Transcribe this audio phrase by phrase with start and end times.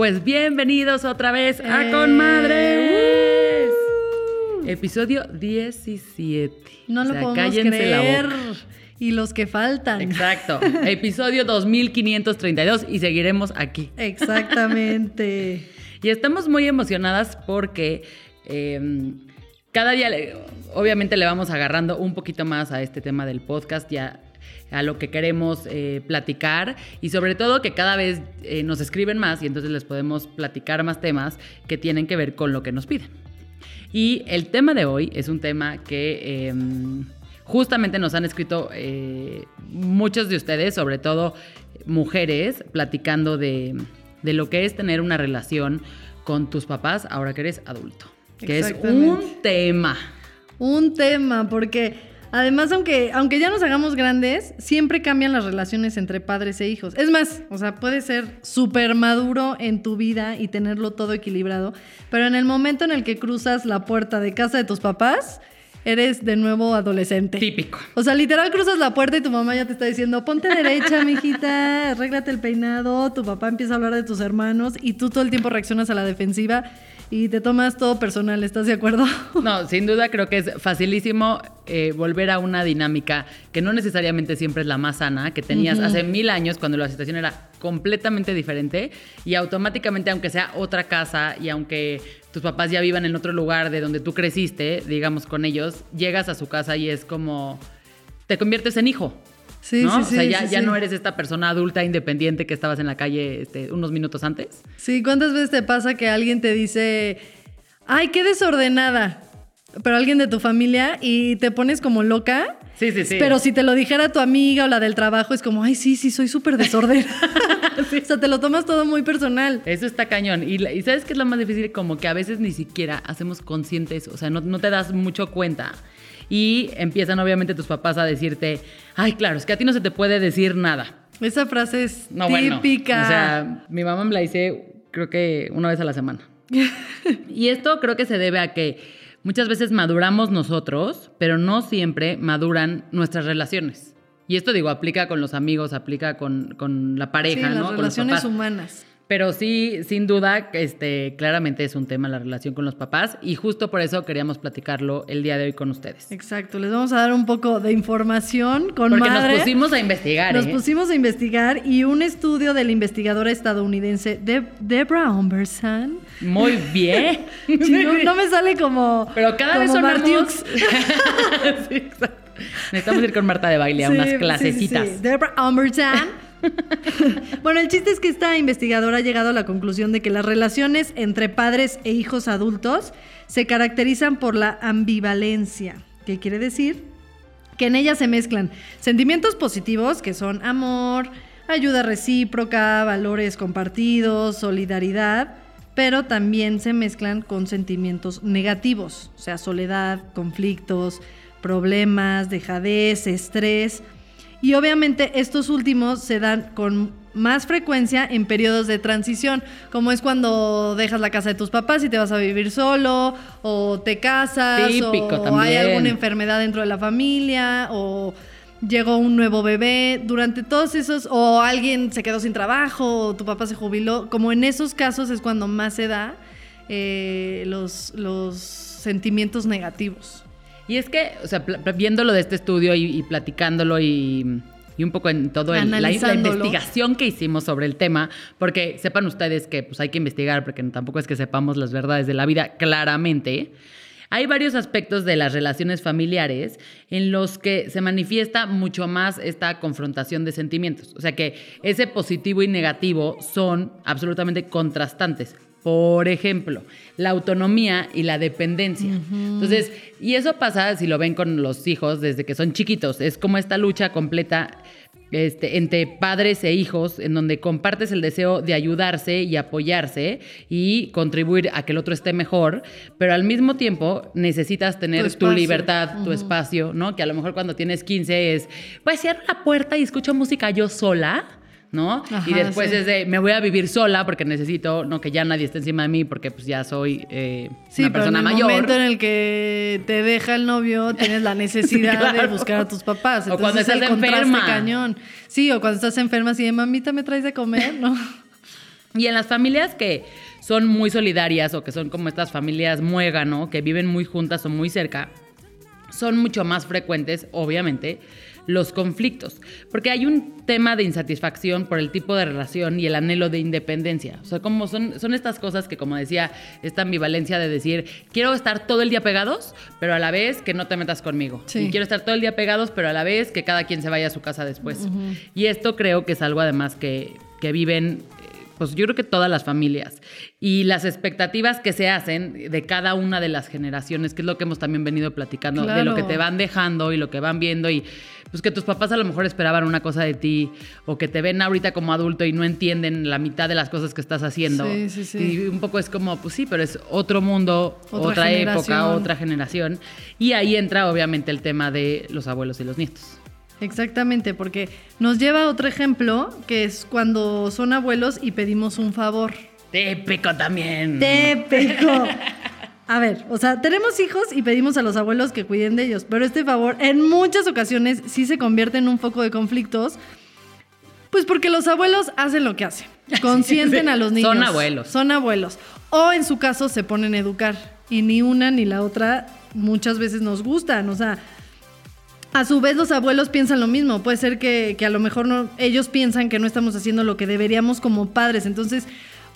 [0.00, 3.70] Pues bienvenidos otra vez a Con Madres.
[4.66, 6.54] Episodio 17.
[6.88, 8.24] No lo O sea, podemos cállense la creer.
[8.24, 8.58] boca.
[8.98, 10.00] Y los que faltan.
[10.00, 10.58] Exacto.
[10.86, 13.90] Episodio 2532 y seguiremos aquí.
[13.98, 15.68] Exactamente.
[16.02, 18.04] Y estamos muy emocionadas porque
[18.46, 18.80] eh,
[19.70, 20.34] cada día, le-
[20.72, 24.18] obviamente, le vamos agarrando un poquito más a este tema del podcast, ya
[24.70, 29.18] a lo que queremos eh, platicar y sobre todo que cada vez eh, nos escriben
[29.18, 32.72] más y entonces les podemos platicar más temas que tienen que ver con lo que
[32.72, 33.08] nos piden.
[33.92, 36.54] Y el tema de hoy es un tema que eh,
[37.44, 41.34] justamente nos han escrito eh, muchos de ustedes, sobre todo
[41.86, 43.76] mujeres, platicando de,
[44.22, 45.82] de lo que es tener una relación
[46.22, 48.06] con tus papás ahora que eres adulto.
[48.38, 49.96] Que es un tema.
[50.58, 51.94] Un tema, porque
[52.32, 56.94] además, aunque, aunque ya nos hagamos grandes, siempre cambian las relaciones entre padres e hijos.
[56.96, 61.72] Es más, o sea, puedes ser súper maduro en tu vida y tenerlo todo equilibrado,
[62.10, 65.40] pero en el momento en el que cruzas la puerta de casa de tus papás,
[65.84, 67.38] eres de nuevo adolescente.
[67.38, 67.78] Típico.
[67.94, 71.04] O sea, literal cruzas la puerta y tu mamá ya te está diciendo, ponte derecha,
[71.04, 75.22] mijita, arréglate el peinado, tu papá empieza a hablar de tus hermanos y tú todo
[75.22, 76.64] el tiempo reaccionas a la defensiva
[77.10, 79.04] y te tomas todo personal, ¿estás de acuerdo?
[79.42, 81.40] No, sin duda creo que es facilísimo
[81.72, 85.78] eh, volver a una dinámica que no necesariamente siempre es la más sana, que tenías
[85.78, 88.90] hace mil años cuando la situación era completamente diferente
[89.24, 92.00] y automáticamente, aunque sea otra casa y aunque
[92.32, 96.28] tus papás ya vivan en otro lugar de donde tú creciste, digamos con ellos, llegas
[96.28, 97.60] a su casa y es como
[98.26, 99.14] te conviertes en hijo.
[99.60, 99.94] Sí, ¿no?
[99.96, 100.66] sí, o sea, sí, ya, sí, ya sí.
[100.66, 104.62] no eres esta persona adulta independiente que estabas en la calle este, unos minutos antes.
[104.76, 107.18] Sí, ¿cuántas veces te pasa que alguien te dice,
[107.86, 109.29] ay, qué desordenada?
[109.82, 112.56] Pero alguien de tu familia y te pones como loca.
[112.76, 113.16] Sí, sí, sí.
[113.18, 115.96] Pero si te lo dijera tu amiga o la del trabajo, es como, ay, sí,
[115.96, 117.08] sí, soy súper desordenada.
[117.80, 119.62] O sea, te lo tomas todo muy personal.
[119.64, 120.42] Eso está cañón.
[120.48, 121.72] Y, ¿sabes qué es lo más difícil?
[121.72, 125.30] Como que a veces ni siquiera hacemos conscientes, o sea, no, no te das mucho
[125.30, 125.72] cuenta.
[126.28, 128.60] Y empiezan obviamente tus papás a decirte,
[128.96, 130.96] ay, claro, es que a ti no se te puede decir nada.
[131.20, 132.60] Esa frase es No, bueno.
[132.60, 133.02] típica.
[133.02, 136.20] O sea, mi mamá me la dice creo que una vez a la semana.
[137.28, 138.78] y esto creo que se debe a que
[139.22, 143.94] muchas veces maduramos nosotros, pero no siempre maduran nuestras relaciones.
[144.28, 147.62] Y esto digo, aplica con los amigos, aplica con, con la Sí, pareja, las ¿no?
[147.64, 148.24] Con los relaciones papás.
[148.24, 148.86] humanas.
[149.10, 153.34] Pero sí, sin duda, este, claramente es un tema la relación con los papás y
[153.34, 156.12] justo por eso queríamos platicarlo el día de hoy con ustedes.
[156.12, 159.32] Exacto, les vamos a dar un poco de información con Porque madre.
[159.32, 160.32] nos pusimos a investigar.
[160.32, 160.50] Nos ¿eh?
[160.50, 165.98] pusimos a investigar y un estudio de la investigadora estadounidense Deb- Debra Humberson.
[166.20, 167.26] Muy bien.
[167.48, 169.10] Sí, no, no me sale como.
[169.12, 169.98] Pero cada vez sonamos...
[170.02, 170.44] Martiux.
[171.68, 172.30] Sí, exacto.
[172.70, 174.86] Necesitamos ir con Marta de baile a Sí, unas clasecitas.
[174.88, 174.94] sí.
[175.02, 176.29] Debra Humberson.
[177.42, 180.24] bueno, el chiste es que esta investigadora ha llegado a la conclusión de que las
[180.24, 182.92] relaciones entre padres e hijos adultos
[183.26, 185.82] se caracterizan por la ambivalencia.
[186.06, 186.84] ¿Qué quiere decir?
[187.58, 191.10] Que en ellas se mezclan sentimientos positivos, que son amor,
[191.46, 195.36] ayuda recíproca, valores compartidos, solidaridad,
[195.74, 201.00] pero también se mezclan con sentimientos negativos, o sea, soledad, conflictos,
[201.40, 203.82] problemas, dejadez, estrés.
[204.42, 209.42] Y obviamente estos últimos se dan con más frecuencia en periodos de transición,
[209.72, 213.14] como es cuando dejas la casa de tus papás y te vas a vivir solo,
[213.42, 218.14] o te casas, Típico o hay alguna enfermedad dentro de la familia, o
[218.66, 223.24] llegó un nuevo bebé, durante todos esos, o alguien se quedó sin trabajo, o tu
[223.24, 226.14] papá se jubiló, como en esos casos es cuando más se da
[226.68, 230.24] eh, los, los sentimientos negativos.
[230.70, 231.44] Y es que, o sea,
[231.76, 234.40] viéndolo de este estudio y, y platicándolo y,
[234.76, 238.08] y un poco en todo el- la, la investigación que hicimos sobre el tema,
[238.38, 242.06] porque sepan ustedes que pues hay que investigar, porque tampoco es que sepamos las verdades
[242.06, 243.50] de la vida claramente.
[244.12, 246.58] Hay varios aspectos de las relaciones familiares
[246.88, 250.94] en los que se manifiesta mucho más esta confrontación de sentimientos.
[250.96, 255.36] O sea que ese positivo y negativo son absolutamente contrastantes.
[255.62, 256.62] Por ejemplo,
[256.96, 258.90] la autonomía y la dependencia.
[259.12, 263.00] Entonces, y eso pasa si lo ven con los hijos desde que son chiquitos.
[263.00, 264.62] Es como esta lucha completa
[265.10, 270.92] este, entre padres e hijos, en donde compartes el deseo de ayudarse y apoyarse y
[270.92, 272.62] contribuir a que el otro esté mejor,
[272.96, 276.94] pero al mismo tiempo necesitas tener tu, libertad, tu espacio, ¿no?
[276.94, 278.48] Que a lo mejor cuando tienes 15 es,
[278.84, 281.39] pues cierra la puerta y escucho música yo sola
[281.72, 282.02] ¿no?
[282.26, 285.44] y después es de, me voy a vivir sola porque necesito, no que ya nadie
[285.44, 288.38] esté encima de mí porque pues ya soy eh, una persona mayor.
[288.38, 292.26] Sí, en el momento en el que te deja el novio, tienes la necesidad de
[292.26, 293.28] buscar a tus papás.
[293.28, 294.44] o cuando estás enferma.
[294.44, 294.96] Cañón.
[295.28, 297.74] Sí, o cuando estás enferma así de, mamita, ¿me traes de comer?
[297.74, 297.96] ¿no?
[298.94, 300.04] y en las familias que
[300.40, 304.48] son muy solidarias o que son como estas familias muégano, que viven muy juntas o
[304.48, 305.10] muy cerca,
[305.90, 308.00] son mucho más frecuentes, obviamente,
[308.46, 309.40] los conflictos,
[309.70, 313.38] porque hay un tema de insatisfacción por el tipo de relación y el anhelo de
[313.38, 314.18] independencia.
[314.22, 318.32] O sea, como son, son estas cosas que, como decía, esta ambivalencia de decir, quiero
[318.32, 321.44] estar todo el día pegados, pero a la vez que no te metas conmigo.
[321.54, 323.90] Y quiero estar todo el día pegados, pero a la vez que cada quien se
[323.90, 324.88] vaya a su casa después.
[325.34, 328.02] Y esto creo que es algo además que, que viven
[328.60, 330.02] pues yo creo que todas las familias
[330.38, 334.36] y las expectativas que se hacen de cada una de las generaciones, que es lo
[334.36, 337.40] que hemos también venido platicando, de lo que te van dejando y lo que van
[337.40, 337.84] viendo y
[338.30, 340.50] pues que tus papás a lo mejor esperaban una cosa de ti
[340.84, 343.94] o que te ven ahorita como adulto y no entienden la mitad de las cosas
[343.94, 344.66] que estás haciendo.
[344.66, 345.18] Sí, sí, sí.
[345.18, 349.78] Y un poco es como, pues sí, pero es otro mundo, otra, época, otra generación.
[350.18, 353.19] Y ahí entra obviamente el tema de los abuelos y los nietos.
[353.60, 354.68] Exactamente, porque
[354.98, 359.34] nos lleva a otro ejemplo, que es cuando son abuelos y pedimos un favor.
[359.70, 360.98] Típico también.
[360.98, 361.90] Típico.
[362.90, 366.04] A ver, o sea, tenemos hijos y pedimos a los abuelos que cuiden de ellos,
[366.10, 369.94] pero este favor en muchas ocasiones sí se convierte en un foco de conflictos,
[371.10, 372.88] pues porque los abuelos hacen lo que hacen,
[373.22, 374.32] consienten a los niños.
[374.32, 374.88] Son abuelos.
[374.88, 375.56] Son abuelos.
[375.90, 377.54] O en su caso se ponen a educar
[377.90, 381.16] y ni una ni la otra muchas veces nos gustan, o sea,
[382.32, 384.02] a su vez los abuelos piensan lo mismo.
[384.02, 387.80] Puede ser que, a lo mejor ellos piensan que no estamos haciendo lo que deberíamos
[387.80, 388.46] como padres.
[388.46, 388.86] Entonces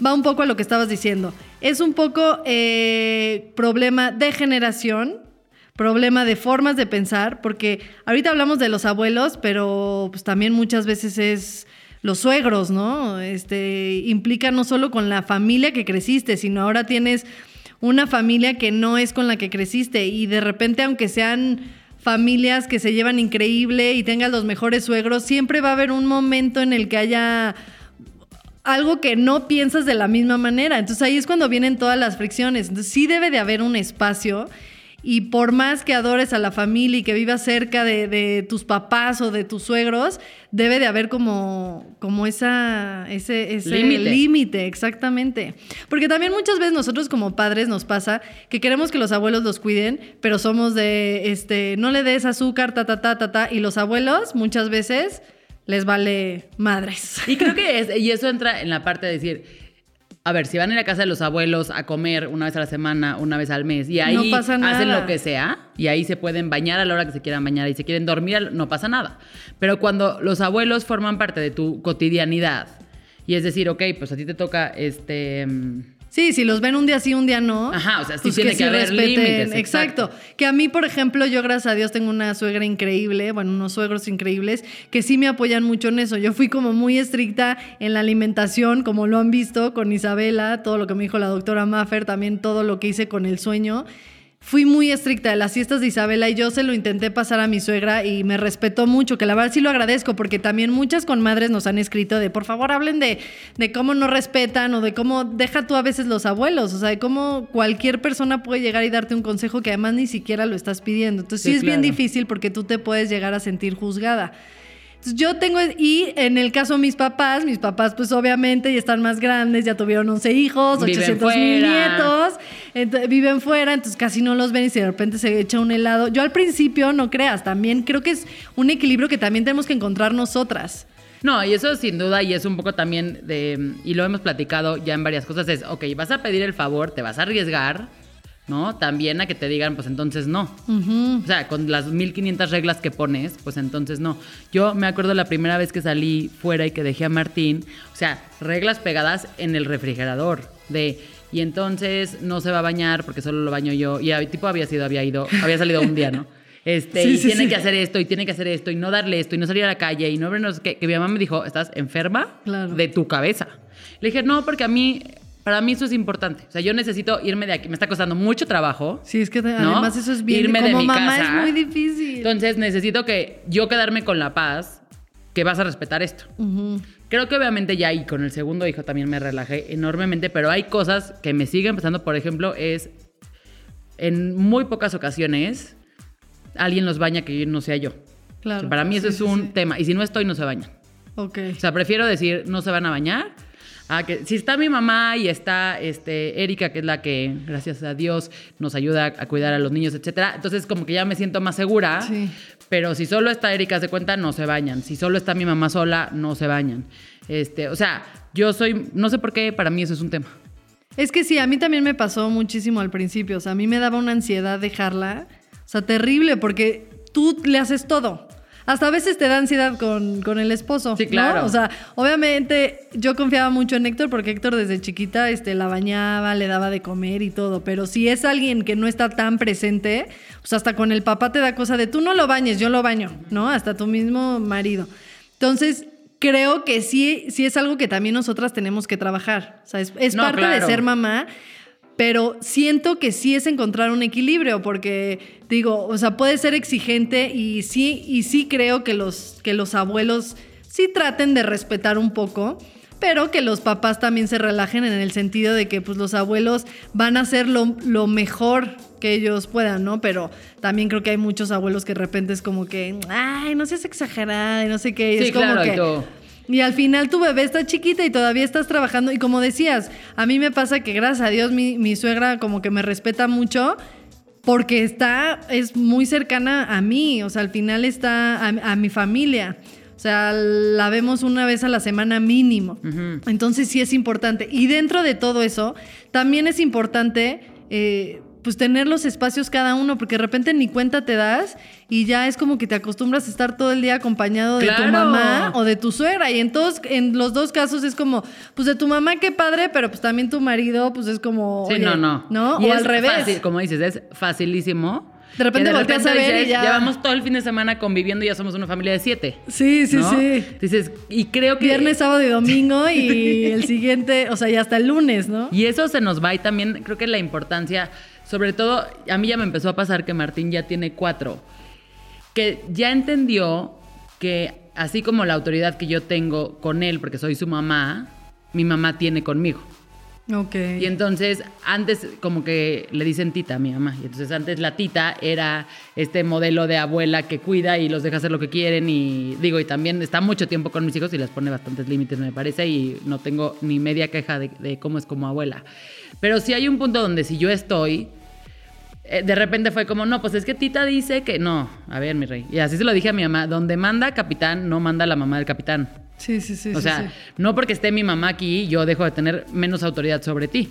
[0.04, 1.34] va un poco a lo que estabas diciendo.
[1.60, 5.18] Es un poco eh, problema de generación,
[5.76, 10.86] problema de formas de pensar, porque ahorita hablamos de los abuelos, pero pues también muchas
[10.86, 11.66] veces es
[12.02, 13.18] los suegros, ¿no?
[13.18, 17.26] Este implica no solo con la familia que creciste, sino ahora tienes
[17.80, 21.60] una familia que no es con la que creciste y de repente aunque sean
[22.04, 26.04] familias que se llevan increíble y tengan los mejores suegros, siempre va a haber un
[26.04, 27.56] momento en el que haya
[28.62, 30.78] algo que no piensas de la misma manera.
[30.78, 32.70] Entonces ahí es cuando vienen todas las fricciones.
[32.82, 34.48] Sí debe de haber un espacio
[35.06, 39.20] y por más que adores a la familia y que vivas cerca de, tus papás
[39.20, 40.18] o de tus suegros,
[40.50, 43.60] debe de haber como, como esa, ese,
[43.98, 45.54] límite, exactamente.
[45.90, 49.60] Porque también muchas veces nosotros como padres nos pasa que queremos que los abuelos los
[49.60, 53.60] cuiden, pero somos de, este, no le des azúcar, ta, ta, ta, ta, ta, y
[53.60, 55.20] los abuelos muchas veces
[55.66, 57.20] les vale madres.
[57.26, 59.63] Y creo que es, y eso entra en la parte de decir,
[60.26, 62.56] a ver, si van a ir a casa de los abuelos a comer una vez
[62.56, 66.04] a la semana, una vez al mes, y ahí hacen lo que sea, y ahí
[66.04, 68.66] se pueden bañar a la hora que se quieran bañar, y se quieren dormir, no
[68.66, 69.18] pasa nada.
[69.58, 72.68] Pero cuando los abuelos forman parte de tu cotidianidad,
[73.26, 75.46] y es decir, ok, pues a ti te toca este
[76.14, 77.72] Sí, si los ven un día sí, un día no.
[77.72, 79.52] Ajá, o sea, sí pues tiene que, haber límites.
[79.52, 80.10] Exacto.
[80.36, 83.72] Que a mí, por ejemplo, yo gracias a Dios tengo una suegra increíble, bueno, unos
[83.72, 86.16] suegros increíbles, que sí me apoyan mucho en eso.
[86.16, 90.78] Yo fui como muy estricta en la alimentación, como lo han visto con Isabela, todo
[90.78, 93.84] lo que me dijo la doctora Maffer, también todo lo que hice con el sueño
[94.44, 97.46] fui muy estricta de las fiestas de Isabela y yo se lo intenté pasar a
[97.46, 101.06] mi suegra y me respetó mucho, que la verdad sí lo agradezco, porque también muchas
[101.06, 103.20] con madres nos han escrito de por favor hablen de,
[103.56, 106.90] de cómo no respetan o de cómo deja tú a veces los abuelos, o sea,
[106.90, 110.54] de cómo cualquier persona puede llegar y darte un consejo que además ni siquiera lo
[110.54, 111.22] estás pidiendo.
[111.22, 114.32] Entonces sí, es bien difícil porque tú te puedes llegar a sentir juzgada.
[115.12, 119.02] Yo tengo, y en el caso de mis papás, mis papás pues obviamente ya están
[119.02, 122.34] más grandes, ya tuvieron 11 hijos, 800 mil nietos,
[123.08, 126.08] viven fuera, entonces casi no los ven y si de repente se echa un helado.
[126.08, 129.74] Yo al principio, no creas, también creo que es un equilibrio que también tenemos que
[129.74, 130.86] encontrar nosotras.
[131.22, 134.76] No, y eso sin duda, y es un poco también de, y lo hemos platicado
[134.76, 137.88] ya en varias cosas, es, ok, vas a pedir el favor, te vas a arriesgar,
[138.46, 138.76] ¿no?
[138.76, 140.54] También a que te digan, pues entonces no.
[140.68, 144.18] O sea, con las 1500 reglas que pones, pues entonces no.
[144.52, 147.96] Yo me acuerdo la primera vez que salí fuera y que dejé a Martín, o
[147.96, 151.00] sea, reglas pegadas en el refrigerador, de
[151.32, 153.98] y entonces no se va a bañar porque solo lo baño yo.
[153.98, 156.26] Y el tipo había sido, había ido, había salido un día, ¿no?
[156.66, 157.48] Este, Sí, y sí, tiene sí.
[157.50, 159.64] que hacer esto, y tiene que hacer esto, y no darle esto, y no salir
[159.64, 160.76] a la calle, y no ver no sé qué.
[160.78, 162.74] Que mi mamá me dijo, estás enferma Claro.
[162.74, 163.48] de tu cabeza.
[164.00, 165.02] Le dije, no, porque a mí,
[165.44, 166.44] para mí eso es importante.
[166.48, 167.68] O sea, yo necesito irme de aquí.
[167.68, 169.00] Me está costando mucho trabajo.
[169.04, 169.50] Sí, es que ¿no?
[169.50, 170.40] además eso es bien.
[170.44, 171.22] Irme de como mi mamá casa.
[171.22, 172.16] es muy difícil.
[172.18, 174.82] Entonces necesito que yo quedarme con la paz,
[175.34, 176.24] que vas a respetar esto.
[176.38, 176.80] Ujú.
[177.08, 180.64] Creo que obviamente ya y con el segundo hijo también me relajé enormemente, pero hay
[180.64, 182.02] cosas que me siguen pasando.
[182.04, 182.90] Por ejemplo, es
[183.98, 185.76] en muy pocas ocasiones
[186.56, 187.90] alguien los baña que no sea yo.
[188.40, 188.58] Claro.
[188.58, 189.48] O sea, para mí eso Sí, es sí, un sí.
[189.54, 189.78] tema.
[189.78, 190.70] Y si no estoy, no se bañan.
[191.16, 191.38] Ok.
[191.56, 193.34] O sea, prefiero decir no se van a bañar.
[193.88, 197.82] A que si está mi mamá y está este, Erika, que es la que, gracias
[197.82, 200.32] a Dios, nos ayuda a cuidar a los niños, etcétera.
[200.36, 202.00] Entonces, como que ya me siento más segura.
[202.00, 202.30] Sí.
[202.70, 204.82] Pero si solo está Erika, se cuenta, no se bañan.
[204.82, 206.84] Si solo está mi mamá sola, no se bañan.
[207.28, 210.26] Este, o sea, yo soy, no sé por qué, para mí eso es un tema.
[210.96, 213.36] Es que sí, a mí también me pasó muchísimo al principio.
[213.36, 215.26] O sea, a mí me daba una ansiedad dejarla.
[215.52, 218.28] O sea, terrible, porque tú le haces todo.
[218.66, 220.96] Hasta a veces te da ansiedad con, con el esposo.
[220.96, 221.10] Sí, ¿no?
[221.10, 221.44] claro.
[221.44, 226.34] O sea, obviamente yo confiaba mucho en Héctor porque Héctor desde chiquita este, la bañaba,
[226.34, 227.62] le daba de comer y todo.
[227.62, 230.06] Pero si es alguien que no está tan presente,
[230.40, 232.82] pues hasta con el papá te da cosa de tú no lo bañes, yo lo
[232.82, 233.50] baño, ¿no?
[233.50, 234.88] Hasta tu mismo marido.
[235.34, 235.84] Entonces,
[236.18, 239.60] creo que sí, sí es algo que también nosotras tenemos que trabajar.
[239.64, 240.54] O sea, es, es No, parte claro.
[240.54, 241.26] de ser mamá,
[241.96, 247.30] pero siento que sí es encontrar un equilibrio, porque digo, o sea, puede ser exigente
[247.34, 250.36] y sí, y sí creo que los, que los abuelos
[250.68, 252.58] sí traten de respetar un poco.
[253.00, 256.64] Pero que los papás también se relajen en el sentido de que pues, los abuelos
[256.94, 260.00] van a hacer lo, lo mejor que ellos puedan, ¿no?
[260.00, 263.66] Pero también creo que hay muchos abuelos que de repente es como que, ay, no
[263.66, 265.14] seas exagerada y no sé qué.
[265.14, 266.23] y Sí, es como claro, que.
[266.48, 269.12] Y al final tu bebé está chiquita y todavía estás trabajando.
[269.12, 272.60] Y como decías, a mí me pasa que gracias a Dios mi, mi suegra como
[272.62, 273.76] que me respeta mucho
[274.42, 277.22] porque está, es muy cercana a mí.
[277.22, 279.56] O sea, al final está a, a mi familia.
[279.96, 282.78] O sea, la vemos una vez a la semana mínimo.
[283.26, 284.46] Entonces sí es importante.
[284.50, 285.74] Y dentro de todo eso,
[286.10, 287.40] también es importante...
[287.70, 291.56] eh, pues tener los espacios cada uno, porque de repente ni cuenta te das
[291.88, 294.82] y ya es como que te acostumbras a estar todo el día acompañado de tu
[294.84, 296.30] mamá o de tu suegra.
[296.30, 298.22] Y en todos, en los dos casos es como,
[298.54, 301.64] pues de tu mamá qué padre, pero pues también tu marido, pues es como.
[301.68, 302.26] Sí, oye, no, no.
[302.30, 302.60] ¿No?
[302.60, 303.12] Y o es al revés.
[303.12, 305.12] fácil, como dices, es facilísimo.
[305.36, 308.24] De repente Que volteas a ver y ya- Llevamos todo el fin de semana conviviendo
[308.24, 309.36] y ya somos una familia de siete.
[309.48, 310.08] Sí, sí, ¿no?
[310.10, 310.44] sí.
[310.60, 311.64] Dices, y creo que.
[311.64, 315.48] Viernes, sábado y domingo y el siguiente, o sea, ya hasta el lunes, ¿no?
[315.50, 317.90] Y eso se nos va y también creo que la importancia,
[318.24, 321.40] sobre todo, a mí ya me empezó a pasar que Martín ya tiene cuatro,
[322.34, 323.74] que ya entendió
[324.18, 328.08] que así como la autoridad que yo tengo con él, porque soy su mamá,
[328.52, 329.60] mi mamá tiene conmigo.
[330.32, 330.54] Ok.
[330.80, 333.94] Y entonces, antes como que le dicen tita a mi mamá.
[334.00, 335.66] Y entonces antes la tita era
[335.96, 338.88] este modelo de abuela que cuida y los deja hacer lo que quieren.
[338.88, 342.18] Y digo, y también está mucho tiempo con mis hijos y les pone bastantes límites,
[342.18, 342.66] me parece.
[342.66, 345.62] Y no tengo ni media queja de, de cómo es como abuela.
[346.20, 348.08] Pero sí hay un punto donde si yo estoy,
[349.04, 351.68] eh, de repente fue como, no, pues es que tita dice que no.
[351.90, 352.46] A ver, mi rey.
[352.50, 353.46] Y así se lo dije a mi mamá.
[353.46, 356.03] Donde manda capitán, no manda la mamá del capitán.
[356.16, 356.74] Sí, sí, sí.
[356.74, 357.14] O sea, sí.
[357.36, 360.68] no porque esté mi mamá aquí, yo dejo de tener menos autoridad sobre ti.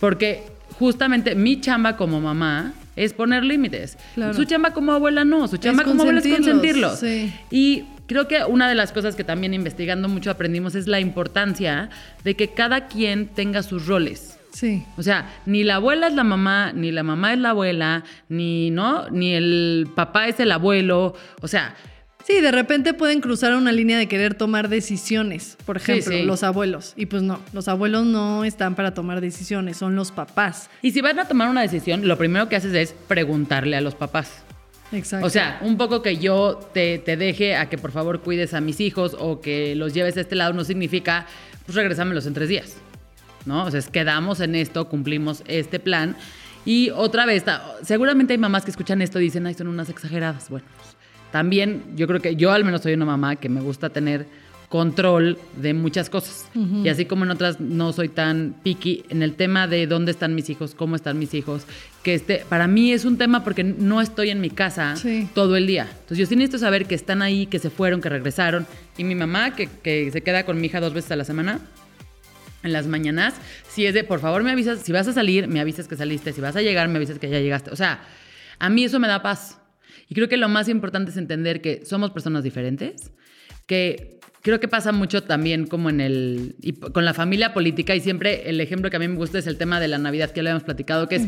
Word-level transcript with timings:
Porque 0.00 0.44
justamente 0.78 1.34
mi 1.34 1.60
chamba 1.60 1.96
como 1.96 2.20
mamá 2.20 2.72
es 2.96 3.12
poner 3.12 3.44
límites. 3.44 3.98
Claro. 4.14 4.34
Su 4.34 4.44
chamba 4.44 4.72
como 4.72 4.92
abuela 4.92 5.24
no, 5.24 5.46
su 5.48 5.58
chamba 5.58 5.84
como 5.84 6.02
abuela 6.02 6.20
es 6.20 6.28
consentirlos. 6.28 6.98
sí. 6.98 7.32
Y 7.50 7.84
creo 8.06 8.28
que 8.28 8.44
una 8.44 8.68
de 8.68 8.74
las 8.74 8.92
cosas 8.92 9.16
que 9.16 9.24
también 9.24 9.54
investigando 9.54 10.08
mucho 10.08 10.30
aprendimos 10.30 10.74
es 10.74 10.86
la 10.86 11.00
importancia 11.00 11.90
de 12.24 12.34
que 12.34 12.48
cada 12.48 12.86
quien 12.86 13.28
tenga 13.28 13.62
sus 13.62 13.86
roles. 13.86 14.38
Sí. 14.52 14.84
O 14.96 15.02
sea, 15.02 15.34
ni 15.44 15.64
la 15.64 15.76
abuela 15.76 16.06
es 16.06 16.14
la 16.14 16.24
mamá, 16.24 16.72
ni 16.72 16.90
la 16.90 17.02
mamá 17.02 17.34
es 17.34 17.38
la 17.38 17.50
abuela, 17.50 18.04
ni 18.30 18.70
no, 18.70 19.08
ni 19.10 19.34
el 19.34 19.88
papá 19.94 20.28
es 20.28 20.40
el 20.40 20.50
abuelo. 20.50 21.14
O 21.42 21.48
sea, 21.48 21.74
Sí, 22.26 22.40
de 22.40 22.50
repente 22.50 22.92
pueden 22.92 23.20
cruzar 23.20 23.54
una 23.54 23.70
línea 23.70 23.98
de 23.98 24.08
querer 24.08 24.34
tomar 24.34 24.68
decisiones, 24.68 25.56
por 25.64 25.76
ejemplo, 25.76 26.12
sí. 26.12 26.22
los 26.24 26.42
abuelos. 26.42 26.92
Y 26.96 27.06
pues 27.06 27.22
no, 27.22 27.38
los 27.52 27.68
abuelos 27.68 28.04
no 28.04 28.44
están 28.44 28.74
para 28.74 28.94
tomar 28.94 29.20
decisiones, 29.20 29.76
son 29.76 29.94
los 29.94 30.10
papás. 30.10 30.68
y 30.82 30.90
si 30.90 31.00
van 31.00 31.20
a 31.20 31.26
tomar 31.26 31.48
una 31.48 31.62
decisión, 31.62 32.08
lo 32.08 32.18
primero 32.18 32.48
que 32.48 32.56
haces 32.56 32.74
es 32.74 32.96
preguntarle 33.06 33.76
a 33.76 33.80
los 33.80 33.94
papás. 33.94 34.42
Exacto. 34.90 35.24
O 35.24 35.30
sea, 35.30 35.58
un 35.62 35.76
poco 35.76 36.02
que 36.02 36.16
yo 36.16 36.58
te, 36.74 36.98
te 36.98 37.16
deje 37.16 37.54
a 37.54 37.68
que 37.68 37.78
por 37.78 37.92
favor 37.92 38.20
cuides 38.20 38.54
a 38.54 38.60
mis 38.60 38.80
hijos 38.80 39.16
o 39.16 39.40
que 39.40 39.76
los 39.76 39.94
lleves 39.94 40.16
a 40.16 40.22
este 40.22 40.34
lado 40.34 40.52
no 40.52 40.64
significa, 40.64 41.26
pues 41.64 41.76
regresámelos 41.76 42.26
en 42.26 42.34
tres 42.34 42.48
días. 42.48 42.76
¿No? 43.44 43.66
O 43.66 43.70
sea, 43.70 43.78
es 43.78 43.88
quedamos 43.88 44.40
en 44.40 44.56
esto, 44.56 44.88
cumplimos 44.88 45.44
este 45.46 45.78
plan. 45.78 46.16
Y 46.64 46.90
otra 46.90 47.24
vez, 47.24 47.44
seguramente 47.82 48.32
hay 48.32 48.38
mamás 48.38 48.64
que 48.64 48.72
escuchan 48.72 49.00
esto 49.00 49.20
y 49.20 49.24
dicen, 49.24 49.46
ay, 49.46 49.54
son 49.54 49.68
unas 49.68 49.88
exageradas. 49.88 50.50
Bueno, 50.50 50.66
pues, 50.76 50.95
también 51.36 51.82
yo 51.96 52.06
creo 52.06 52.22
que 52.22 52.34
yo 52.34 52.50
al 52.50 52.64
menos 52.64 52.80
soy 52.80 52.94
una 52.94 53.04
mamá 53.04 53.36
que 53.36 53.50
me 53.50 53.60
gusta 53.60 53.90
tener 53.90 54.24
control 54.70 55.36
de 55.60 55.74
muchas 55.74 56.08
cosas. 56.08 56.48
Y 56.54 56.88
así 56.88 57.04
como 57.04 57.24
en 57.26 57.30
otras 57.30 57.60
no 57.60 57.92
soy 57.92 58.08
tan 58.08 58.54
picky 58.62 59.04
en 59.10 59.22
el 59.22 59.34
tema 59.34 59.66
de 59.68 59.86
dónde 59.86 60.12
están 60.12 60.34
mis 60.34 60.48
hijos, 60.48 60.74
cómo 60.74 60.96
están 60.96 61.18
mis 61.18 61.34
hijos, 61.34 61.64
que 62.02 62.14
este, 62.14 62.42
para 62.48 62.66
mí 62.68 62.90
es 62.90 63.04
un 63.04 63.18
tema 63.18 63.44
porque 63.44 63.64
no 63.64 64.00
estoy 64.00 64.30
en 64.30 64.40
mi 64.40 64.48
casa 64.48 64.96
Sí. 64.96 65.28
todo 65.34 65.58
el 65.58 65.66
día. 65.66 65.82
Entonces 65.90 66.16
yo 66.16 66.24
sí 66.26 66.36
necesito 66.36 66.56
saber 66.56 66.86
que 66.86 66.94
están 66.94 67.20
ahí, 67.20 67.44
que 67.44 67.58
se 67.58 67.68
fueron, 67.68 68.00
que 68.00 68.08
regresaron. 68.08 68.66
Y 68.96 69.04
mi 69.04 69.14
mamá, 69.14 69.54
que, 69.54 69.68
que 69.82 70.10
se 70.10 70.22
queda 70.22 70.46
con 70.46 70.58
mi 70.58 70.68
hija 70.68 70.80
dos 70.80 70.94
veces 70.94 71.10
a 71.12 71.16
la 71.16 71.24
semana, 71.26 71.60
en 72.62 72.72
las 72.72 72.86
mañanas, 72.86 73.34
si 73.68 73.84
es 73.84 73.92
de, 73.92 74.04
por 74.04 74.20
favor 74.20 74.42
me 74.42 74.52
avisas, 74.52 74.78
si 74.80 74.90
vas 74.90 75.06
a 75.06 75.12
salir, 75.12 75.48
me 75.48 75.60
avisas 75.60 75.86
que 75.86 75.96
saliste, 75.96 76.32
si 76.32 76.40
vas 76.40 76.56
a 76.56 76.62
llegar, 76.62 76.88
me 76.88 76.96
avisas 76.96 77.18
que 77.18 77.28
ya 77.28 77.40
llegaste. 77.40 77.70
O 77.72 77.76
sea, 77.76 78.00
a 78.58 78.70
mí 78.70 78.84
eso 78.84 78.98
me 78.98 79.06
da 79.06 79.20
paz. 79.22 79.58
Y 80.08 80.14
creo 80.14 80.28
que 80.28 80.36
lo 80.36 80.48
más 80.48 80.68
importante 80.68 81.10
es 81.10 81.16
entender 81.16 81.60
que 81.60 81.84
somos 81.84 82.10
personas 82.10 82.44
diferentes, 82.44 83.12
que 83.66 84.20
creo 84.42 84.60
que 84.60 84.68
pasa 84.68 84.92
mucho 84.92 85.24
también 85.24 85.66
como 85.66 85.90
en 85.90 86.00
el, 86.00 86.54
y 86.62 86.72
con 86.74 87.04
la 87.04 87.14
familia 87.14 87.52
política 87.52 87.96
y 87.96 88.00
siempre 88.00 88.48
el 88.48 88.60
ejemplo 88.60 88.90
que 88.90 88.96
a 88.96 89.00
mí 89.00 89.08
me 89.08 89.16
gusta 89.16 89.38
es 89.38 89.46
el 89.48 89.56
tema 89.56 89.80
de 89.80 89.88
la 89.88 89.98
Navidad 89.98 90.30
que 90.30 90.36
ya 90.36 90.42
lo 90.44 90.50
habíamos 90.50 90.62
platicado, 90.62 91.08
que 91.08 91.16
es, 91.16 91.26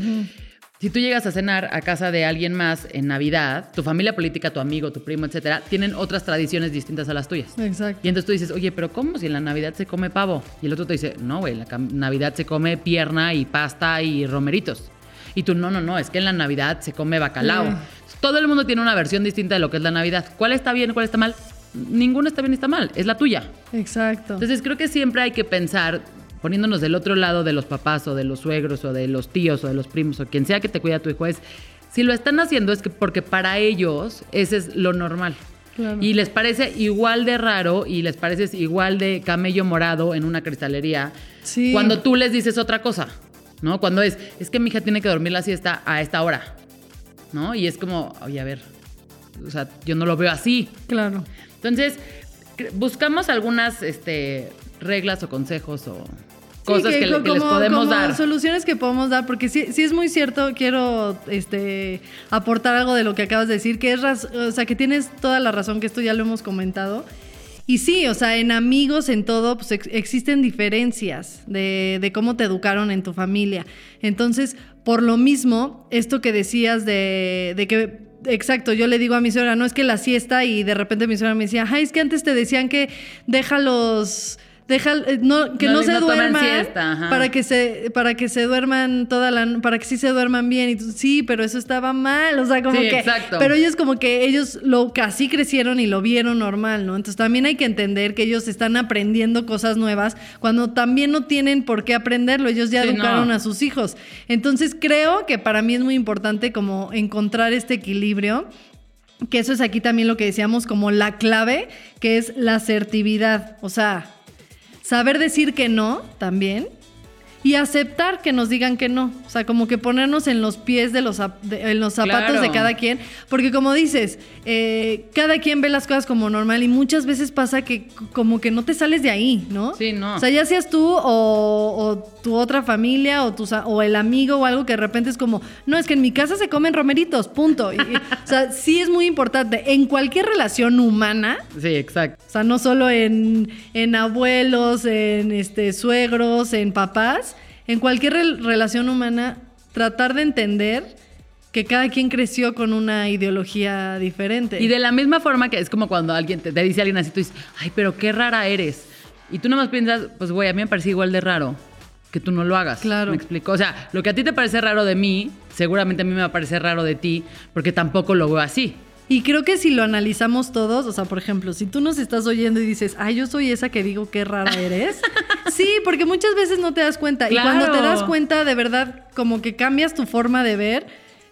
si 0.81 0.91
tú 0.91 1.01
llegas 1.01 1.27
a 1.27 1.33
cenar 1.33 1.69
a 1.73 1.81
casa 1.81 2.13
de 2.13 2.25
alguien 2.25 2.55
más 2.55 2.87
en 2.93 3.09
Navidad, 3.09 3.73
tu 3.75 3.83
familia 3.83 4.15
política, 4.15 4.51
tu 4.51 4.61
amigo, 4.61 4.93
tu 4.93 5.03
primo, 5.03 5.27
etcétera, 5.27 5.63
tienen 5.69 5.97
otras 5.97 6.25
tradiciones 6.25 6.71
distintas 6.71 7.09
a 7.09 7.15
las 7.15 7.27
tuyas. 7.27 7.59
Exacto. 7.59 7.99
Y 8.05 8.09
entonces 8.09 8.27
tú 8.27 8.31
dices, 8.31 8.53
oye, 8.53 8.71
pero 8.71 8.93
¿cómo 8.93 9.19
si 9.19 9.27
en 9.27 9.33
la 9.33 9.41
Navidad 9.41 9.75
se 9.75 9.87
come 9.87 10.11
pavo? 10.11 10.45
Y 10.63 10.67
el 10.67 10.75
otro 10.75 10.87
te 10.87 10.93
dice, 10.93 11.17
no, 11.21 11.41
güey, 11.41 11.55
en 11.55 11.59
la 11.59 11.79
Navidad 11.79 12.35
se 12.35 12.45
come 12.45 12.77
pierna 12.77 13.35
y 13.35 13.45
pasta 13.45 14.01
y 14.01 14.27
romeritos. 14.27 14.93
Y 15.35 15.43
tú, 15.43 15.57
no, 15.57 15.73
no, 15.73 15.81
no, 15.81 15.99
es 15.99 16.11
que 16.11 16.19
en 16.19 16.25
la 16.27 16.33
Navidad 16.33 16.81
se 16.81 16.93
come 16.93 17.19
bacalao. 17.19 17.73
Mm. 17.73 17.79
Todo 18.21 18.39
el 18.39 18.49
mundo 18.49 18.67
tiene 18.67 18.83
una 18.83 18.95
versión 18.95 19.23
distinta 19.25 19.55
de 19.55 19.61
lo 19.61 19.71
que 19.71 19.77
es 19.77 19.83
la 19.83 19.91
Navidad. 19.91 20.27
¿Cuál 20.37 20.53
está 20.53 20.73
bien, 20.73 20.93
cuál 20.93 21.05
está 21.05 21.19
mal? 21.19 21.35
Ninguna 21.75 22.29
está 22.29 22.43
bien 22.43 22.55
está 22.55 22.67
mal, 22.69 22.91
es 22.95 23.07
la 23.07 23.17
tuya. 23.17 23.45
Exacto. 23.73 24.35
Entonces 24.35 24.63
creo 24.63 24.77
que 24.77 24.89
siempre 24.89 25.23
hay 25.23 25.31
que 25.33 25.45
pensar, 25.45 26.01
poniéndonos 26.43 26.81
del 26.81 26.95
otro 26.95 27.15
lado 27.15 27.45
de 27.45 27.53
los 27.53 27.65
papás 27.67 28.09
o 28.09 28.15
de 28.15 28.25
los 28.25 28.41
suegros 28.41 28.85
o 28.85 28.93
de 28.93 29.07
los 29.07 29.29
tíos 29.29 29.63
o 29.65 29.69
de 29.69 29.75
los 29.75 29.87
primos 29.87 30.19
o 30.21 30.27
quien 30.27 30.47
sea 30.47 30.61
que 30.61 30.69
te 30.69 30.81
cuida 30.81 30.97
a 30.97 30.99
tu 31.01 31.11
hijo, 31.11 31.27
es 31.27 31.37
si 31.93 32.03
lo 32.03 32.13
están 32.13 32.41
haciendo 32.41 32.73
es 32.73 32.83
que 32.83 32.91
porque 32.91 33.23
para 33.23 33.59
ellos 33.59 34.23
ese 34.33 34.57
es 34.57 34.75
lo 34.77 34.93
normal. 34.93 35.35
Claro. 35.77 35.99
Y 36.01 36.15
les 36.15 36.29
parece 36.29 36.73
igual 36.77 37.25
de 37.25 37.39
raro 37.39 37.87
y 37.87 38.03
les 38.03 38.17
parece 38.17 38.57
igual 38.57 38.99
de 38.99 39.23
camello 39.25 39.65
morado 39.65 40.15
en 40.15 40.25
una 40.25 40.43
cristalería 40.43 41.13
Sí. 41.45 41.71
cuando 41.73 42.01
tú 42.01 42.17
les 42.17 42.33
dices 42.33 42.59
otra 42.59 42.83
cosa, 42.83 43.07
¿no? 43.63 43.79
Cuando 43.79 44.03
es, 44.03 44.19
es 44.41 44.51
que 44.51 44.59
mi 44.59 44.71
hija 44.71 44.81
tiene 44.81 45.01
que 45.01 45.09
dormir 45.09 45.33
la 45.33 45.41
siesta 45.43 45.83
a 45.87 46.03
esta 46.03 46.21
hora, 46.23 46.57
¿no? 47.33 47.55
Y 47.55 47.67
es 47.67 47.79
como, 47.79 48.15
oye, 48.23 48.41
a 48.41 48.45
ver, 48.45 48.61
o 49.47 49.51
sea, 49.51 49.69
yo 49.85 49.95
no 49.95 50.07
lo 50.07 50.17
veo 50.17 50.31
así. 50.31 50.69
Claro. 50.87 51.25
Entonces, 51.57 51.95
buscamos 52.75 53.29
algunas 53.29 53.83
este, 53.83 54.49
reglas 54.81 55.23
o 55.23 55.29
consejos 55.29 55.87
o 55.89 56.05
cosas 56.65 56.93
Sí, 56.93 57.01
que, 57.01 57.07
les 57.07 57.21
podemos 57.21 57.79
como 57.87 57.91
dar. 57.91 58.17
Soluciones 58.17 58.65
que 58.65 58.77
podemos 58.77 59.11
dar, 59.11 59.27
porque 59.27 59.49
sí, 59.49 59.69
sí 59.73 59.83
es 59.83 59.93
muy 59.93 60.09
cierto, 60.09 60.51
quiero 60.55 61.19
este, 61.29 62.01
aportar 62.31 62.77
algo 62.77 62.95
de 62.95 63.05
lo 63.05 63.15
que 63.15 63.23
acabas 63.23 63.49
de 63.49 63.55
decir, 63.55 63.79
que 63.79 63.93
es, 63.93 64.03
o 64.05 64.53
sea, 64.53 64.67
que 64.67 64.77
tienes 64.77 65.09
toda 65.21 65.41
la 65.41 65.51
razón, 65.51 65.81
que 65.81 65.87
esto 65.87 66.01
ya 66.01 66.13
lo 66.15 66.23
hemos 66.25 66.43
comentado. 66.43 67.05
Y 67.67 67.79
sí, 67.79 68.07
o 68.07 68.15
sea, 68.15 68.37
en 68.39 68.51
amigos, 68.51 69.11
en 69.11 69.25
todo, 69.25 69.57
pues 69.59 69.73
ex- 69.73 69.89
existen 69.93 70.41
diferencias 70.41 71.43
de, 71.47 71.99
de 72.01 72.13
cómo 72.13 72.35
te 72.35 72.45
educaron 72.45 72.91
en 72.91 73.03
tu 73.03 73.13
familia. 73.13 73.67
Entonces, 74.01 74.57
por 74.89 75.03
lo 75.03 75.19
mismo, 75.19 75.87
esto 75.91 76.23
que 76.23 76.33
decías 76.33 76.87
de, 76.87 77.53
de 77.55 77.69
que 77.69 78.09
Exacto, 78.25 78.73
yo 78.73 78.87
le 78.87 78.99
digo 78.99 79.17
a 79.17 79.21
mi 79.21 79.31
suegra, 79.31 79.55
no 79.55 79.67
es 79.67 79.75
que 79.75 79.85
la 79.85 79.99
siesta 79.99 80.47
y 80.47 80.63
de 80.63 80.73
repente 80.73 81.07
mi 81.07 81.19
suegra 81.19 81.35
me 81.35 81.45
decía, 81.45 81.67
ay, 81.71 81.83
es 81.83 81.93
que 81.93 82.01
antes 82.01 82.23
te 82.23 82.33
decían 82.33 82.71
que 82.71 82.89
déjalos, 83.27 84.39
deja, 84.69 84.93
eh, 85.07 85.19
no, 85.21 85.57
que 85.59 85.67
No, 85.69 85.83
se 85.83 85.95
duerman 85.95 86.41
siesta, 86.45 87.09
para 87.11 87.31
que 87.31 87.43
se, 87.43 87.91
para 87.93 88.15
que 88.15 88.29
se 88.29 88.43
duerman 88.43 89.09
toda 89.09 89.31
la, 89.31 89.61
para 89.61 89.79
que 89.79 89.85
sí 89.87 89.97
se 89.97 90.09
duerman 90.11 90.49
bien. 90.49 90.69
Y 90.69 90.77
tú, 90.77 90.93
sí, 90.93 91.23
pero 91.23 91.43
eso 91.43 91.59
estaba 91.59 91.93
mal, 91.93 92.39
o 92.39 92.47
sea, 92.47 92.63
como 92.63 92.79
Sí, 92.81 92.89
que, 92.91 92.99
exacto. 92.99 93.39
pero 93.39 93.55
ellos 93.55 93.75
como 93.77 93.99
que 93.99 94.25
ellos 94.25 94.59
lo 94.63 94.93
casi 94.93 95.29
crecieron 95.29 95.81
y 95.81 95.87
lo 95.87 96.03
vieron 96.03 96.39
normal, 96.39 96.87
¿no? 96.87 96.95
Entonces 96.97 97.17
también 97.17 97.47
hay 97.47 97.55
que 97.57 97.65
entender 97.65 98.15
que 98.15 98.23
ellos 98.25 98.47
están 98.47 98.77
aprendiendo 98.77 99.47
cosas 99.47 99.77
nuevas 99.77 100.17
cuando 100.39 100.71
también 100.71 101.11
no 101.11 101.25
tienen 101.25 101.65
por 101.65 101.85
qué 101.85 101.95
aprenderlo, 101.95 102.49
ellos 102.49 102.71
ya 102.71 102.83
Sí, 102.83 102.91
educaron 102.91 103.29
no. 103.29 103.35
a 103.35 103.41
sus 103.41 103.63
hijos. 103.63 103.97
Entonces 104.29 104.77
creo 104.79 105.25
que 105.27 105.39
para 105.39 105.63
mí 105.63 105.75
es 105.75 105.81
muy 105.81 105.95
importante 105.95 106.53
como 106.53 106.91
encontrar 106.93 107.53
este 107.53 107.75
equilibrio 107.75 108.47
que 109.31 109.41
eso 109.41 109.53
es 109.53 109.61
aquí 109.61 109.81
también 109.81 110.07
lo 110.07 110.17
que 110.17 110.27
decíamos 110.27 110.65
como 110.67 110.93
la 110.93 111.19
clave, 111.19 111.69
que 111.99 112.19
es 112.19 112.35
la 112.37 112.55
asertividad. 112.55 113.57
O 113.63 113.69
sea, 113.69 114.07
saber 114.89 115.19
decir 115.19 115.53
que 115.53 115.69
no 115.69 116.01
también 116.17 116.67
y 117.45 117.55
aceptar 117.55 118.21
que 118.21 118.33
nos 118.33 118.49
digan 118.49 118.77
que 118.77 118.89
no. 118.89 119.13
O 119.27 119.31
sea, 119.31 119.45
como 119.47 119.69
que 119.69 119.79
ponernos 119.79 120.27
en 120.27 120.41
los 120.43 120.57
pies 120.57 120.93
de 120.93 121.01
los, 121.03 121.19
de- 121.43 121.71
en 121.71 121.81
los 121.81 121.95
zapatos 121.95 122.31
Claro. 122.31 122.41
de 122.43 122.51
cada 122.51 122.75
quien. 122.75 122.99
Porque 123.29 123.53
como 123.53 123.73
dices, 123.75 124.19
eh, 124.45 125.07
cada 125.15 125.39
quien 125.39 125.61
ve 125.61 125.69
las 125.69 125.87
cosas 125.87 126.05
como 126.07 126.31
normal 126.31 126.63
y 126.63 126.69
muchas 126.69 127.07
veces 127.07 127.31
pasa 127.31 127.63
que 127.63 127.89
como 128.13 128.41
que 128.41 128.51
no 128.51 128.65
te 128.65 128.75
sales 128.75 129.03
de 129.03 129.11
ahí, 129.11 129.47
¿no? 129.51 129.75
Sí, 129.75 129.93
no. 129.93 130.17
O 130.17 130.19
sea, 130.19 130.31
ya 130.31 130.45
seas 130.45 130.69
tú 130.69 130.85
o, 130.85 131.01
o 131.03 131.97
tu 132.23 132.35
otra 132.35 132.63
familia 132.63 133.25
o, 133.25 133.35
tus 133.35 133.53
o 133.53 133.83
el 133.83 133.95
amigo 133.97 134.37
o 134.37 134.45
algo 134.45 134.67
que 134.67 134.73
de 134.73 134.79
repente 134.79 135.11
es 135.11 135.17
como, 135.19 135.41
no, 135.67 135.79
es 135.79 135.87
que 135.87 135.95
en 135.95 136.01
mi 136.01 136.11
casa 136.13 136.37
se 136.37 136.49
comen 136.49 136.75
romeritos, 136.75 137.29
punto. 137.29 137.73
Y- 137.73 137.77
y, 137.77 137.97
o 137.97 138.27
sea, 138.27 138.51
sí 138.53 138.81
es 138.81 138.89
muy 138.91 139.07
importante. 139.07 139.73
En 139.73 139.87
cualquier 139.87 140.27
relación 140.27 140.81
humana, 140.81 141.39
Sí, 141.61 141.69
exacto. 141.77 142.23
o 142.27 142.31
sea, 142.31 142.43
no 142.43 142.59
solo 142.59 142.91
en, 142.91 143.49
en 143.75 143.95
abuelos, 143.95 144.85
en 144.85 145.33
este, 145.33 145.73
suegros, 145.73 146.53
en 146.53 146.73
papás, 146.73 147.37
en 147.69 147.79
cualquier 147.79 148.15
rel- 148.15 148.43
relación 148.45 148.89
humana, 148.89 149.37
tratar 149.73 150.15
de 150.15 150.23
entender 150.23 150.97
que 151.53 151.65
cada 151.65 151.89
quien 151.89 152.09
creció 152.09 152.55
con 152.55 152.73
una 152.73 153.09
ideología 153.09 153.99
diferente. 153.99 154.61
Y 154.61 154.67
de 154.69 154.79
la 154.79 154.91
misma 154.93 155.21
forma 155.21 155.49
que 155.49 155.59
es 155.59 155.71
como 155.71 155.87
cuando 155.89 156.13
alguien 156.15 156.41
te, 156.41 156.53
te 156.53 156.63
dice 156.63 156.81
a 156.81 156.83
alguien 156.83 156.99
así, 156.99 157.11
tú 157.11 157.21
dices, 157.21 157.35
ay, 157.59 157.71
pero 157.75 157.97
qué 157.97 158.13
rara 158.13 158.47
eres. 158.47 158.87
Y 159.31 159.39
tú 159.39 159.49
nomás 159.49 159.69
piensas, 159.69 160.09
pues 160.19 160.31
güey, 160.33 160.49
a 160.49 160.53
mí 160.53 160.63
me 160.63 160.67
parece 160.67 160.91
igual 160.91 161.13
de 161.13 161.21
raro 161.21 161.55
que 162.11 162.21
tú 162.21 162.31
no 162.33 162.43
lo 162.45 162.57
hagas. 162.57 162.81
Claro. 162.81 163.11
Me 163.11 163.17
explico. 163.17 163.53
O 163.53 163.57
sea, 163.59 163.89
lo 163.93 164.03
que 164.03 164.11
a 164.11 164.15
ti 164.15 164.25
te 164.25 164.33
parece 164.33 164.61
raro 164.61 164.85
de 164.85 164.95
mí, 164.95 165.31
seguramente 165.55 166.03
a 166.03 166.05
mí 166.05 166.13
me 166.13 166.21
va 166.21 166.27
a 166.27 166.33
parecer 166.33 166.63
raro 166.63 166.83
de 166.83 166.95
ti, 166.95 167.25
porque 167.53 167.73
tampoco 167.73 168.15
lo 168.15 168.27
veo 168.29 168.39
así. 168.39 168.75
Y 169.09 169.23
creo 169.23 169.43
que 169.43 169.57
si 169.57 169.71
lo 169.71 169.83
analizamos 169.83 170.53
todos, 170.53 170.85
o 170.85 170.93
sea, 170.93 171.07
por 171.07 171.17
ejemplo, 171.17 171.55
si 171.55 171.65
tú 171.65 171.81
nos 171.81 171.99
estás 171.99 172.27
oyendo 172.27 172.61
y 172.61 172.67
dices, 172.67 172.95
ay, 172.99 173.15
yo 173.15 173.27
soy 173.27 173.51
esa 173.51 173.71
que 173.71 173.83
digo 173.83 174.11
qué 174.11 174.25
rara 174.25 174.53
eres. 174.61 175.01
sí, 175.51 175.67
porque 175.83 176.05
muchas 176.05 176.35
veces 176.35 176.59
no 176.59 176.75
te 176.75 176.83
das 176.83 176.99
cuenta. 176.99 177.31
Y 177.31 177.35
cuando 177.35 177.71
te 177.71 177.81
das 177.81 178.03
cuenta, 178.03 178.45
de 178.45 178.55
verdad, 178.55 179.07
como 179.15 179.41
que 179.41 179.57
cambias 179.57 179.95
tu 179.95 180.05
forma 180.05 180.45
de 180.45 180.57
ver. 180.57 180.87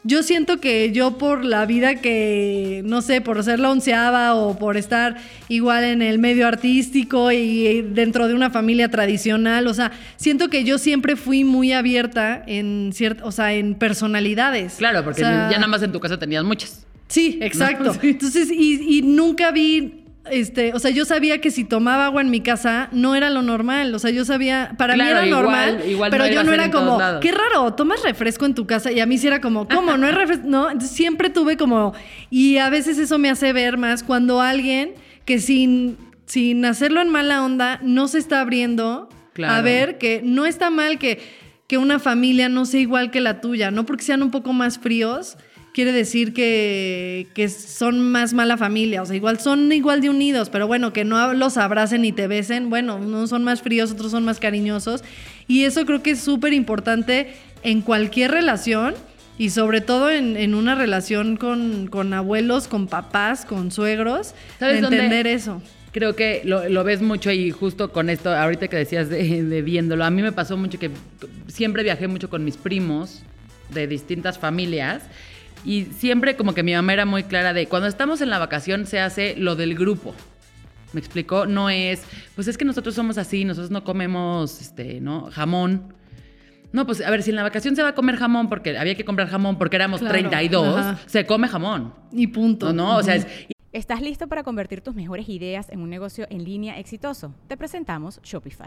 Yo 0.05 0.23
siento 0.23 0.61
que 0.61 0.93
yo 0.93 1.19
por 1.19 1.45
la 1.45 1.67
vida 1.67 1.97
que, 1.97 2.81
no 2.85 3.03
sé, 3.03 3.21
por 3.21 3.43
ser 3.43 3.59
la 3.59 3.73
onceava 3.73 4.35
o 4.35 4.57
por 4.57 4.77
estar 4.77 5.17
igual 5.49 5.83
en 5.83 6.01
el 6.01 6.21
medio 6.21 6.47
artístico 6.47 7.33
y 7.33 7.83
dentro 7.83 8.29
de 8.29 8.35
una 8.35 8.51
familia 8.51 8.89
tradicional, 8.89 9.67
o 9.67 9.75
sea, 9.75 9.91
siento 10.15 10.49
que 10.49 10.63
yo 10.63 10.79
siempre 10.79 11.17
fui 11.17 11.43
muy 11.43 11.73
abierta 11.73 12.41
en 12.47 12.93
cierto, 12.95 13.27
o 13.27 13.33
sea, 13.33 13.53
en 13.55 13.75
personalidades. 13.75 14.75
Claro, 14.75 15.03
porque 15.03 15.23
O 15.23 15.27
sea, 15.27 15.51
ya 15.51 15.57
nada 15.57 15.67
más 15.67 15.83
en 15.83 15.91
tu 15.91 15.99
casa 15.99 16.17
tenías 16.21 16.45
muchas. 16.45 16.87
Sí, 17.09 17.39
exacto. 17.43 17.95
Sí. 18.01 18.11
Entonces, 18.11 18.51
y, 18.51 18.99
y 18.99 19.03
nunca 19.03 19.51
vi, 19.53 20.05
este, 20.31 20.73
o 20.75 20.79
sea, 20.79 20.91
yo 20.91 21.05
sabía 21.05 21.41
que 21.41 21.51
si 21.51 21.65
tomaba 21.65 22.07
agua 22.07 22.21
en 22.21 22.31
mi 22.31 22.41
casa 22.41 22.89
no 22.93 23.15
era 23.15 23.31
lo 23.31 23.43
normal. 23.43 23.95
O 23.95 23.99
sea, 23.99 24.11
yo 24.11 24.25
sabía, 24.25 24.75
para 24.77 24.95
Claro, 24.95 25.23
mí 25.23 25.29
era 25.29 25.37
normal, 25.37 25.83
igual 25.89 26.11
pero 26.11 26.25
no 26.27 26.31
yo 26.33 26.45
no 26.45 26.53
era 26.53 26.71
como, 26.71 26.99
qué 27.21 27.33
raro, 27.33 27.75
tomas 27.75 28.03
refresco 28.03 28.45
en 28.45 28.55
tu 28.55 28.67
casa. 28.67 28.91
Y 28.93 29.01
a 29.01 29.07
mí 29.07 29.19
sí 29.19 29.27
era 29.27 29.41
como, 29.41 29.69
¿cómo? 29.69 29.97
No 29.97 30.07
es 30.09 30.15
refresco. 30.17 30.47
No, 30.47 30.71
entonces 30.71 30.97
siempre 30.97 31.31
tuve 31.31 31.57
como, 31.57 31.95
y 32.31 32.59
a 32.59 32.71
veces 32.71 32.99
eso 32.99 33.19
me 33.19 33.31
hace 33.31 33.53
ver 33.53 33.79
más 33.79 34.03
cuando 34.03 34.41
alguien 34.41 34.95
que 35.25 35.39
sin, 35.41 35.97
sin 36.27 36.65
hacerlo 36.65 37.01
en 37.01 37.09
mala 37.11 37.45
onda 37.45 37.81
no 37.83 38.09
se 38.09 38.19
está 38.19 38.41
abriendo 38.41 39.09
a 39.47 39.61
ver 39.61 39.99
que 39.99 40.23
no 40.25 40.47
está 40.47 40.71
mal 40.71 40.99
que, 40.99 41.21
que 41.67 41.79
una 41.79 41.99
familia 41.99 42.49
no 42.49 42.65
sea 42.65 42.81
igual 42.81 43.11
que 43.11 43.21
la 43.21 43.41
tuya, 43.41 43.71
no 43.71 43.85
porque 43.85 44.03
sean 44.05 44.23
un 44.23 44.31
poco 44.31 44.53
más 44.53 44.79
fríos. 44.79 45.37
Quiere 45.77 45.93
decir 45.93 46.33
que, 46.33 47.27
que 47.35 47.51
son 47.51 48.01
más 48.01 48.33
mala 48.33 48.57
familia, 48.57 49.03
o 49.03 49.05
sea, 49.05 49.15
igual 49.15 49.39
son 49.41 49.71
igual 49.73 50.01
de 50.01 50.09
unidos, 50.09 50.49
pero 50.49 50.67
bueno, 50.67 50.95
que 50.95 51.05
no 51.05 51.35
los 51.35 51.59
abracen 51.59 52.03
y 52.07 52.13
te 52.13 52.27
besen, 52.29 52.71
bueno, 52.71 52.97
unos 52.97 53.29
son 53.29 53.45
más 53.45 53.61
fríos, 53.61 53.93
otros 53.93 54.11
son 54.11 54.25
más 54.25 54.41
cariñosos, 54.41 55.05
y 55.47 55.65
eso 55.65 55.85
creo 55.85 56.03
que 56.03 56.13
es 56.13 56.21
súper 56.21 56.55
importante 56.55 57.35
en 57.63 57.83
cualquier 57.83 58.31
relación, 58.31 58.95
y 59.37 59.51
sobre 59.51 59.83
todo 59.83 60.11
en, 60.11 60.39
en 60.39 60.55
una 60.55 60.77
relación 60.77 61.37
con, 61.37 61.89
con 61.89 62.15
abuelos, 62.15 62.69
con 62.69 62.87
papás, 62.87 63.45
con 63.45 63.71
suegros, 63.71 64.33
¿Sabes 64.59 64.81
dónde? 64.81 64.97
entender 64.97 65.27
eso. 65.27 65.61
Creo 65.93 66.17
que 66.17 66.41
lo, 66.47 66.71
lo 66.71 66.85
ves 66.85 67.03
mucho 67.03 67.31
y 67.31 67.51
justo 67.51 67.93
con 67.93 68.09
esto, 68.09 68.35
ahorita 68.35 68.69
que 68.69 68.79
decías 68.79 69.11
de, 69.11 69.43
de 69.43 69.61
viéndolo, 69.61 70.07
a 70.07 70.11
mí 70.11 70.23
me 70.23 70.33
pasó 70.33 70.57
mucho 70.57 70.79
que 70.79 70.91
siempre 71.49 71.83
viajé 71.83 72.09
mucho 72.09 72.31
con 72.31 72.47
mis 72.47 72.57
primos 72.57 73.25
de 73.75 73.87
distintas 73.87 74.39
familias 74.39 75.03
y 75.67 75.85
siempre 75.87 76.37
como 76.37 76.55
que 76.55 76.63
mi 76.63 76.73
mamá 76.75 76.93
era 76.93 77.05
muy 77.05 77.25
clara 77.25 77.53
de 77.53 77.67
cuando 77.67 77.89
estamos 77.89 78.21
en 78.21 78.31
la 78.31 78.39
vacación 78.39 78.87
se 78.87 79.01
hace 79.01 79.35
lo 79.37 79.57
del 79.57 79.75
grupo. 79.75 80.15
¿Me 80.93 81.01
explicó? 81.01 81.45
No 81.45 81.69
es, 81.69 82.03
pues 82.37 82.49
es 82.49 82.57
que 82.57 82.65
nosotros 82.65 82.95
somos 82.95 83.19
así, 83.19 83.45
nosotros 83.45 83.71
no 83.71 83.85
comemos, 83.85 84.61
este, 84.61 85.01
¿no? 85.01 85.29
Jamón. 85.33 85.93
No, 86.73 86.87
pues 86.87 87.01
a 87.01 87.11
ver, 87.11 87.23
si 87.23 87.31
en 87.31 87.37
la 87.37 87.43
vacación 87.43 87.75
se 87.77 87.83
va 87.83 87.91
a 87.91 87.95
comer 87.95 88.17
jamón 88.17 88.49
porque 88.49 88.79
había 88.79 88.95
que 88.95 89.05
comprar 89.05 89.29
jamón 89.29 89.59
porque 89.59 89.77
éramos 89.77 90.01
Claro, 90.01 90.15
32, 90.15 90.77
ajá. 90.77 90.99
se 91.07 91.27
come 91.27 91.49
jamón. 91.49 91.93
Y 92.13 92.29
punto. 92.29 92.73
No, 92.73 92.93
no, 92.93 92.97
o 92.99 93.03
sea, 93.03 93.17
es, 93.17 93.27
¿Estás 93.73 94.01
listo 94.01 94.27
para 94.27 94.43
convertir 94.43 94.81
tus 94.81 94.95
mejores 94.95 95.29
ideas 95.29 95.69
en 95.69 95.81
un 95.81 95.91
negocio 95.91 96.27
en 96.31 96.45
línea 96.45 96.79
exitoso? 96.79 97.35
Te 97.47 97.59
presentamos 97.59 98.21
Shopify. 98.23 98.67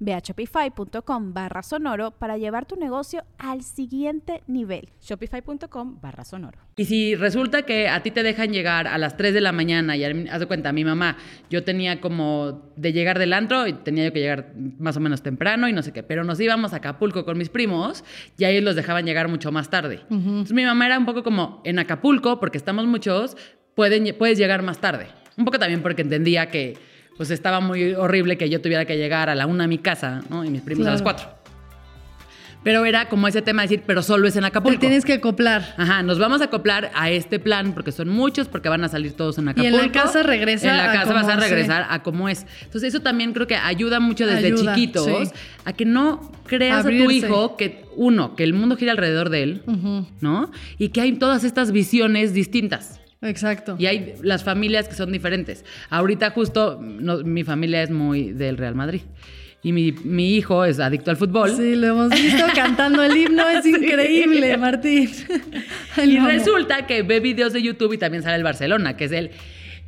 Ve 0.00 0.14
a 0.14 0.18
shopify.com 0.18 1.32
barra 1.32 1.62
sonoro 1.62 2.10
para 2.10 2.36
llevar 2.36 2.66
tu 2.66 2.76
negocio 2.76 3.24
al 3.38 3.62
siguiente 3.62 4.42
nivel. 4.46 4.90
Shopify.com 5.00 6.00
barra 6.00 6.24
sonoro. 6.24 6.58
Y 6.76 6.84
si 6.84 7.14
resulta 7.14 7.62
que 7.62 7.88
a 7.88 8.02
ti 8.02 8.10
te 8.10 8.22
dejan 8.22 8.52
llegar 8.52 8.86
a 8.86 8.98
las 8.98 9.16
3 9.16 9.32
de 9.32 9.40
la 9.40 9.52
mañana 9.52 9.96
y 9.96 10.04
haz 10.04 10.40
de 10.40 10.46
cuenta, 10.46 10.72
mi 10.72 10.84
mamá, 10.84 11.16
yo 11.48 11.64
tenía 11.64 12.00
como 12.00 12.72
de 12.76 12.92
llegar 12.92 13.18
del 13.18 13.32
antro 13.32 13.66
y 13.66 13.72
tenía 13.72 14.04
yo 14.04 14.12
que 14.12 14.20
llegar 14.20 14.52
más 14.78 14.96
o 14.96 15.00
menos 15.00 15.22
temprano 15.22 15.68
y 15.68 15.72
no 15.72 15.82
sé 15.82 15.92
qué, 15.92 16.02
pero 16.02 16.24
nos 16.24 16.40
íbamos 16.40 16.72
a 16.72 16.76
Acapulco 16.76 17.24
con 17.24 17.38
mis 17.38 17.48
primos 17.48 18.04
y 18.36 18.44
a 18.44 18.50
ellos 18.50 18.64
los 18.64 18.76
dejaban 18.76 19.06
llegar 19.06 19.28
mucho 19.28 19.52
más 19.52 19.70
tarde. 19.70 20.00
Entonces 20.10 20.52
mi 20.52 20.64
mamá 20.64 20.86
era 20.86 20.98
un 20.98 21.06
poco 21.06 21.22
como 21.22 21.62
en 21.64 21.78
Acapulco, 21.78 22.40
porque 22.40 22.58
estamos 22.58 22.86
muchos, 22.86 23.36
pueden, 23.74 24.14
puedes 24.18 24.38
llegar 24.38 24.62
más 24.62 24.78
tarde. 24.78 25.08
Un 25.36 25.44
poco 25.44 25.58
también 25.58 25.82
porque 25.82 26.02
entendía 26.02 26.50
que 26.50 26.74
pues 27.16 27.30
estaba 27.30 27.60
muy 27.60 27.94
horrible 27.94 28.36
que 28.36 28.48
yo 28.50 28.60
tuviera 28.60 28.84
que 28.84 28.96
llegar 28.96 29.28
a 29.30 29.34
la 29.34 29.46
una 29.46 29.64
a 29.64 29.66
mi 29.66 29.78
casa, 29.78 30.22
¿no? 30.30 30.44
Y 30.44 30.50
mis 30.50 30.62
primos 30.62 30.86
a 30.86 30.90
las 30.90 31.02
cuatro. 31.02 31.28
Pero 32.64 32.86
era 32.86 33.10
como 33.10 33.28
ese 33.28 33.42
tema 33.42 33.60
de 33.60 33.68
decir, 33.68 33.82
pero 33.86 34.02
solo 34.02 34.26
es 34.26 34.36
en 34.36 34.40
Te 34.40 34.46
Acapulco. 34.48 34.80
tienes 34.80 35.04
que 35.04 35.12
acoplar. 35.12 35.74
Ajá, 35.76 36.02
nos 36.02 36.18
vamos 36.18 36.40
a 36.40 36.44
acoplar 36.44 36.90
a 36.94 37.10
este 37.10 37.38
plan 37.38 37.74
porque 37.74 37.92
son 37.92 38.08
muchos, 38.08 38.48
porque 38.48 38.70
van 38.70 38.82
a 38.84 38.88
salir 38.88 39.12
todos 39.12 39.36
en 39.36 39.44
Y 39.44 39.50
Acapulco. 39.50 39.76
en 39.80 39.82
la 39.86 39.92
casa 39.92 40.22
regresa 40.22 40.70
En 40.70 40.76
la 40.78 40.90
casa 40.90 41.12
vas 41.12 41.28
a 41.28 41.32
como 41.34 41.40
regresar 41.42 41.86
a 41.90 42.02
como 42.02 42.28
es. 42.30 42.46
Entonces, 42.62 42.94
eso 42.94 43.00
también 43.02 43.34
creo 43.34 43.46
que 43.46 43.56
ayuda 43.56 44.00
mucho 44.00 44.26
desde 44.26 44.46
Ayuda, 44.46 44.74
chiquitos 44.74 45.04
sí. 45.04 45.34
a 45.66 45.74
que 45.74 45.84
no 45.84 46.32
creas 46.46 46.86
a 46.86 46.88
tu 46.88 47.10
hijo 47.10 47.58
que, 47.58 47.84
uno, 47.96 48.34
que 48.34 48.44
el 48.44 48.54
mundo 48.54 48.78
gira 48.78 48.92
alrededor 48.92 49.28
de 49.28 49.42
él, 49.42 49.62
¿no? 50.22 50.50
Y 50.78 50.88
que 50.88 51.02
hay 51.02 51.12
todas 51.12 51.44
estas 51.44 51.70
visiones 51.70 52.32
distintas. 52.32 52.98
Exacto. 53.24 53.76
Y 53.78 53.86
hay 53.86 54.14
las 54.22 54.44
familias 54.44 54.88
que 54.88 54.94
son 54.94 55.10
diferentes. 55.10 55.64
Ahorita 55.90 56.30
justo 56.30 56.78
no, 56.80 57.18
mi 57.18 57.42
familia 57.42 57.82
es 57.82 57.90
muy 57.90 58.32
del 58.32 58.56
Real 58.56 58.74
Madrid. 58.74 59.00
Y 59.62 59.72
mi, 59.72 59.92
mi 59.92 60.34
hijo 60.36 60.66
es 60.66 60.78
adicto 60.78 61.10
al 61.10 61.16
fútbol. 61.16 61.50
Sí, 61.56 61.74
lo 61.74 61.86
hemos 61.86 62.10
visto 62.10 62.44
cantando 62.54 63.02
el 63.02 63.16
himno, 63.16 63.48
es 63.48 63.64
increíble, 63.66 64.56
Martín. 64.58 65.10
Ay, 65.96 66.16
Y 66.16 66.18
resulta 66.18 66.86
que 66.86 67.02
ve 67.02 67.20
videos 67.20 67.54
de 67.54 67.62
YouTube 67.62 67.94
y 67.94 67.98
también 67.98 68.22
sale 68.22 68.36
el 68.36 68.42
Barcelona, 68.42 68.94
que 68.94 69.04
es 69.06 69.12
el, 69.12 69.30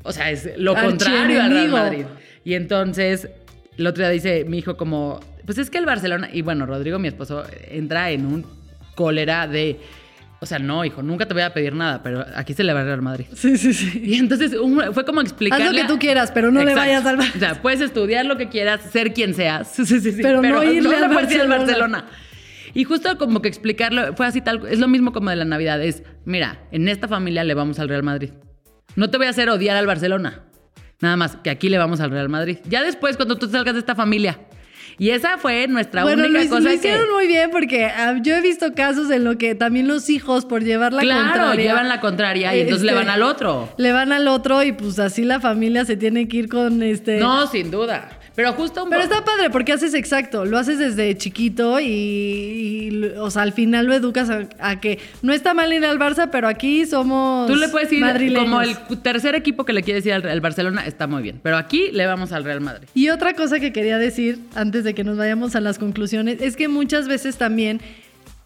o 0.02 0.12
sea, 0.12 0.30
es 0.30 0.50
lo 0.56 0.74
contrario 0.74 1.42
al 1.42 1.50
Real. 1.50 1.68
Madrid. 1.68 2.06
Y 2.42 2.54
entonces, 2.54 3.28
el 3.76 3.86
otro 3.86 4.02
día 4.02 4.10
dice 4.10 4.44
mi 4.46 4.58
hijo 4.58 4.78
como, 4.78 5.20
pues 5.44 5.58
es 5.58 5.68
que 5.68 5.76
el 5.76 5.84
Barcelona, 5.84 6.30
y 6.32 6.40
bueno, 6.40 6.64
Rodrigo, 6.64 6.98
mi 6.98 7.08
esposo, 7.08 7.44
entra 7.68 8.10
en 8.10 8.24
un 8.24 8.46
cólera 8.94 9.46
de, 9.46 9.78
o 10.40 10.46
sea, 10.46 10.58
no, 10.58 10.84
hijo, 10.84 11.02
nunca 11.02 11.26
te 11.26 11.34
voy 11.34 11.42
a 11.42 11.52
pedir 11.54 11.74
nada, 11.74 12.02
pero 12.02 12.24
aquí 12.34 12.52
se 12.54 12.62
le 12.64 12.72
va 12.72 12.80
al 12.80 12.86
Real 12.86 13.02
Madrid. 13.02 13.26
Sí, 13.34 13.56
sí, 13.56 13.72
sí. 13.72 14.00
Y 14.04 14.14
entonces 14.18 14.52
un- 14.54 14.92
fue 14.92 15.04
como 15.04 15.20
explicarle... 15.20 15.64
Haz 15.66 15.72
lo 15.72 15.80
que 15.82 15.88
tú 15.88 15.98
quieras, 15.98 16.30
pero 16.32 16.50
no 16.50 16.62
le 16.62 16.74
vayas 16.74 17.04
al 17.06 17.16
Bar- 17.16 17.30
O 17.34 17.38
sea, 17.38 17.62
puedes 17.62 17.80
estudiar 17.80 18.26
lo 18.26 18.36
que 18.36 18.48
quieras, 18.48 18.80
ser 18.90 19.12
quien 19.14 19.34
seas. 19.34 19.70
Sí, 19.72 19.86
sí, 19.86 20.00
sí, 20.00 20.12
sí, 20.12 20.20
Pero 20.22 20.42
no 20.42 20.62
irle 20.62 20.88
ir 20.90 21.04
al 21.04 21.14
Barcelona. 21.14 21.56
Barcelona. 21.58 22.04
Y 22.74 22.84
justo 22.84 23.16
como 23.16 23.40
que 23.40 23.48
explicarlo, 23.48 24.14
fue 24.14 24.26
así 24.26 24.42
tal, 24.42 24.66
es 24.68 24.78
lo 24.78 24.88
mismo 24.88 25.12
como 25.12 25.30
de 25.30 25.36
la 25.36 25.46
Navidad, 25.46 25.82
es, 25.82 26.02
mira, 26.26 26.60
en 26.72 26.88
esta 26.88 27.08
familia 27.08 27.42
le 27.42 27.54
vamos 27.54 27.78
al 27.78 27.88
Real 27.88 28.02
Madrid. 28.02 28.30
No 28.96 29.08
te 29.08 29.16
voy 29.16 29.26
a 29.26 29.30
hacer 29.30 29.48
odiar 29.48 29.76
al 29.76 29.86
Barcelona. 29.86 30.42
Nada 31.00 31.16
más 31.16 31.36
que 31.36 31.50
aquí 31.50 31.68
le 31.68 31.78
vamos 31.78 32.00
al 32.00 32.10
Real 32.10 32.28
Madrid. 32.28 32.58
Ya 32.68 32.82
después, 32.82 33.16
cuando 33.16 33.36
tú 33.36 33.48
salgas 33.48 33.74
de 33.74 33.80
esta 33.80 33.94
familia. 33.94 34.40
Y 34.98 35.10
esa 35.10 35.36
fue 35.36 35.66
nuestra 35.68 36.04
bueno, 36.04 36.24
única 36.24 36.42
hic- 36.42 36.48
cosa 36.48 36.60
lo 36.60 36.68
que... 36.70 36.76
hicieron 36.76 37.12
muy 37.12 37.26
bien 37.26 37.50
porque 37.50 37.84
ah, 37.84 38.14
yo 38.22 38.34
he 38.34 38.40
visto 38.40 38.72
casos 38.74 39.10
en 39.10 39.24
lo 39.24 39.36
que 39.36 39.54
también 39.54 39.88
los 39.88 40.08
hijos, 40.08 40.46
por 40.46 40.64
llevar 40.64 40.92
la 40.92 41.02
claro, 41.02 41.32
contraria... 41.32 41.70
llevan 41.70 41.88
la 41.88 42.00
contraria 42.00 42.56
y 42.56 42.60
entonces 42.60 42.84
le 42.84 42.92
este, 42.92 43.04
van 43.04 43.10
al 43.10 43.22
otro. 43.22 43.68
Le 43.76 43.92
van 43.92 44.12
al 44.12 44.26
otro 44.28 44.62
y 44.62 44.72
pues 44.72 44.98
así 44.98 45.24
la 45.24 45.38
familia 45.40 45.84
se 45.84 45.96
tiene 45.96 46.28
que 46.28 46.38
ir 46.38 46.48
con 46.48 46.82
este... 46.82 47.18
No, 47.18 47.46
sin 47.46 47.70
duda. 47.70 48.08
Pero 48.36 48.52
justo 48.52 48.84
un 48.84 48.90
Pero 48.90 49.02
está 49.02 49.24
padre 49.24 49.48
porque 49.50 49.72
haces 49.72 49.94
exacto, 49.94 50.44
lo 50.44 50.58
haces 50.58 50.78
desde 50.78 51.16
chiquito 51.16 51.80
y, 51.80 51.86
y, 51.86 53.04
o 53.18 53.30
sea, 53.30 53.42
al 53.42 53.52
final 53.52 53.86
lo 53.86 53.94
educas 53.94 54.28
a, 54.30 54.46
a 54.60 54.78
que 54.78 54.98
no 55.22 55.32
está 55.32 55.54
mal 55.54 55.72
ir 55.72 55.84
al 55.86 55.98
Barça, 55.98 56.28
pero 56.30 56.46
aquí 56.46 56.84
somos 56.84 57.48
Tú 57.48 57.56
le 57.56 57.68
puedes 57.68 57.90
ir 57.92 58.02
madrileños. 58.02 58.44
como 58.44 58.60
el 58.60 58.76
tercer 59.02 59.34
equipo 59.34 59.64
que 59.64 59.72
le 59.72 59.82
quieres 59.82 60.04
ir 60.04 60.12
al, 60.12 60.28
al 60.28 60.40
Barcelona, 60.42 60.86
está 60.86 61.06
muy 61.06 61.22
bien. 61.22 61.40
Pero 61.42 61.56
aquí 61.56 61.90
le 61.92 62.06
vamos 62.06 62.32
al 62.32 62.44
Real 62.44 62.60
Madrid. 62.60 62.86
Y 62.94 63.08
otra 63.08 63.32
cosa 63.34 63.58
que 63.58 63.72
quería 63.72 63.98
decir 63.98 64.38
antes 64.54 64.84
de 64.84 64.94
que 64.94 65.02
nos 65.02 65.16
vayamos 65.16 65.56
a 65.56 65.60
las 65.60 65.78
conclusiones 65.78 66.40
es 66.40 66.56
que 66.56 66.68
muchas 66.68 67.08
veces 67.08 67.36
también 67.38 67.80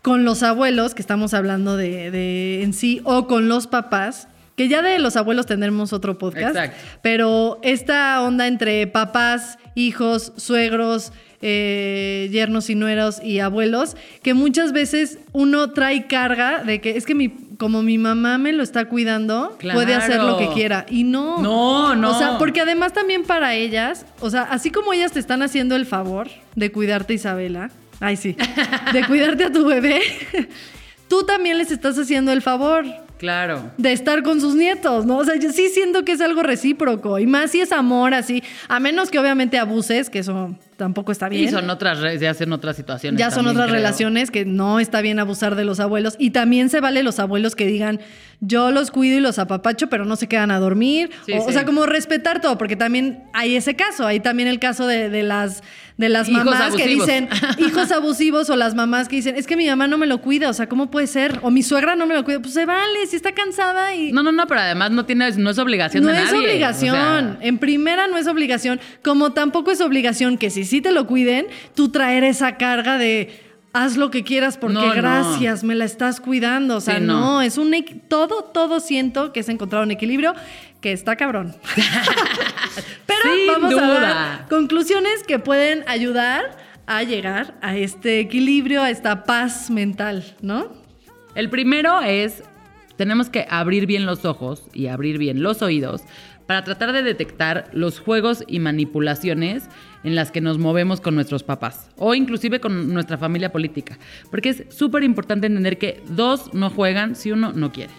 con 0.03 0.25
los 0.25 0.43
abuelos, 0.43 0.95
que 0.95 1.03
estamos 1.03 1.35
hablando 1.35 1.77
de, 1.77 2.11
de 2.11 2.63
en 2.63 2.73
sí, 2.73 3.01
o 3.05 3.27
con 3.27 3.49
los 3.49 3.67
papás, 3.67 4.29
que 4.61 4.69
ya 4.69 4.83
de 4.83 4.99
los 4.99 5.17
abuelos 5.17 5.47
tendremos 5.47 5.95
otro 5.95 6.19
podcast, 6.19 6.55
Exacto. 6.55 6.77
pero 7.01 7.59
esta 7.63 8.21
onda 8.21 8.47
entre 8.47 8.87
papás, 8.87 9.57
hijos, 9.75 10.35
suegros, 10.37 11.15
eh, 11.41 12.29
yernos 12.31 12.69
y 12.69 12.75
nueros 12.75 13.23
y 13.25 13.39
abuelos, 13.39 13.97
que 14.23 14.35
muchas 14.35 14.73
veces 14.73 15.19
uno 15.33 15.71
trae 15.71 16.07
carga 16.09 16.63
de 16.63 16.83
que 16.83 16.99
es 16.99 17.07
que 17.07 17.15
mi, 17.15 17.31
como 17.57 17.83
mi 17.83 17.97
mamá 17.97 18.37
me 18.37 18.53
lo 18.53 18.63
está 18.63 18.85
cuidando, 18.85 19.57
puede 19.63 19.95
hacer 19.95 20.23
lo 20.23 20.37
que 20.37 20.49
quiera. 20.49 20.85
Y 20.91 21.05
no. 21.05 21.41
No, 21.41 21.97
no. 21.97 22.11
O 22.11 22.19
sea, 22.19 22.37
porque 22.37 22.61
además 22.61 22.93
también 22.93 23.25
para 23.25 23.55
ellas, 23.55 24.05
o 24.21 24.29
sea, 24.29 24.43
así 24.43 24.71
como 24.71 24.93
ellas 24.93 25.13
te 25.13 25.21
están 25.21 25.41
haciendo 25.41 25.75
el 25.75 25.87
favor 25.87 26.29
de 26.55 26.71
cuidarte, 26.71 27.15
Isabela, 27.15 27.71
ay 27.99 28.19
sí, 28.19 28.37
de 28.93 29.07
cuidarte 29.07 29.45
a 29.45 29.53
tu 29.53 29.65
bebé, 29.65 30.03
tú 31.09 31.25
también 31.25 31.57
les 31.57 31.71
estás 31.71 31.99
haciendo 31.99 32.31
el 32.31 32.43
favor 32.43 32.85
Claro. 33.21 33.71
de 33.77 33.93
estar 33.93 34.23
con 34.23 34.41
sus 34.41 34.55
nietos, 34.55 35.05
¿no? 35.05 35.19
O 35.19 35.25
sea, 35.27 35.37
yo 35.37 35.53
sí 35.53 35.69
siento 35.69 36.07
que 36.07 36.13
es 36.13 36.23
algo 36.23 36.43
recíproco 36.43 37.19
y 37.19 37.27
más 37.27 37.51
si 37.51 37.61
es 37.61 37.71
amor 37.71 38.15
así, 38.15 38.43
a 38.67 38.81
menos 38.81 39.11
que 39.11 39.19
obviamente 39.19 39.59
abuses, 39.59 40.09
que 40.09 40.21
eso 40.21 40.57
tampoco 40.81 41.13
está 41.13 41.29
bien. 41.29 41.45
Y 41.45 41.49
son 41.49 41.69
otras, 41.69 41.99
ya 42.19 42.31
hacen 42.31 42.53
otras 42.55 42.75
situaciones. 42.75 43.19
Ya 43.21 43.31
son 43.31 43.47
otras 43.47 43.67
creo. 43.67 43.77
relaciones 43.77 44.31
que 44.31 44.47
no 44.47 44.81
está 44.81 45.03
bien 45.03 45.19
abusar 45.19 45.55
de 45.55 45.65
los 45.65 45.79
abuelos. 45.79 46.17
Y 46.19 46.31
también 46.31 46.71
se 46.71 46.81
vale 46.81 47.03
los 47.03 47.19
abuelos 47.19 47.55
que 47.55 47.67
digan, 47.67 48.01
yo 48.41 48.71
los 48.71 48.91
cuido 48.91 49.19
y 49.19 49.21
los 49.21 49.39
apapacho, 49.39 49.89
pero 49.91 50.07
no 50.07 50.17
se 50.17 50.27
quedan 50.27 50.51
a 50.51 50.59
dormir. 50.59 51.11
Sí, 51.27 51.35
o, 51.35 51.53
sea, 51.53 51.67
como 51.67 51.85
respetar 51.85 52.41
todo, 52.41 52.57
porque 52.57 52.77
también 52.77 53.25
hay 53.35 53.57
ese 53.57 53.77
caso. 53.77 54.07
Hay 54.07 54.21
también 54.21 54.49
el 54.49 54.59
caso 54.59 54.87
de, 54.87 55.11
de 55.11 55.23
las, 55.23 55.63
de 55.99 56.09
las 56.09 56.27
Hijos 56.31 56.47
mamás 56.47 56.75
que 56.75 56.87
dicen, 56.87 57.29
hijos 57.59 57.93
abusivos, 57.93 58.49
o 58.49 58.57
las 58.57 58.75
mamás 58.75 59.09
que 59.09 59.17
dicen, 59.17 59.37
es 59.37 59.47
que 59.47 59.57
mi 59.57 59.67
mamá 59.67 59.87
no 59.87 59.99
me 59.99 60.07
lo 60.07 60.23
cuida. 60.23 60.49
O 60.49 60.55
sea, 60.55 60.67
¿cómo 60.67 60.91
puede 60.91 61.07
ser? 61.07 61.39
O 61.43 61.51
mi 61.51 61.63
suegra 61.63 61.95
no 61.97 62.07
me 62.07 62.15
lo 62.15 62.25
cuida. 62.25 62.41
Pues 62.41 62.55
se 62.55 62.65
vale, 62.65 63.07
si 63.07 63.17
está 63.17 63.33
cansada 63.33 63.95
y... 63.95 64.11
No, 64.13 64.23
no, 64.23 64.33
no, 64.33 64.47
pero 64.47 64.61
además 64.61 64.91
no 64.93 65.05
tiene, 65.05 65.31
no 65.33 65.51
es 65.51 65.59
obligación 65.59 66.03
No 66.05 66.11
de 66.11 66.17
es 66.23 66.25
nadie. 66.33 66.41
obligación. 66.41 66.97
O 66.97 66.99
sea, 66.99 67.39
En 67.43 67.59
primera 67.59 68.07
no 68.07 68.17
es 68.17 68.27
obligación. 68.27 68.81
Como 69.05 69.35
tampoco 69.35 69.71
es 69.71 69.83
obligación 69.83 70.39
que 70.39 70.49
si 70.49 70.65
sí 70.71 70.81
te 70.81 70.93
lo 70.93 71.07
cuiden, 71.07 71.47
tú 71.75 71.91
traer 71.91 72.25
esa 72.25 72.57
carga 72.57 72.97
de 72.99 73.41
haz 73.73 73.97
lo 73.97 74.11
que 74.11 74.25
quieras 74.25 74.57
porque 74.57 74.75
No, 74.75 74.87
no. 74.87 74.95
gracias, 74.95 75.63
me 75.63 75.75
la 75.75 75.85
estás 75.85 76.21
cuidando. 76.21 76.77
O 76.77 76.81
sea, 76.81 76.97
Sí, 76.99 77.05
no. 77.05 77.21
no. 77.21 77.43
es 77.43 77.59
un 77.59 77.73
todo, 78.09 78.45
todo 78.45 78.81
siento 78.81 79.33
que 79.33 79.41
es 79.41 79.49
encontrar 79.49 79.83
un 79.83 79.91
equilibrio 79.91 80.35
que 80.81 80.93
está 80.93 81.17
cabrón. 81.17 81.55
Pero 83.07 83.35
Sin 83.37 83.47
vamos 83.47 83.75
a 83.75 84.01
dar 84.01 84.49
conclusiones 84.49 85.23
que 85.27 85.39
pueden 85.39 85.85
ayudar 85.89 86.57
a 86.87 87.03
llegar 87.03 87.55
a 87.63 87.77
este 87.77 88.19
equilibrio, 88.21 88.83
a 88.83 88.91
esta 88.91 89.25
paz 89.25 89.71
mental, 89.71 90.25
¿no? 90.41 90.73
El 91.35 91.49
primero 91.49 92.01
es, 92.01 92.43
tenemos 92.97 93.29
que 93.29 93.47
abrir 93.49 93.87
bien 93.87 94.07
los 94.07 94.25
ojos 94.25 94.65
y 94.73 94.89
abrir 94.89 95.19
bien 95.19 95.43
los 95.43 95.63
oídos 95.63 96.03
para 96.47 96.65
tratar 96.65 96.93
de 96.93 97.05
detectar 97.05 97.71
los 97.73 98.01
juegos 98.01 98.43
y 98.49 98.59
manipulaciones 98.59 99.69
en 100.05 100.15
las 100.15 100.31
que 100.31 100.41
nos 100.41 100.59
movemos 100.59 101.01
con 101.01 101.15
nuestros 101.15 101.43
papás 101.43 101.91
o 101.97 102.15
inclusive 102.15 102.61
con 102.61 102.93
nuestra 102.93 103.19
familia 103.19 103.53
política. 103.53 103.99
Porque 104.31 104.51
es 104.51 104.65
súper 104.71 105.03
importante 105.03 105.47
entender 105.47 105.79
que 105.79 106.03
dos 106.09 106.53
no 106.55 106.71
juegan 106.71 107.17
si 107.17 107.33
uno 107.33 107.53
no 107.53 107.73
quiere. 107.73 107.93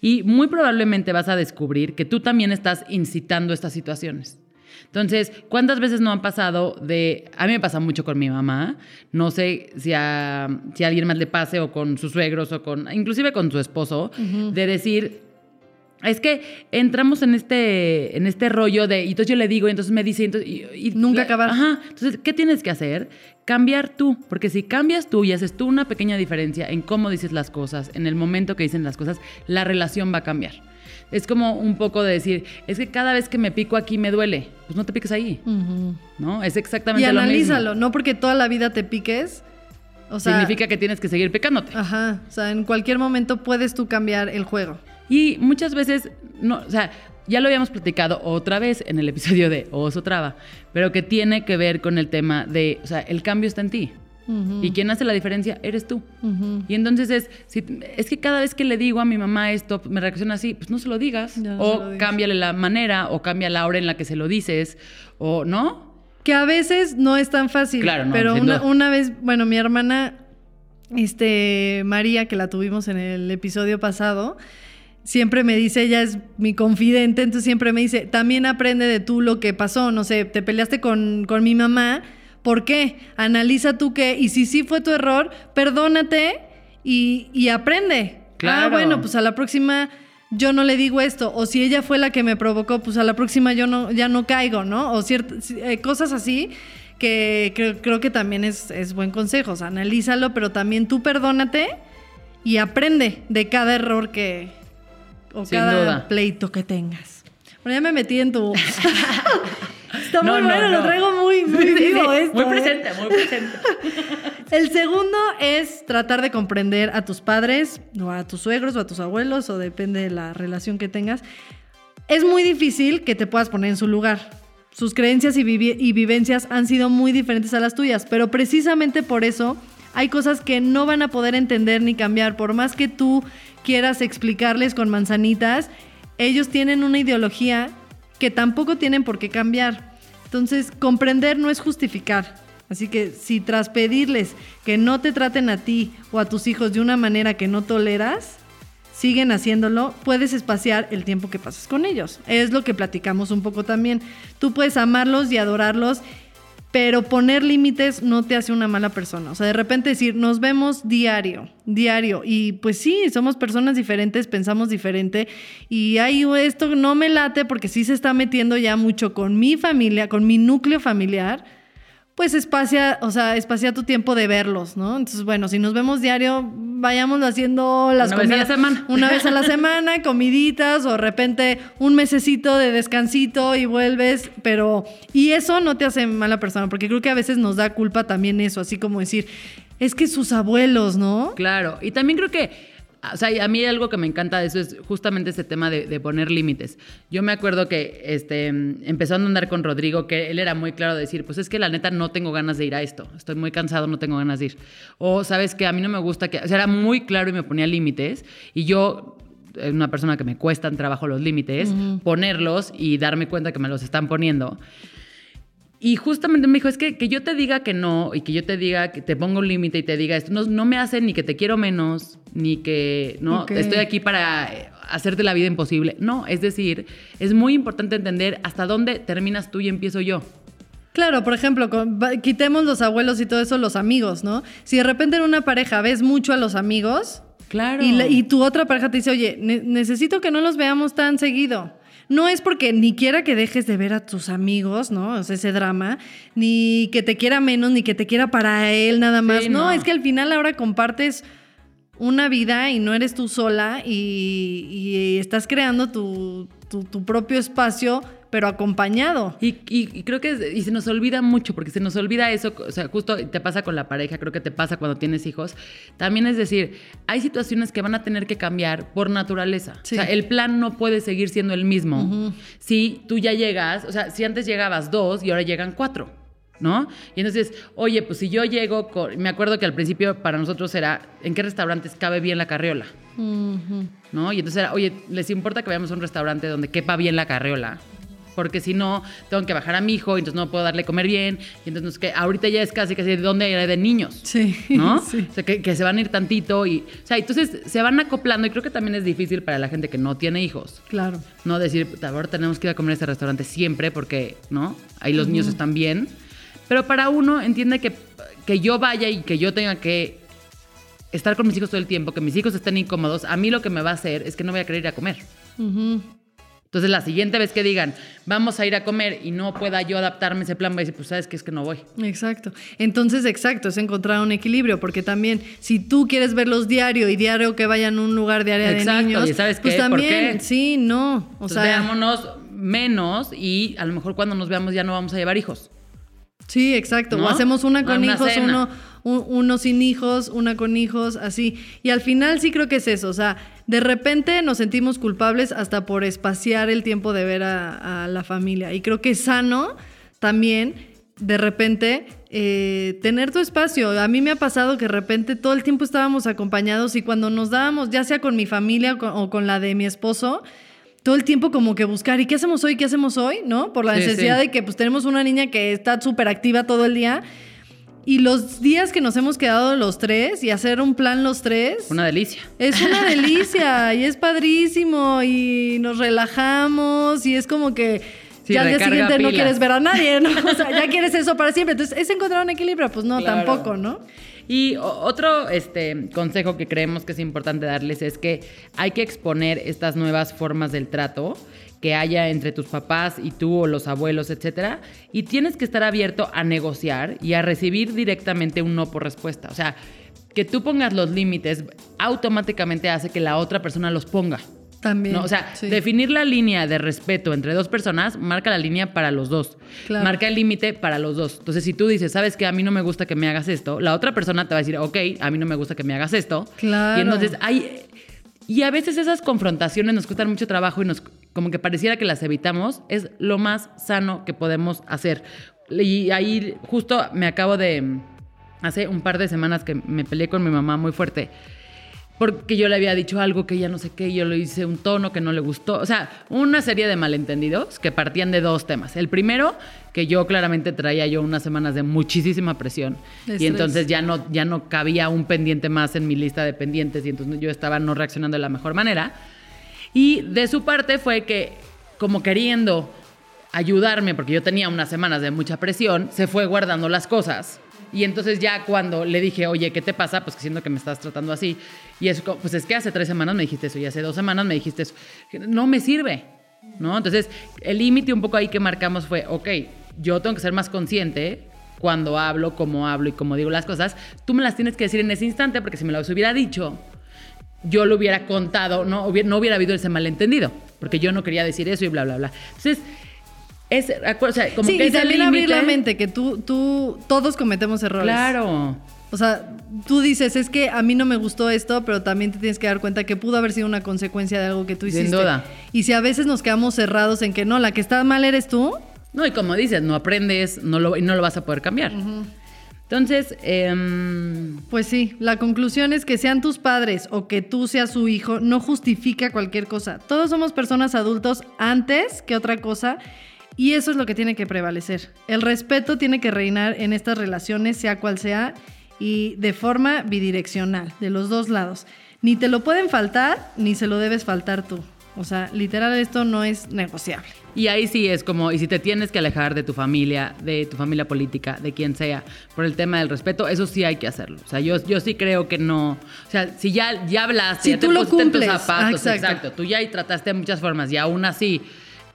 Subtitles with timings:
[0.00, 4.38] Y muy probablemente vas a descubrir que tú también estás incitando estas situaciones.
[4.84, 7.30] Entonces, ¿cuántas veces no han pasado de...
[7.36, 8.76] A mí me pasa mucho con mi mamá,
[9.12, 12.62] no sé si a, si a alguien más le pase o con sus suegros o
[12.62, 12.90] con...
[12.92, 15.22] inclusive con su esposo, de decir,
[16.02, 19.70] es que entramos en este, en este rollo de, y entonces yo le digo, y
[19.70, 21.50] entonces me dice, y entonces- y- y- Nunca acabar.
[21.50, 21.80] Ajá.
[21.88, 23.08] Entonces, ¿qué tienes que hacer?
[23.44, 27.32] Cambiar tú, porque si cambias tú y haces tú una pequeña diferencia en cómo dices
[27.32, 30.54] las cosas, en el momento que dicen las cosas, la relación va a cambiar.
[31.12, 34.10] Es como un poco de decir, es que cada vez que me pico aquí me
[34.10, 34.48] duele.
[34.66, 35.40] Pues no te piques ahí,
[36.18, 36.42] ¿no?
[36.42, 37.20] Es Y exactamente lo mismo.
[37.22, 39.44] analízalo, no porque toda la vida te piques.
[40.10, 41.72] O sea, Significa que tienes que seguir picándote.
[41.76, 44.78] Ajá, o sea, en cualquier momento puedes tú cambiar el juego.
[45.08, 46.90] Y muchas veces, no, o sea,
[47.26, 50.36] ya lo habíamos platicado otra vez en el episodio de Oso Traba,
[50.72, 53.70] pero que tiene que ver con el tema de, o sea, el cambio está en
[53.70, 53.92] ti.
[54.60, 56.02] Y quien hace la diferencia eres tú.
[56.66, 57.64] Y entonces es, si,
[57.96, 60.68] es que cada vez que le digo a mi mamá esto, me reacciona así, pues
[60.68, 61.38] no se lo digas.
[61.38, 64.26] No o lo cámbiale la manera, o cambia la hora en la que se lo
[64.26, 64.78] dices,
[65.18, 65.94] o no.
[66.24, 67.82] Que a veces no es tan fácil.
[67.82, 70.14] Claro, no, Pero una, una vez, bueno, mi hermana,
[70.96, 74.38] este, María, que la tuvimos en el episodio pasado,
[75.06, 79.20] siempre me dice, ella es mi confidente, entonces siempre me dice, también aprende de tú
[79.20, 82.02] lo que pasó, no sé, te peleaste con, con mi mamá,
[82.42, 82.96] ¿por qué?
[83.16, 86.40] Analiza tú qué, y si sí fue tu error, perdónate
[86.82, 88.16] y, y aprende.
[88.18, 88.70] Ah, Claro.
[88.70, 89.88] bueno, pues a la próxima
[90.32, 93.04] yo no le digo esto, o si ella fue la que me provocó, pues a
[93.04, 94.92] la próxima yo no, ya no caigo, ¿no?
[94.92, 96.50] O ciertas eh, cosas así
[96.98, 101.00] que creo, creo que también es, es buen consejo, o sea, analízalo, pero también tú
[101.02, 101.68] perdónate
[102.42, 104.48] y aprende de cada error que,
[105.34, 106.08] o Sin cada duda.
[106.08, 107.24] pleito que tengas.
[107.62, 108.52] Bueno, ya me metí en tu...
[110.04, 110.78] Está muy no, bueno, no.
[110.78, 112.34] lo traigo muy, muy Sí, vivo sí, esto.
[112.34, 112.48] Muy ¿eh?
[112.60, 113.58] presente, muy presente.
[114.50, 118.86] El segundo es tratar de comprender a tus padres, o a tus suegros, o a
[118.86, 121.22] tus abuelos, o depende de la relación que tengas.
[122.08, 124.30] Es muy difícil que te puedas poner en su lugar.
[124.70, 129.02] Sus creencias y, vivi- y vivencias han sido muy diferentes a las tuyas, pero precisamente
[129.02, 129.56] por eso
[129.94, 132.36] hay cosas que no van a poder entender ni cambiar.
[132.36, 133.24] Por más que tú
[133.66, 135.68] quieras explicarles con manzanitas,
[136.18, 137.68] ellos tienen una ideología
[138.20, 139.92] que tampoco tienen por qué cambiar.
[140.24, 142.36] Entonces, comprender no es justificar.
[142.68, 146.72] Así que si tras pedirles que no te traten a ti o a tus hijos
[146.72, 148.36] de una manera que no toleras,
[148.96, 152.20] siguen haciéndolo, puedes espaciar el tiempo que pasas con ellos.
[152.28, 154.00] Es lo que platicamos un poco también.
[154.38, 156.02] Tú puedes amarlos y adorarlos,
[156.72, 159.30] pero poner límites no te hace una mala persona.
[159.30, 162.22] O sea, de repente decir, nos vemos diario, diario.
[162.24, 165.28] Y pues sí, somos personas diferentes, pensamos diferente.
[165.68, 169.56] Y ahí esto no me late porque sí se está metiendo ya mucho con mi
[169.56, 171.44] familia, con mi núcleo familiar
[172.16, 174.96] pues espacia, o sea, espacia tu tiempo de verlos, ¿no?
[174.96, 178.84] Entonces, bueno, si nos vemos diario, vayamos haciendo las Una vez a la comidas- semana.
[178.88, 184.30] Una vez a la semana, comiditas, o de repente un mesecito de descansito y vuelves,
[184.42, 184.84] pero.
[185.12, 188.04] Y eso no te hace mala persona, porque creo que a veces nos da culpa
[188.04, 189.26] también eso, así como decir,
[189.78, 191.34] es que sus abuelos, ¿no?
[191.36, 192.50] Claro, y también creo que,
[193.12, 195.86] o sea, a mí algo que me encanta de eso es justamente este tema de,
[195.86, 196.78] de poner límites.
[197.10, 200.94] Yo me acuerdo que este, empezando a andar con Rodrigo, que él era muy claro
[200.94, 203.34] de decir, pues es que la neta no tengo ganas de ir a esto, estoy
[203.34, 204.58] muy cansado, no tengo ganas de ir.
[204.98, 207.32] O sabes que a mí no me gusta que, o sea, era muy claro y
[207.32, 209.16] me ponía límites, y yo
[209.56, 213.68] es una persona que me cuestan trabajo los límites, ponerlos y darme cuenta que me
[213.68, 214.58] los están poniendo.
[215.78, 218.44] Y justamente me dijo, es que que yo te diga que no y que yo
[218.44, 221.00] te diga que te pongo un límite y te diga esto, no, no me hace
[221.02, 223.50] ni que te quiero menos, ni que, no, Ok.
[223.52, 225.96] estoy aquí para eh, hacerte la vida imposible.
[226.00, 226.86] No, es decir,
[227.20, 230.22] es muy importante entender hasta dónde terminas tú y empiezo yo.
[230.92, 231.68] Claro, por ejemplo,
[232.22, 234.42] quitemos los abuelos y todo eso, los amigos, ¿no?
[234.64, 237.80] Si de repente en una pareja ves mucho a los amigos, Claro.
[237.84, 240.96] Y, la- y tu otra pareja te dice, oye, ne- necesito que no los veamos
[240.96, 241.72] tan seguido.
[242.08, 245.14] No es porque ni quiera que dejes de ver a tus amigos, ¿no?
[245.14, 245.98] O sea, ese drama,
[246.36, 249.42] ni que te quiera menos, ni que te quiera para él nada más.
[249.44, 249.70] Sí, no, no.
[249.72, 251.24] es que al final ahora compartes
[251.98, 257.38] una vida y no eres tú sola y, y estás creando tu, tu- tu propio
[257.38, 259.36] espacio, pero acompañado.
[259.40, 262.30] Y, y- y creo que es- y se nos olvida mucho, porque se nos olvida
[262.32, 265.26] eso, o sea, justo te pasa con la pareja, creo que te pasa cuando tienes
[265.26, 265.54] hijos.
[265.96, 269.74] También es decir, hay situaciones que van a tener que cambiar por naturaleza.
[269.82, 269.96] Sí.
[269.96, 273.92] O sea, el plan no puede seguir siendo el mismo si tú ya llegas, o
[273.92, 276.10] sea, si antes llegabas dos y ahora llegan cuatro.
[276.58, 276.88] ¿No?
[277.14, 280.74] Y entonces, oye, pues si yo llego, con- me acuerdo que al principio para nosotros
[280.74, 282.86] era, ¿en qué restaurantes cabe bien la carriola?
[284.12, 284.32] ¿No?
[284.32, 287.26] Y entonces era, oye, ¿les importa que vayamos a un restaurante donde quepa bien la
[287.26, 287.78] carriola?
[288.36, 291.08] Porque si no, tengo que bajar a mi hijo, y entonces no puedo darle comer
[291.08, 294.20] bien, y entonces que ahorita ya es casi casi de dónde hay de niños.
[294.22, 294.54] Sí.
[294.68, 295.02] ¿No?
[295.06, 295.26] Sí.
[295.30, 297.98] O sea, que, que se van a ir tantito y, o sea, entonces se van
[298.00, 300.82] acoplando y creo que también es difícil para la gente que no tiene hijos.
[300.88, 301.20] Claro.
[301.44, 304.76] No decir, "Puta, ahora tenemos que ir a comer a este restaurante siempre porque, ¿no?
[305.00, 306.08] Ahí los niños están bien.
[306.68, 307.92] Pero para uno entiende que,
[308.44, 310.18] que yo vaya y que yo tenga que
[311.12, 313.62] estar con mis hijos todo el tiempo, que mis hijos estén incómodos, a mí lo
[313.62, 315.16] que me va a hacer es que no voy a querer ir a comer.
[315.58, 316.02] Ujú.
[316.66, 317.94] Entonces la siguiente vez que digan,
[318.26, 320.82] vamos a ir a comer y no pueda yo adaptarme a ese plan, voy a
[320.82, 321.78] decir, pues sabes que es que no voy.
[322.02, 322.52] Exacto.
[322.78, 327.56] Entonces, exacto, es encontrar un equilibrio, porque también si tú quieres verlos diario y diario
[327.56, 329.80] que vayan a un lugar de área Exacto, de niños, ¿y sabes pues qué?
[329.80, 330.40] ¿Por también, qué?
[330.40, 334.82] sí, no, o Entonces sea, veámonos menos y a lo mejor cuando nos veamos ya
[334.84, 335.70] no vamos a llevar hijos.
[336.48, 337.26] sí, exacto, ¿No?
[337.26, 338.44] o hacemos una con Una hijos, cena.
[338.44, 338.68] uno,
[339.06, 341.54] un- uno sin hijos, una con hijos, así.
[341.84, 343.36] Y al final sí creo que es eso, o sea,
[343.68, 348.24] de repente nos sentimos culpables hasta por espaciar el tiempo de ver a, a la
[348.24, 348.72] familia.
[348.72, 349.76] Y creo que es sano
[350.18, 350.74] también
[351.20, 353.98] de repente eh, tener tu espacio.
[353.98, 357.30] A mí me ha pasado que de repente todo el tiempo estábamos acompañados y cuando
[357.30, 360.42] nos dábamos, ya sea con mi familia o con, o con la de mi esposo,
[361.02, 362.76] todo el tiempo como que buscar, ¿y qué hacemos hoy?
[362.76, 363.38] ¿Qué hacemos hoy?
[363.46, 363.72] ¿No?
[363.72, 364.46] Por la Sí, necesidad sí.
[364.46, 367.22] de que pues tenemos una niña que está súper activa todo el día.
[368.06, 371.88] Y los días que nos hemos quedado los tres y hacer un plan los tres.
[371.90, 372.40] Una delicia.
[372.58, 378.00] Es una delicia y es padrísimo y nos relajamos y es como que
[378.44, 380.30] Sí, ya al día siguiente no quieres ver a nadie, ¿no?
[380.50, 381.72] O sea, ya quieres eso para siempre.
[381.72, 382.88] Entonces, ¿es encontrar un equilibrio?
[382.90, 383.44] Pues no, Claro.
[383.44, 383.98] tampoco, ¿no?
[384.46, 388.44] Y otro este, consejo que creemos que es importante darles es que
[388.76, 391.36] hay que exponer estas nuevas formas del trato
[391.80, 394.80] que haya entre tus papás y tú o los abuelos, etcétera,
[395.12, 399.48] y tienes que estar abierto a negociar y a recibir directamente un no por respuesta.
[399.50, 399.76] O sea,
[400.34, 401.64] que tú pongas los límites
[401.98, 404.38] automáticamente hace que la otra persona los ponga.
[404.80, 405.14] También.
[405.14, 405.24] ¿no?
[405.24, 405.68] O sea, sí.
[405.68, 409.56] definir la línea de respeto entre dos personas marca la línea para los dos.
[409.86, 410.04] Claro.
[410.04, 411.36] Marca el límite para los dos.
[411.38, 413.80] Entonces, si tú dices, sabes que a mí no me gusta que me hagas esto,
[413.80, 415.94] la otra persona te va a decir, ok, a mí no me gusta que me
[415.94, 416.46] hagas esto.
[416.56, 416.98] Claro.
[416.98, 417.80] Y entonces hay.
[418.46, 421.02] Y a veces esas confrontaciones nos cuestan mucho trabajo y nos
[421.36, 422.80] como que pareciera que las evitamos.
[422.88, 425.22] Es lo más sano que podemos hacer.
[425.68, 427.98] Y ahí justo me acabo de.
[428.62, 431.28] Hace un par de semanas que me peleé con mi mamá muy fuerte
[432.18, 434.64] porque yo le había dicho algo que ella no sé qué, y yo le hice
[434.64, 435.78] un tono que no le gustó.
[435.78, 438.96] O sea, una serie de malentendidos que partían de dos temas.
[438.96, 439.54] El primero,
[439.92, 442.96] que yo claramente traía yo unas semanas de muchísima presión.
[443.26, 447.04] Y entonces ya no, ya no cabía un pendiente más en mi lista de pendientes,
[447.04, 449.12] y entonces yo estaba no reaccionando de la mejor manera.
[449.96, 451.54] Y de su parte fue que,
[451.96, 452.92] como queriendo
[453.50, 457.60] ayudarme, porque yo tenía unas semanas de mucha presión, se fue guardando las cosas.
[457.94, 460.22] Y entonces ya cuando le dije, oye, ¿qué te pasa?
[460.22, 461.56] Pues que siento que me estás tratando así.
[461.98, 464.44] Y es pues es que hace tres semanas me dijiste eso y hace dos semanas
[464.44, 464.92] me dijiste eso.
[465.48, 466.24] No me sirve,
[466.78, 466.94] ¿no?
[466.94, 467.30] Entonces
[467.62, 469.48] el límite un poco ahí que marcamos fue, ok,
[469.98, 473.96] yo tengo que ser más consciente cuando hablo, cómo hablo y cómo digo las cosas.
[474.26, 476.78] Tú me las tienes que decir en ese instante porque si me las hubiera dicho,
[477.68, 481.44] yo lo hubiera contado, no hubiera, no hubiera habido ese malentendido, porque yo no quería
[481.44, 482.32] decir eso y bla, bla, bla.
[482.56, 482.78] Entonces,
[483.70, 487.36] es, o sea, como sí, que y también abrir la mente, que tú, tú, todos
[487.36, 488.04] cometemos errores.
[488.04, 488.76] Claro.
[489.10, 489.50] O sea,
[489.86, 492.66] tú dices, es que a mí no me gustó esto, pero también te tienes que
[492.66, 495.16] dar cuenta que pudo haber sido una consecuencia de algo que tú Sin hiciste.
[495.16, 495.44] duda.
[495.72, 498.48] Y si a veces nos quedamos cerrados en que no, la que está mal eres
[498.48, 498.74] tú,
[499.12, 501.92] No, y como dices, no aprendes, no lo, y no lo vas a poder cambiar.
[502.88, 507.90] Entonces, em, pues sí, la conclusión es que sean tus padres o que tú seas
[507.90, 509.98] su hijo, no justifica cualquier cosa.
[509.98, 512.98] Todos somos personas adultos antes que otra cosa.
[513.56, 515.12] Y eso es lo que tiene que prevalecer.
[515.26, 518.54] El respeto tiene que reinar en estas relaciones, sea cual sea,
[519.00, 521.86] y de forma bidireccional, de los dos lados.
[522.22, 524.80] Ni te lo pueden faltar, ni se lo debes faltar tú.
[525.16, 527.26] O sea, literal, esto no es negociable.
[527.54, 530.66] y ahí sí es como, y si te tienes que alejar de tu familia, de
[530.66, 532.22] tu familia política, de quien sea,
[532.54, 534.38] por el tema del respeto, eso sí hay que hacerlo.
[534.44, 535.92] O sea, yo, yo sí creo que no.
[536.26, 538.60] O sea, si ya, ya hablaste, Si ya te tú lo pusiste en tus cumples.
[538.62, 539.14] zapatos, Ah, exacto.
[539.26, 539.52] exacto.
[539.52, 541.62] Tú ya y trataste de muchas formas, y aún así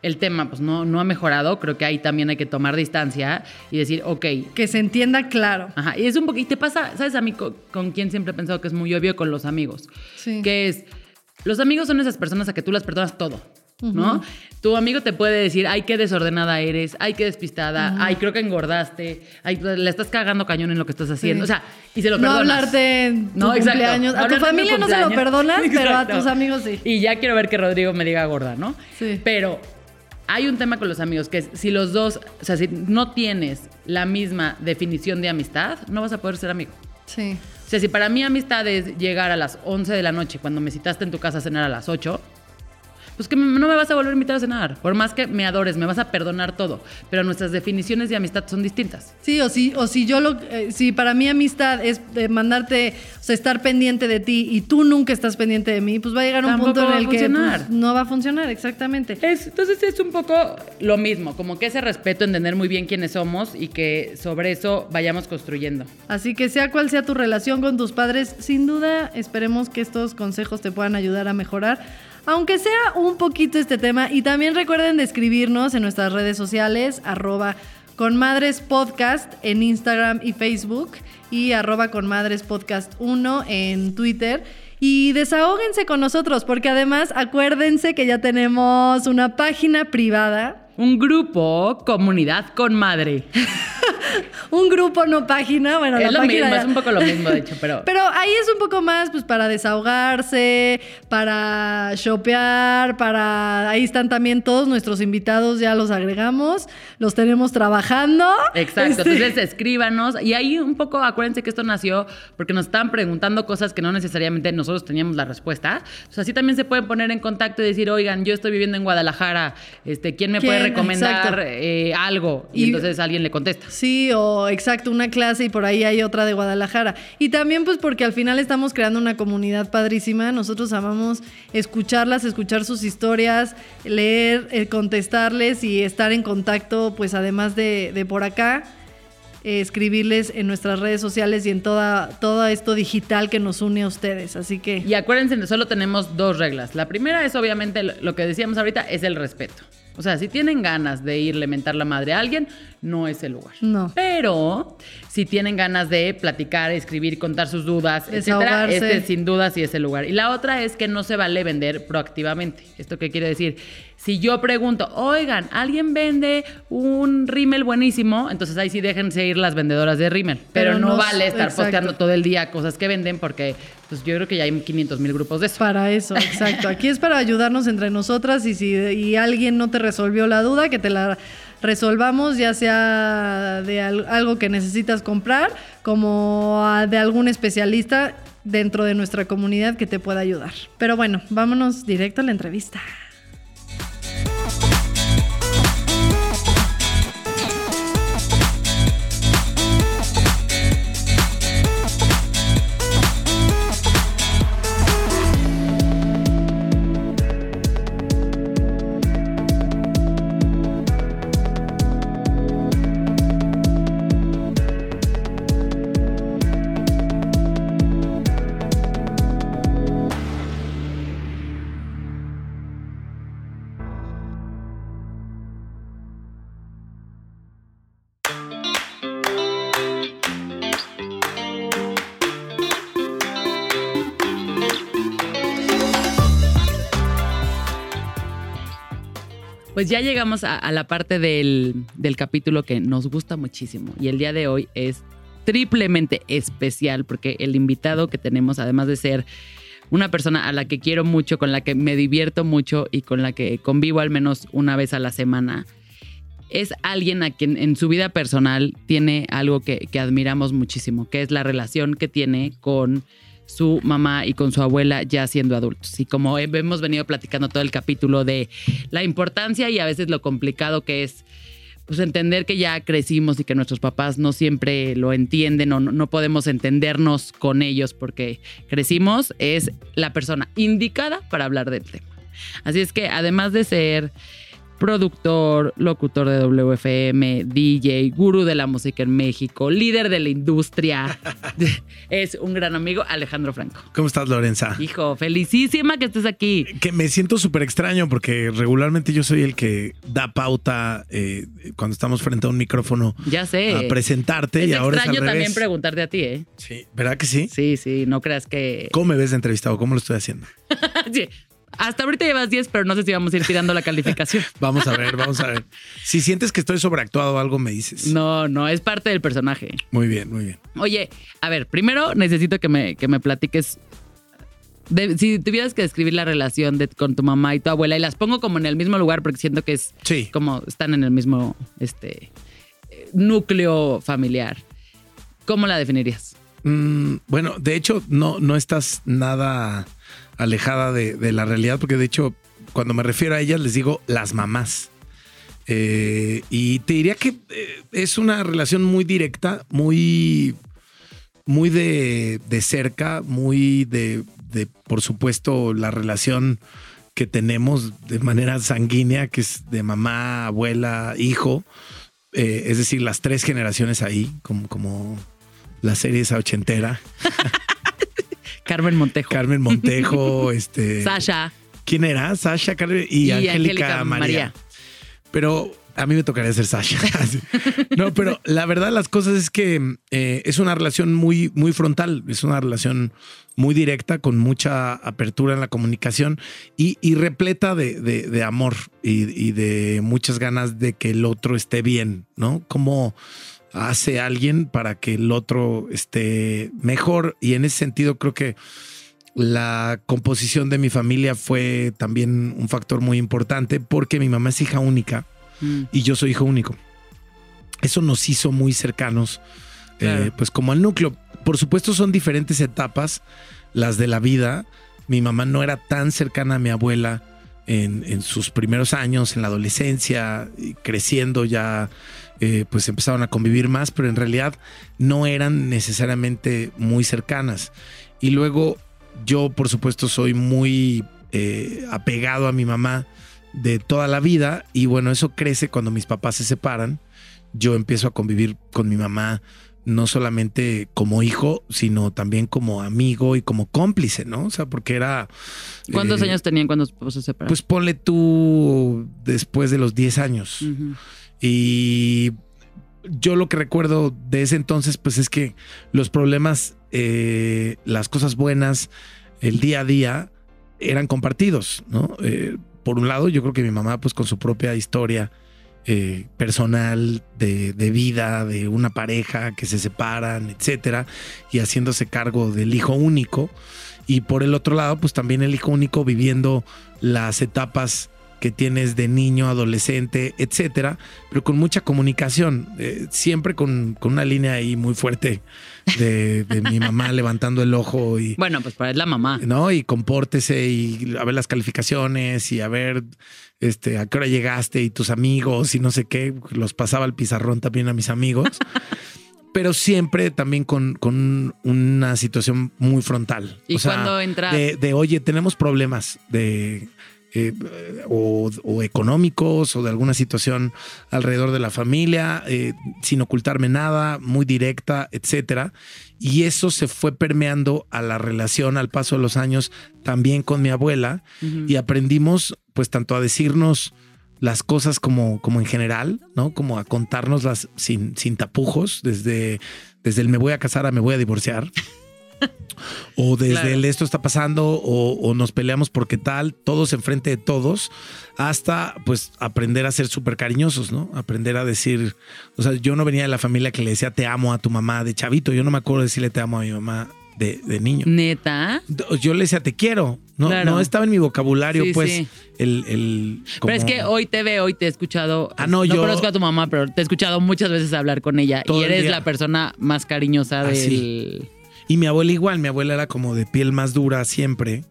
[0.03, 3.43] el tema pues no, no ha mejorado, creo que ahí también hay que tomar distancia
[3.69, 5.69] y decir, ok, Que se entienda claro.
[5.75, 8.31] Ajá, y es un poquito, y te pasa, ¿sabes a mí co- con, quién siempre
[8.31, 9.15] he pensado que es muy obvio?
[9.15, 9.87] Con los amigos.
[10.15, 10.41] Sí.
[10.43, 10.85] Que es,
[11.43, 13.41] los amigos son esas personas a que tú las perdonas todo,
[13.81, 14.21] ¿no?
[14.61, 18.39] Tu amigo te puede decir, ay, qué desordenada eres, ay, qué despistada, ay, creo que
[18.39, 21.43] engordaste, ay, le estás cagando cañón en lo que estás haciendo.
[21.43, 21.63] O sea,
[21.95, 22.57] y se lo no perdonas.
[22.59, 24.13] hablarte en tu No, cumpleaños.
[24.13, 26.79] A tu Hablarte familia no se lo perdonas, pero a tus amigos sí.
[26.83, 28.75] Y ya quiero ver que Rodrigo me diga gorda, ¿no?
[28.99, 29.19] Sí.
[29.23, 29.59] Pero
[30.27, 33.11] hay un tema con los amigos que es si los dos, o sea, si no
[33.13, 36.71] tienes la misma definición de amistad, no vas a poder ser amigo.
[37.07, 37.35] Sí.
[37.79, 41.05] Si para mí amistad es llegar a las 11 de la noche cuando me citaste
[41.05, 42.19] en tu casa a cenar a las 8,
[43.17, 44.77] pues que no me vas a volver a invitar a cenar.
[44.81, 46.81] Por más que me adores, me vas a perdonar todo.
[47.09, 49.13] Pero nuestras definiciones de amistad son distintas.
[49.21, 52.93] Sí, o si, o si yo lo, eh, si para mí amistad es de mandarte,
[53.19, 56.21] o sea, estar pendiente de ti y tú nunca estás pendiente de mí, pues va
[56.21, 57.57] a llegar un Tampoco punto en el que funcionar.
[57.59, 59.17] pues, no va a funcionar, exactamente.
[59.21, 60.33] Es- entonces es un poco
[60.79, 64.87] lo mismo, como que ese respeto, entender muy bien quiénes somos y que sobre eso
[64.91, 65.85] vayamos construyendo.
[66.07, 70.15] Así que sea cual sea tu relación con tus padres, sin duda esperemos que estos
[70.15, 71.79] consejos te puedan ayudar a mejorar,
[72.25, 74.11] aunque sea un poquito este tema.
[74.11, 77.55] Y también recuerden de escribirnos en nuestras redes sociales, arroba
[77.95, 80.93] conmadrespodcast en Instagram y Facebook
[81.29, 84.43] y arroba conmadrespodcast 1 en Twitter.
[84.79, 91.83] Y desahóguense con nosotros, porque además acuérdense que ya tenemos una página privada Un grupo,
[91.85, 93.25] comunidad con madre.
[94.51, 95.77] un grupo, no página.
[95.77, 97.83] Bueno, es la lo página mismo, ya- es un poco lo mismo, de hecho, pero...
[97.91, 104.41] Pero ahí es un poco más pues para desahogarse, para shopear, para ahí están también
[104.41, 106.67] todos nuestros invitados, ya los agregamos,
[106.99, 108.25] los tenemos trabajando.
[108.55, 112.05] Exacto, Este, entonces escríbanos y ahí un poco acuérdense que esto nació
[112.37, 115.81] porque nos estaban preguntando cosas que no necesariamente nosotros teníamos la respuesta.
[116.09, 118.83] Sea, así también se pueden poner en contacto y decir, oigan, yo estoy viviendo en
[118.83, 119.55] Guadalajara,
[119.85, 122.49] este, ¿quién me puede recomendar eh, algo?
[122.53, 123.65] Y, Y- entonces alguien le contesta.
[123.69, 126.95] Sí, o exacto, una clase y por ahí hay otra de Guadalajara.
[127.19, 130.31] Y también pues porque al final estamos creando una comunidad padrísima.
[130.31, 131.21] Nosotros amamos
[131.53, 138.05] escucharlas, escuchar sus historias, leer, eh, contestarles y estar en contacto pues además de, de
[138.05, 138.63] por acá.
[139.43, 143.81] eh, escribirles en nuestras redes sociales y en toda, todo esto digital que nos une
[143.83, 144.35] a ustedes.
[144.35, 146.75] Así que Y acuérdense, solo tenemos dos reglas.
[146.75, 149.63] La primera es obviamente lo que decíamos ahorita, es el respeto.
[149.97, 152.47] O sea, si tienen ganas de irle mentar la madre a alguien,
[152.81, 153.53] no es el lugar.
[153.61, 153.91] No.
[153.93, 154.77] Pero
[155.09, 159.73] si tienen ganas de platicar, escribir, contar sus dudas, etcétera, este sin duda sí es
[159.75, 160.05] el lugar.
[160.05, 162.63] Y la otra es que no se vale vender proactivamente.
[162.77, 163.57] ¿Esto qué quiere decir?
[164.03, 168.31] Si yo pregunto, oigan, ¿alguien vende un rímel buenísimo?
[168.31, 170.39] Entonces ahí sí déjense ir las vendedoras de rímel.
[170.53, 171.61] Pero, Pero no, vale estar exacto.
[171.63, 173.55] posteando todo el día cosas que venden porque
[173.89, 175.59] pues yo creo que ya hay 500 mil grupos de eso.
[175.59, 176.67] Para eso, exacto.
[176.67, 180.69] Aquí es para ayudarnos entre nosotras y si y alguien no te resolvió la duda,
[180.69, 181.19] que te la
[181.61, 185.51] resolvamos, ya sea de al- algo que necesitas comprar,
[185.83, 190.53] como de algún especialista dentro de nuestra comunidad que te pueda ayudar.
[190.79, 192.79] Pero bueno, vámonos directo a la entrevista.
[239.81, 243.95] Pues ya llegamos a, la parte del, del capítulo que nos gusta muchísimo.
[243.99, 245.03] Y el día de hoy es
[245.43, 249.25] triplemente especial porque el invitado que tenemos, además de ser
[249.89, 253.23] una persona a la que quiero mucho, con la que me divierto mucho y con
[253.23, 255.65] la que convivo al menos una vez a la semana,
[256.51, 261.23] es alguien a quien en su vida personal tiene algo que, que admiramos muchísimo, que
[261.23, 263.03] es la relación que tiene con
[263.55, 265.99] su mamá y con su abuela ya siendo adultos.
[265.99, 268.49] Y como hemos venido platicando todo el capítulo de
[268.89, 271.25] la importancia y a veces lo complicado que es
[271.85, 275.91] pues entender que ya crecimos y que nuestros papás no siempre lo entienden o no,
[275.91, 278.39] no podemos entendernos con ellos porque
[278.69, 282.07] crecimos, es la persona indicada para hablar del tema.
[282.63, 284.11] Así es que además de ser
[284.81, 291.19] productor, locutor de WFM, DJ, gurú de la música en México, líder de la industria.
[292.09, 293.79] es un gran amigo, Alejandro Franco.
[293.93, 294.75] ¿Cómo estás, Lorenza?
[294.79, 296.65] Hijo, felicísima que estés aquí.
[296.79, 301.93] Que me siento súper extraño porque regularmente yo soy el que da pauta eh, cuando
[301.93, 303.75] estamos frente a un micrófono Ya sé.
[303.75, 306.45] a presentarte es y ahora es extraño también preguntarte a ti, ¿eh?
[306.57, 307.47] Sí, ¿verdad que sí?
[307.53, 308.89] Sí, sí, no creas que...
[308.91, 309.77] ¿Cómo me ves de entrevistado?
[309.77, 310.47] ¿Cómo lo estoy haciendo?
[311.13, 311.27] Sí,
[311.77, 314.43] Hasta ahorita llevas 10, pero no sé si vamos a ir tirando la calificación.
[314.59, 315.63] Vamos a ver, vamos a ver.
[316.03, 318.07] Si sientes que estoy sobreactuado o algo, me dices.
[318.07, 319.69] No, no, es parte del personaje.
[319.89, 320.59] Muy bien, muy bien.
[320.77, 321.09] Oye,
[321.41, 323.79] a ver, primero necesito que me, que me platiques.
[324.89, 327.99] de- si tuvieras que describir la relación de, con tu mamá y tu abuela, y
[327.99, 330.29] las pongo como en el mismo lugar porque siento que es Sí.
[330.31, 332.31] como están en el mismo este,
[333.13, 334.57] núcleo familiar.
[335.45, 336.35] ¿Cómo la definirías?
[336.63, 339.87] Mm, bueno, de hecho, no, no estás nada
[340.41, 342.33] alejada de, la realidad, porque de hecho,
[342.73, 344.89] cuando me refiero a ellas les digo las mamás.
[345.67, 350.55] Eh, y te diría que eh, es una relación muy directa, muy,
[351.45, 356.59] muy de, de cerca, muy de, de, por supuesto, la relación
[357.13, 361.63] que tenemos de manera sanguínea, que es de mamá, abuela, hijo.
[362.33, 365.19] Eh, es decir, las tres generaciones ahí, como, como
[365.83, 366.99] la serie esa ochentera.
[368.75, 369.29] Carmen Montejo.
[369.29, 371.03] Carmen Montejo, este.
[371.03, 371.51] Sasha.
[371.85, 372.35] ¿Quién era?
[372.35, 374.05] Sasha, Carmen y, Y Angélica María.
[374.05, 374.53] María.
[375.31, 376.97] Pero a mí me tocaría ser Sasha.
[377.97, 381.73] no, pero la verdad de las cosas es que eh, es una relación muy, muy
[381.73, 383.11] frontal, es una relación
[383.57, 386.39] muy directa, con mucha apertura en la comunicación
[386.77, 391.25] y, y repleta de, de- de amor y, y de muchas ganas de que el
[391.25, 392.61] otro esté bien, ¿no?
[392.69, 393.13] Como
[393.73, 398.55] hace alguien para que el otro esté mejor y en ese sentido creo que
[399.33, 404.61] la composición de mi familia fue también un factor muy importante porque mi mamá es
[404.61, 405.25] hija única
[405.61, 405.83] Mm.
[405.91, 406.75] y yo soy hijo único.
[407.83, 409.39] Eso nos hizo muy cercanos,
[409.99, 410.23] Claro.
[410.25, 411.15] eh, pues como al núcleo.
[411.45, 413.21] Por supuesto son diferentes etapas,
[413.73, 414.65] las de la vida.
[415.07, 417.21] Mi mamá no era tan cercana a mi abuela
[417.67, 420.49] en, en sus primeros años, en la adolescencia,
[420.83, 421.91] creciendo ya,
[422.41, 424.55] eh, pues empezaron a convivir más, pero en realidad
[424.97, 427.71] no eran necesariamente muy cercanas.
[428.19, 428.77] Y luego
[429.25, 433.05] yo, por supuesto, soy muy eh, apegado a mi mamá
[433.53, 436.99] de toda la vida y bueno, eso crece cuando mis papás se separan.
[437.53, 439.43] Yo empiezo a convivir con mi mamá
[439.85, 444.45] no solamente como hijo, sino también como amigo y como cómplice, ¿no?
[444.45, 445.27] O sea, porque era...
[445.91, 447.49] ¿Cuántos eh, años tenían cuando se separaron?
[447.49, 450.61] Pues ponle tú después de los 10 años.
[450.61, 450.95] Ujú.
[451.41, 452.33] Y
[453.03, 455.55] yo lo que recuerdo de ese entonces, pues es que
[455.91, 458.89] los problemas, eh, las cosas buenas,
[459.41, 460.31] el día a día,
[460.79, 462.15] eran compartidos, ¿no?
[462.23, 465.31] Eh, por un lado, yo creo que mi mamá, pues con su propia historia
[465.85, 471.07] eh, personal de, de vida, de una pareja que se separan, etcétera,
[471.51, 473.49] y haciéndose cargo del hijo único.
[474.07, 476.63] Y por el otro lado, pues también el hijo único viviendo
[477.01, 478.09] las etapas
[478.41, 480.97] que tienes de niño, adolescente, etcétera,
[481.29, 485.41] pero con mucha comunicación, eh, siempre con, con una línea ahí muy fuerte
[485.99, 489.39] de, de mi mamá levantando el ojo y, Bueno, pues para es la mamá.
[489.43, 489.71] ¿no?
[489.71, 493.03] Y compórtese y a ver las calificaciones y a ver
[493.59, 496.33] este, a qué hora llegaste y tus amigos y no sé qué.
[496.49, 498.49] Los pasaba al pizarrón también a mis amigos.
[499.53, 503.59] Pero siempre también con, con una situación muy frontal.
[503.67, 504.51] ¿Y O sea, cuándo entra?
[504.53, 506.87] De, de, oye, tenemos problemas de
[507.33, 507.53] eh,
[508.09, 510.73] o, o económicos o de alguna situación
[511.09, 515.73] alrededor de la familia, eh, sin ocultarme nada, muy directa, etcétera.
[516.19, 519.71] Y eso se fue permeando a la relación al paso de los años
[520.03, 521.23] también con mi abuela
[521.67, 523.93] y aprendimos pues tanto a decirnos
[524.39, 526.53] las cosas como, como en general, ¿no?
[526.53, 529.59] Como a contárnoslas sin, sin tapujos, desde,
[530.03, 531.71] desde el me voy a casar a me voy a divorciar.
[533.15, 533.69] O desde Claro.
[533.69, 537.91] el esto está pasando, o, o nos peleamos porque tal, todos enfrente de todos,
[538.37, 541.09] hasta pues aprender a ser súper cariñosos, ¿no?
[541.13, 542.15] Aprender a decir,
[542.57, 544.69] o sea, yo no venía de la familia que le decía te amo a tu
[544.69, 547.59] mamá de chavito, yo no me acuerdo de decirle te amo a mi mamá de,
[547.65, 548.05] de niño.
[548.07, 548.81] Neta.
[549.21, 550.47] Yo le decía te quiero, ¿no?
[550.47, 550.71] Claro.
[550.71, 552.27] No estaba en mi vocabulario, Sí, pues, sí.
[552.57, 555.53] el, el Pero es que hoy te veo, hoy te he escuchado.
[555.57, 558.39] Ah, no, yo- conozco a tu mamá, pero te he escuchado muchas veces hablar con
[558.39, 558.63] ella.
[558.65, 561.47] Todo y eres la persona más cariñosa Ah, del.
[561.91, 564.85] Y mi abuela igual, mi abuela era como de piel más dura siempre.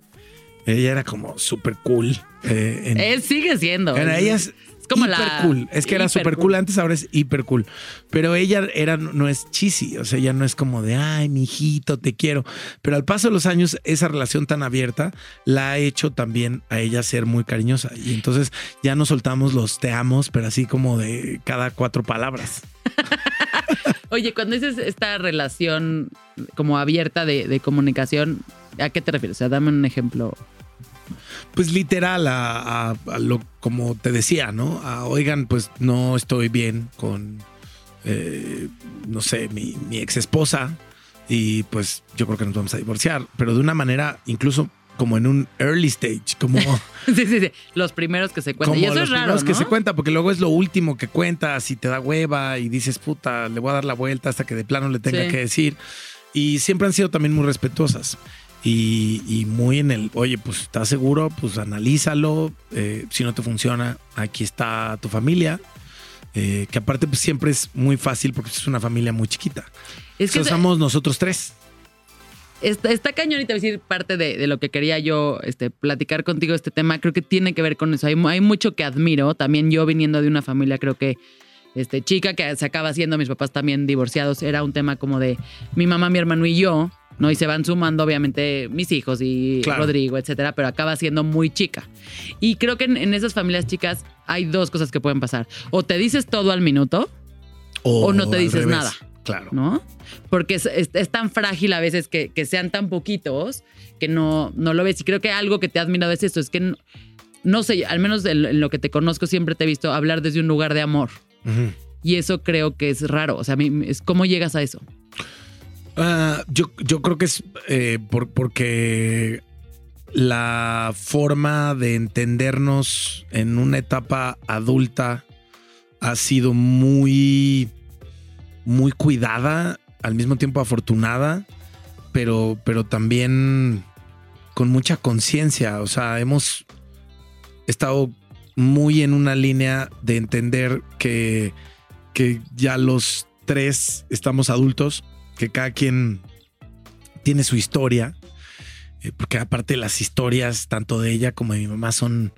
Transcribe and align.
Ella 0.67 0.91
era 0.93 1.05
como 1.05 1.39
súper 1.39 1.77
cool. 1.83 2.19
eh, 2.43 2.83
en- 2.87 3.01
Eh, 3.01 3.21
sigue 3.21 3.57
siendo. 3.59 3.97
era 3.97 4.19
ella 4.19 4.35
es, 4.35 4.53
como 4.89 5.05
hiper 5.07 5.19
la- 5.19 5.43
cool. 5.43 5.69
Es 5.73 5.87
que 5.87 5.95
era 5.95 6.09
súper 6.11 6.35
cool. 6.35 6.43
cool 6.43 6.55
antes, 6.57 6.77
ahora 6.79 6.93
es 6.95 7.09
hiper 7.13 7.45
cool. 7.45 7.65
Pero 8.11 8.35
ella 8.35 8.67
era, 8.75 8.97
no 8.99 9.29
es 9.29 9.47
cheesy, 9.51 9.97
o 9.99 10.05
sea, 10.05 10.19
ella 10.19 10.33
no 10.35 10.45
es 10.45 10.55
como 10.55 10.83
de, 10.83 10.97
ay, 10.97 11.29
mi 11.31 11.45
hijito, 11.45 11.99
te 11.99 12.15
quiero. 12.15 12.45
Pero 12.83 12.97
al 12.97 13.05
paso 13.07 13.29
de 13.29 13.33
los 13.35 13.47
años, 13.47 13.79
esa 13.85 14.09
relación 14.09 14.47
tan 14.47 14.63
abierta 14.63 15.13
la 15.47 15.71
ha 15.73 15.79
hecho 15.79 16.13
también 16.13 16.63
a 16.69 16.81
ella 16.81 17.03
ser 17.03 17.25
muy 17.27 17.45
cariñosa. 17.45 17.91
Y 17.97 18.13
entonces 18.15 18.53
ya 18.83 18.95
no 18.95 19.07
soltamos 19.07 19.55
los 19.55 19.79
te 19.81 19.91
amos, 19.93 20.29
pero 20.31 20.47
así 20.49 20.67
como 20.67 20.99
de 20.99 21.41
cada 21.45 21.71
cuatro 21.71 22.03
palabras. 22.03 22.63
Oye, 24.11 24.35
cuando 24.35 24.55
dices 24.55 24.77
esta 24.79 25.19
relación 25.19 26.11
como 26.55 26.79
abierta 26.79 27.25
de, 27.25 27.61
comunicación, 27.61 28.41
¿a 28.79 28.91
qué 28.91 29.01
te 29.01 29.13
refieres? 29.13 29.37
O 29.37 29.39
sea, 29.39 29.49
dame 29.49 29.69
un 29.69 29.85
ejemplo. 29.85 30.35
Pues 31.55 31.73
literal, 31.73 32.27
a, 32.29 32.97
lo 33.19 33.41
como 33.61 33.95
te 33.95 34.13
decía, 34.13 34.53
¿no? 34.53 34.81
Oigan, 35.07 35.47
pues 35.47 35.71
no 35.79 36.17
estoy 36.17 36.49
bien 36.49 36.89
con, 36.97 37.39
eh, 38.05 38.69
no 39.09 39.21
sé, 39.21 39.49
mi, 39.49 39.77
mi 39.89 39.99
ex 39.99 40.17
esposa 40.17 40.77
y 41.29 41.63
pues 41.65 42.03
yo 42.17 42.27
creo 42.27 42.39
que 42.39 42.45
nos 42.45 42.55
vamos 42.55 42.75
a 42.75 42.79
divorciar, 42.79 43.27
pero 43.37 43.55
de 43.55 43.61
una 43.61 43.75
manera 43.75 44.19
incluso 44.27 44.69
como 45.01 45.17
en 45.17 45.27
un 45.27 45.49
early 45.59 45.87
stage, 45.89 46.37
como, 46.39 46.59
sí, 47.07 47.15
sí, 47.27 47.41
sí. 47.41 47.51
Los 47.75 47.93
primeros 47.93 48.33
que 48.33 48.43
se 48.43 48.53
cuentan. 48.53 48.75
como 48.75 48.81
y 48.83 48.85
eso 48.85 48.95
los 48.97 49.05
es 49.05 49.09
raro. 49.09 49.23
primeros 49.23 49.45
que 49.45 49.53
¿no? 49.53 49.59
se 49.59 49.65
cuenta, 49.65 49.95
porque 49.97 50.11
luego 50.11 50.31
es 50.31 50.41
lo 50.41 50.51
último 50.51 50.99
que 50.99 51.09
cuentas 51.09 51.71
y 51.71 51.77
te 51.77 51.89
da 51.89 52.01
hueva 52.01 52.59
y 52.59 52.69
dices, 52.69 52.99
puta, 52.99 53.49
le 53.49 53.61
voy 53.61 53.71
a 53.71 53.75
dar 53.75 53.87
la 53.87 53.95
vuelta 53.95 54.29
hasta 54.29 54.45
que 54.45 54.55
de 54.55 54.65
plano 54.65 54.91
le 54.91 54.99
tenga 54.99 55.25
Sí. 55.25 55.31
que 55.31 55.37
decir. 55.39 55.77
Y 56.35 56.59
siempre 56.59 56.87
han 56.87 56.93
sido 56.93 57.09
también 57.09 57.33
muy 57.35 57.47
respetuosas. 57.47 58.19
Y, 58.63 59.23
y 59.27 59.47
muy 59.47 59.79
en 59.79 59.91
el, 59.91 60.11
oye, 60.13 60.37
pues 60.37 60.61
estás 60.61 60.87
seguro, 60.87 61.31
pues 61.41 61.57
analízalo. 61.57 62.53
eh, 62.73 63.07
si 63.09 63.25
no 63.25 63.33
te 63.33 63.41
funciona, 63.43 63.97
aquí 64.17 64.45
está 64.45 64.99
tu 65.01 65.09
familia. 65.09 65.59
eh, 66.35 66.67
que 66.71 66.79
aparte, 66.79 67.07
pues 67.09 67.21
siempre 67.21 67.51
es 67.51 67.71
muy 67.75 67.97
fácil 67.97 68.33
porque 68.35 68.51
es 68.51 68.67
una 68.67 68.79
familia 68.79 69.13
muy 69.15 69.27
chiquita. 69.29 69.65
Es 70.19 70.31
que 70.31 70.41
O 70.41 70.45
sea, 70.45 70.53
somos 70.57 70.79
nosotros 70.79 71.19
tres. 71.19 71.55
Está, 72.63 72.91
está 72.93 73.13
cañón 73.13 73.41
y 73.41 73.45
te 73.45 73.53
voy 73.53 73.59
a 73.59 73.63
decir 73.63 73.81
parte 73.81 74.17
de, 74.17 74.37
de 74.37 74.47
lo 74.47 74.59
que 74.59 74.69
quería 74.71 74.99
yo 74.99 75.39
este, 75.43 75.71
platicar 75.71 76.25
contigo 76.25 76.55
este 76.55 76.71
tema. 76.71 77.01
Creo 77.01 77.13
que 77.13 77.23
tiene 77.23 77.53
que 77.53 77.63
ver 77.63 77.77
con 77.77 77.93
eso. 77.95 78.07
Hay, 78.07 78.17
mu- 78.17 78.29
hay 78.29 78.41
mucho 78.41 78.75
que 78.75 78.85
admiro. 78.85 79.35
También 79.35 79.71
yo 79.71 79.87
viniendo 79.87 80.21
de 80.23 80.29
una 80.29 80.43
familia, 80.43 80.79
creo 80.79 80.95
que 80.95 81.17
este, 81.75 82.03
chica 82.03 82.35
que 82.35 82.55
se 82.57 82.65
acaba 82.67 82.93
siendo, 82.95 83.17
mis 83.19 83.29
papás 83.29 83.53
también 83.53 83.87
divorciados, 83.87 84.43
era 84.43 84.63
un 84.65 84.73
tema 84.73 84.97
como 84.97 85.19
de 85.21 85.39
mi 85.77 85.87
mamá, 85.87 86.11
mi 86.11 86.19
hermano 86.19 86.45
y 86.47 86.57
yo, 86.57 86.91
¿no? 87.19 87.31
Y 87.31 87.35
se 87.37 87.47
van 87.47 87.65
sumando, 87.65 88.03
obviamente, 88.03 88.69
mis 88.73 88.91
hijos 88.93 89.21
y 89.23 89.61
Claro. 89.63 89.83
Rodrigo, 89.83 90.19
etcétera, 90.19 90.53
pero 90.53 90.67
acaba 90.69 90.97
siendo 90.97 91.23
muy 91.23 91.51
chica. 91.51 91.89
Y 92.41 92.57
creo 92.57 92.77
que 92.77 92.85
en, 92.85 92.97
en 92.97 93.15
esas 93.15 93.35
familias 93.35 93.67
chicas 93.67 94.05
hay 94.27 94.47
dos 94.47 94.71
cosas 94.71 94.91
que 94.91 95.01
pueden 95.01 95.21
pasar. 95.21 95.47
O 95.71 95.83
te 95.85 95.97
dices 95.99 96.27
todo 96.27 96.51
al 96.51 96.61
minuto, 96.61 97.09
O 97.83 98.13
no 98.13 98.29
te 98.29 98.39
dices 98.39 98.67
nada. 98.67 98.93
Claro. 99.25 99.49
¿no? 99.53 99.83
Porque 100.31 100.55
es, 100.55 100.67
es- 100.67 100.91
es 100.95 101.09
tan 101.11 101.31
frágil 101.31 101.73
a 101.73 101.81
veces 101.81 102.09
que, 102.09 102.31
que 102.31 102.47
sean 102.47 102.71
tan 102.71 102.89
poquitos 102.89 103.63
que 103.99 104.09
no, 104.09 104.53
no 104.57 104.73
lo 104.75 104.83
ves. 104.85 105.01
Y 105.01 105.05
creo 105.05 105.21
que 105.21 105.31
algo 105.31 105.61
que 105.61 105.69
te 105.69 105.79
ha 105.79 105.83
admirado 105.83 106.13
es 106.13 106.23
esto, 106.23 106.41
es 106.41 106.49
que 106.51 106.61
no, 106.61 106.77
no 107.45 107.63
sé, 107.63 107.85
al 107.87 107.99
menos 108.01 108.25
en, 108.25 108.45
en 108.47 108.61
lo 108.61 108.71
que 108.71 108.79
te 108.79 108.91
conozco 108.91 109.27
siempre 109.27 109.55
te 109.55 109.65
he 109.65 109.67
visto 109.67 109.93
hablar 109.93 110.23
desde 110.23 110.41
un 110.41 110.49
lugar 110.49 110.73
de 110.75 110.81
amor. 110.81 111.11
Y 112.03 112.17
eso 112.17 112.43
creo 112.43 112.77
que 112.77 112.89
es 112.91 113.03
raro. 113.09 113.37
O 113.37 113.45
sea, 113.45 113.55
a 113.55 113.57
mí 113.57 113.71
es 113.87 114.01
cómo 114.03 114.25
llegas 114.25 114.57
a 114.57 114.63
eso. 114.63 114.81
Ah, 115.97 116.45
yo, 116.49 116.71
yo 116.79 117.03
creo 117.03 117.19
que 117.19 117.25
es 117.27 117.43
eh, 117.69 117.99
por- 118.11 118.31
porque 118.31 119.43
la 120.13 120.93
forma 120.95 121.75
de 121.75 121.95
entendernos 121.95 123.27
en 123.31 123.59
una 123.59 123.79
etapa 123.79 124.39
adulta 124.47 125.25
ha 126.01 126.17
sido 126.17 126.55
muy, 126.55 127.69
muy 128.71 128.93
cuidada, 128.93 129.81
al 130.01 130.15
mismo 130.15 130.37
tiempo 130.37 130.61
afortunada, 130.61 131.45
pero, 132.13 132.57
pero 132.65 132.87
también 132.87 133.83
con 134.55 134.69
mucha 134.69 134.97
conciencia. 134.97 135.81
O 135.81 135.89
sea, 135.89 136.21
hemos 136.21 136.67
estado 137.67 138.11
muy 138.55 139.03
en 139.03 139.13
una 139.13 139.35
línea 139.35 139.91
de 140.03 140.19
entender 140.19 140.83
que, 141.01 141.53
que 142.15 142.41
ya 142.55 142.79
los 142.79 143.27
tres 143.45 144.07
estamos 144.09 144.51
adultos, 144.51 145.03
que 145.37 145.51
cada 145.51 145.73
quien 145.73 146.21
tiene 147.25 147.43
su 147.43 147.57
historia, 147.57 148.15
eh, 149.03 149.11
porque 149.17 149.39
aparte 149.39 149.77
las 149.77 150.01
historias, 150.01 150.69
tanto 150.69 151.01
de 151.01 151.11
ella 151.11 151.33
como 151.33 151.55
de 151.55 151.59
mi 151.59 151.67
mamá, 151.67 151.91
son 151.91 152.33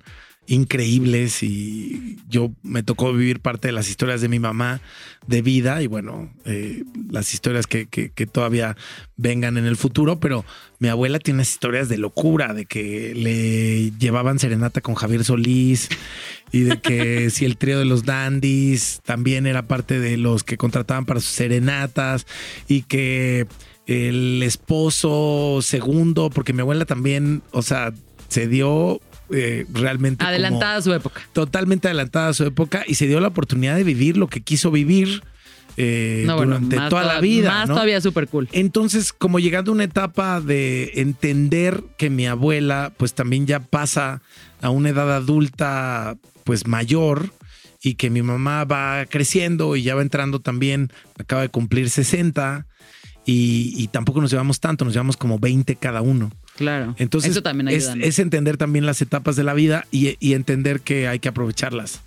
increíbles 0.45 1.41
y 1.41 2.17
yo 2.29 2.51
me 2.63 2.83
tocó 2.83 3.13
vivir 3.13 3.39
parte 3.39 3.69
de 3.69 3.71
las 3.71 3.89
historias 3.89 4.19
de 4.21 4.27
mi 4.27 4.39
mamá 4.39 4.81
de 5.25 5.41
vida 5.41 5.81
y 5.81 5.87
bueno, 5.87 6.33
eh, 6.45 6.83
las 7.09 7.33
historias 7.33 7.65
que, 7.65 7.85
que- 7.87 8.09
que 8.09 8.25
todavía 8.27 8.75
vengan 9.15 9.57
en 9.57 9.65
el 9.65 9.77
futuro, 9.77 10.19
pero 10.19 10.43
mi 10.79 10.89
abuela 10.89 11.19
tiene 11.19 11.37
unas 11.37 11.49
historias 11.51 11.87
de 11.87 11.97
locura, 11.97 12.53
de 12.53 12.65
que 12.65 13.13
le 13.15 13.91
llevaban 13.97 14.37
serenata 14.37 14.81
con 14.81 14.95
Javier 14.95 15.23
Solís 15.23 15.87
y 16.51 16.61
de 16.61 16.81
que 16.81 17.29
si 17.31 17.45
el 17.45 17.55
trío 17.57 17.79
de 17.79 17.85
los 17.85 18.03
dandies 18.03 18.99
también 19.05 19.47
era 19.47 19.65
parte 19.67 19.99
de 19.99 20.17
los 20.17 20.43
que 20.43 20.57
contrataban 20.57 21.05
para 21.05 21.21
sus 21.21 21.29
serenatas 21.31 22.27
y 22.67 22.81
que 22.81 23.47
el 23.87 24.41
esposo 24.43 25.59
segundo, 25.61 26.29
porque 26.29 26.51
mi 26.53 26.61
abuela 26.61 26.85
también, 26.85 27.41
o 27.51 27.61
sea, 27.61 27.93
se 28.27 28.47
dio 28.47 28.99
eh, 29.31 29.65
realmente 29.71 30.23
Adelantada 30.23 30.77
a 30.77 30.81
su 30.81 30.93
época. 30.93 31.21
totalmente 31.33 31.87
adelantada 31.87 32.29
a 32.29 32.33
su 32.33 32.43
época 32.43 32.83
y 32.85 32.95
se 32.95 33.07
dio 33.07 33.19
la 33.19 33.29
oportunidad 33.29 33.75
de 33.75 33.83
vivir 33.83 34.17
lo 34.17 34.27
que 34.27 34.41
quiso 34.41 34.69
vivir 34.71 35.23
eh, 35.77 36.23
No, 36.27 36.37
durante 36.37 36.75
toda 36.89 37.03
la 37.03 37.19
vida. 37.19 37.49
Más 37.49 37.69
¿no? 37.69 37.75
todavía 37.75 37.99
súper 38.01 38.27
cool. 38.27 38.47
Entonces, 38.51 39.11
como 39.13 39.39
llegando 39.39 39.71
a 39.71 39.73
una 39.73 39.85
etapa 39.85 40.39
de 40.39 40.91
entender 40.95 41.83
que 41.97 42.09
mi 42.09 42.27
abuela, 42.27 42.93
pues 42.97 43.13
también 43.13 43.47
ya 43.47 43.59
pasa 43.59 44.21
a 44.61 44.69
una 44.69 44.89
edad 44.89 45.11
adulta, 45.15 46.15
pues 46.43 46.67
mayor, 46.67 47.31
y 47.81 47.95
que 47.95 48.09
mi 48.09 48.21
mamá 48.21 48.65
va 48.65 49.05
creciendo 49.07 49.75
y 49.75 49.83
ya 49.83 49.95
va 49.95 50.01
entrando 50.01 50.39
también, 50.39 50.91
acaba 51.17 51.41
de 51.41 51.49
cumplir 51.49 51.89
60, 51.89 52.67
y, 53.25 53.73
y 53.75 53.87
tampoco 53.87 54.21
nos 54.21 54.31
llevamos 54.31 54.59
tanto, 54.59 54.85
nos 54.85 54.93
llevamos 54.93 55.17
como 55.17 55.39
20 55.39 55.75
cada 55.77 56.01
uno. 56.01 56.31
Claro. 56.57 56.95
Entonces, 56.99 57.31
eso 57.31 57.43
también 57.43 57.67
es, 57.69 57.85
ayuda. 57.85 57.95
¿no? 57.95 58.05
es 58.05 58.19
entender 58.19 58.57
también 58.57 58.85
las 58.85 59.01
etapas 59.01 59.35
de 59.35 59.43
la 59.43 59.53
vida 59.53 59.85
y, 59.91 60.17
y 60.19 60.33
entender 60.33 60.81
que 60.81 61.07
hay 61.07 61.19
que 61.19 61.29
aprovecharlas 61.29 62.01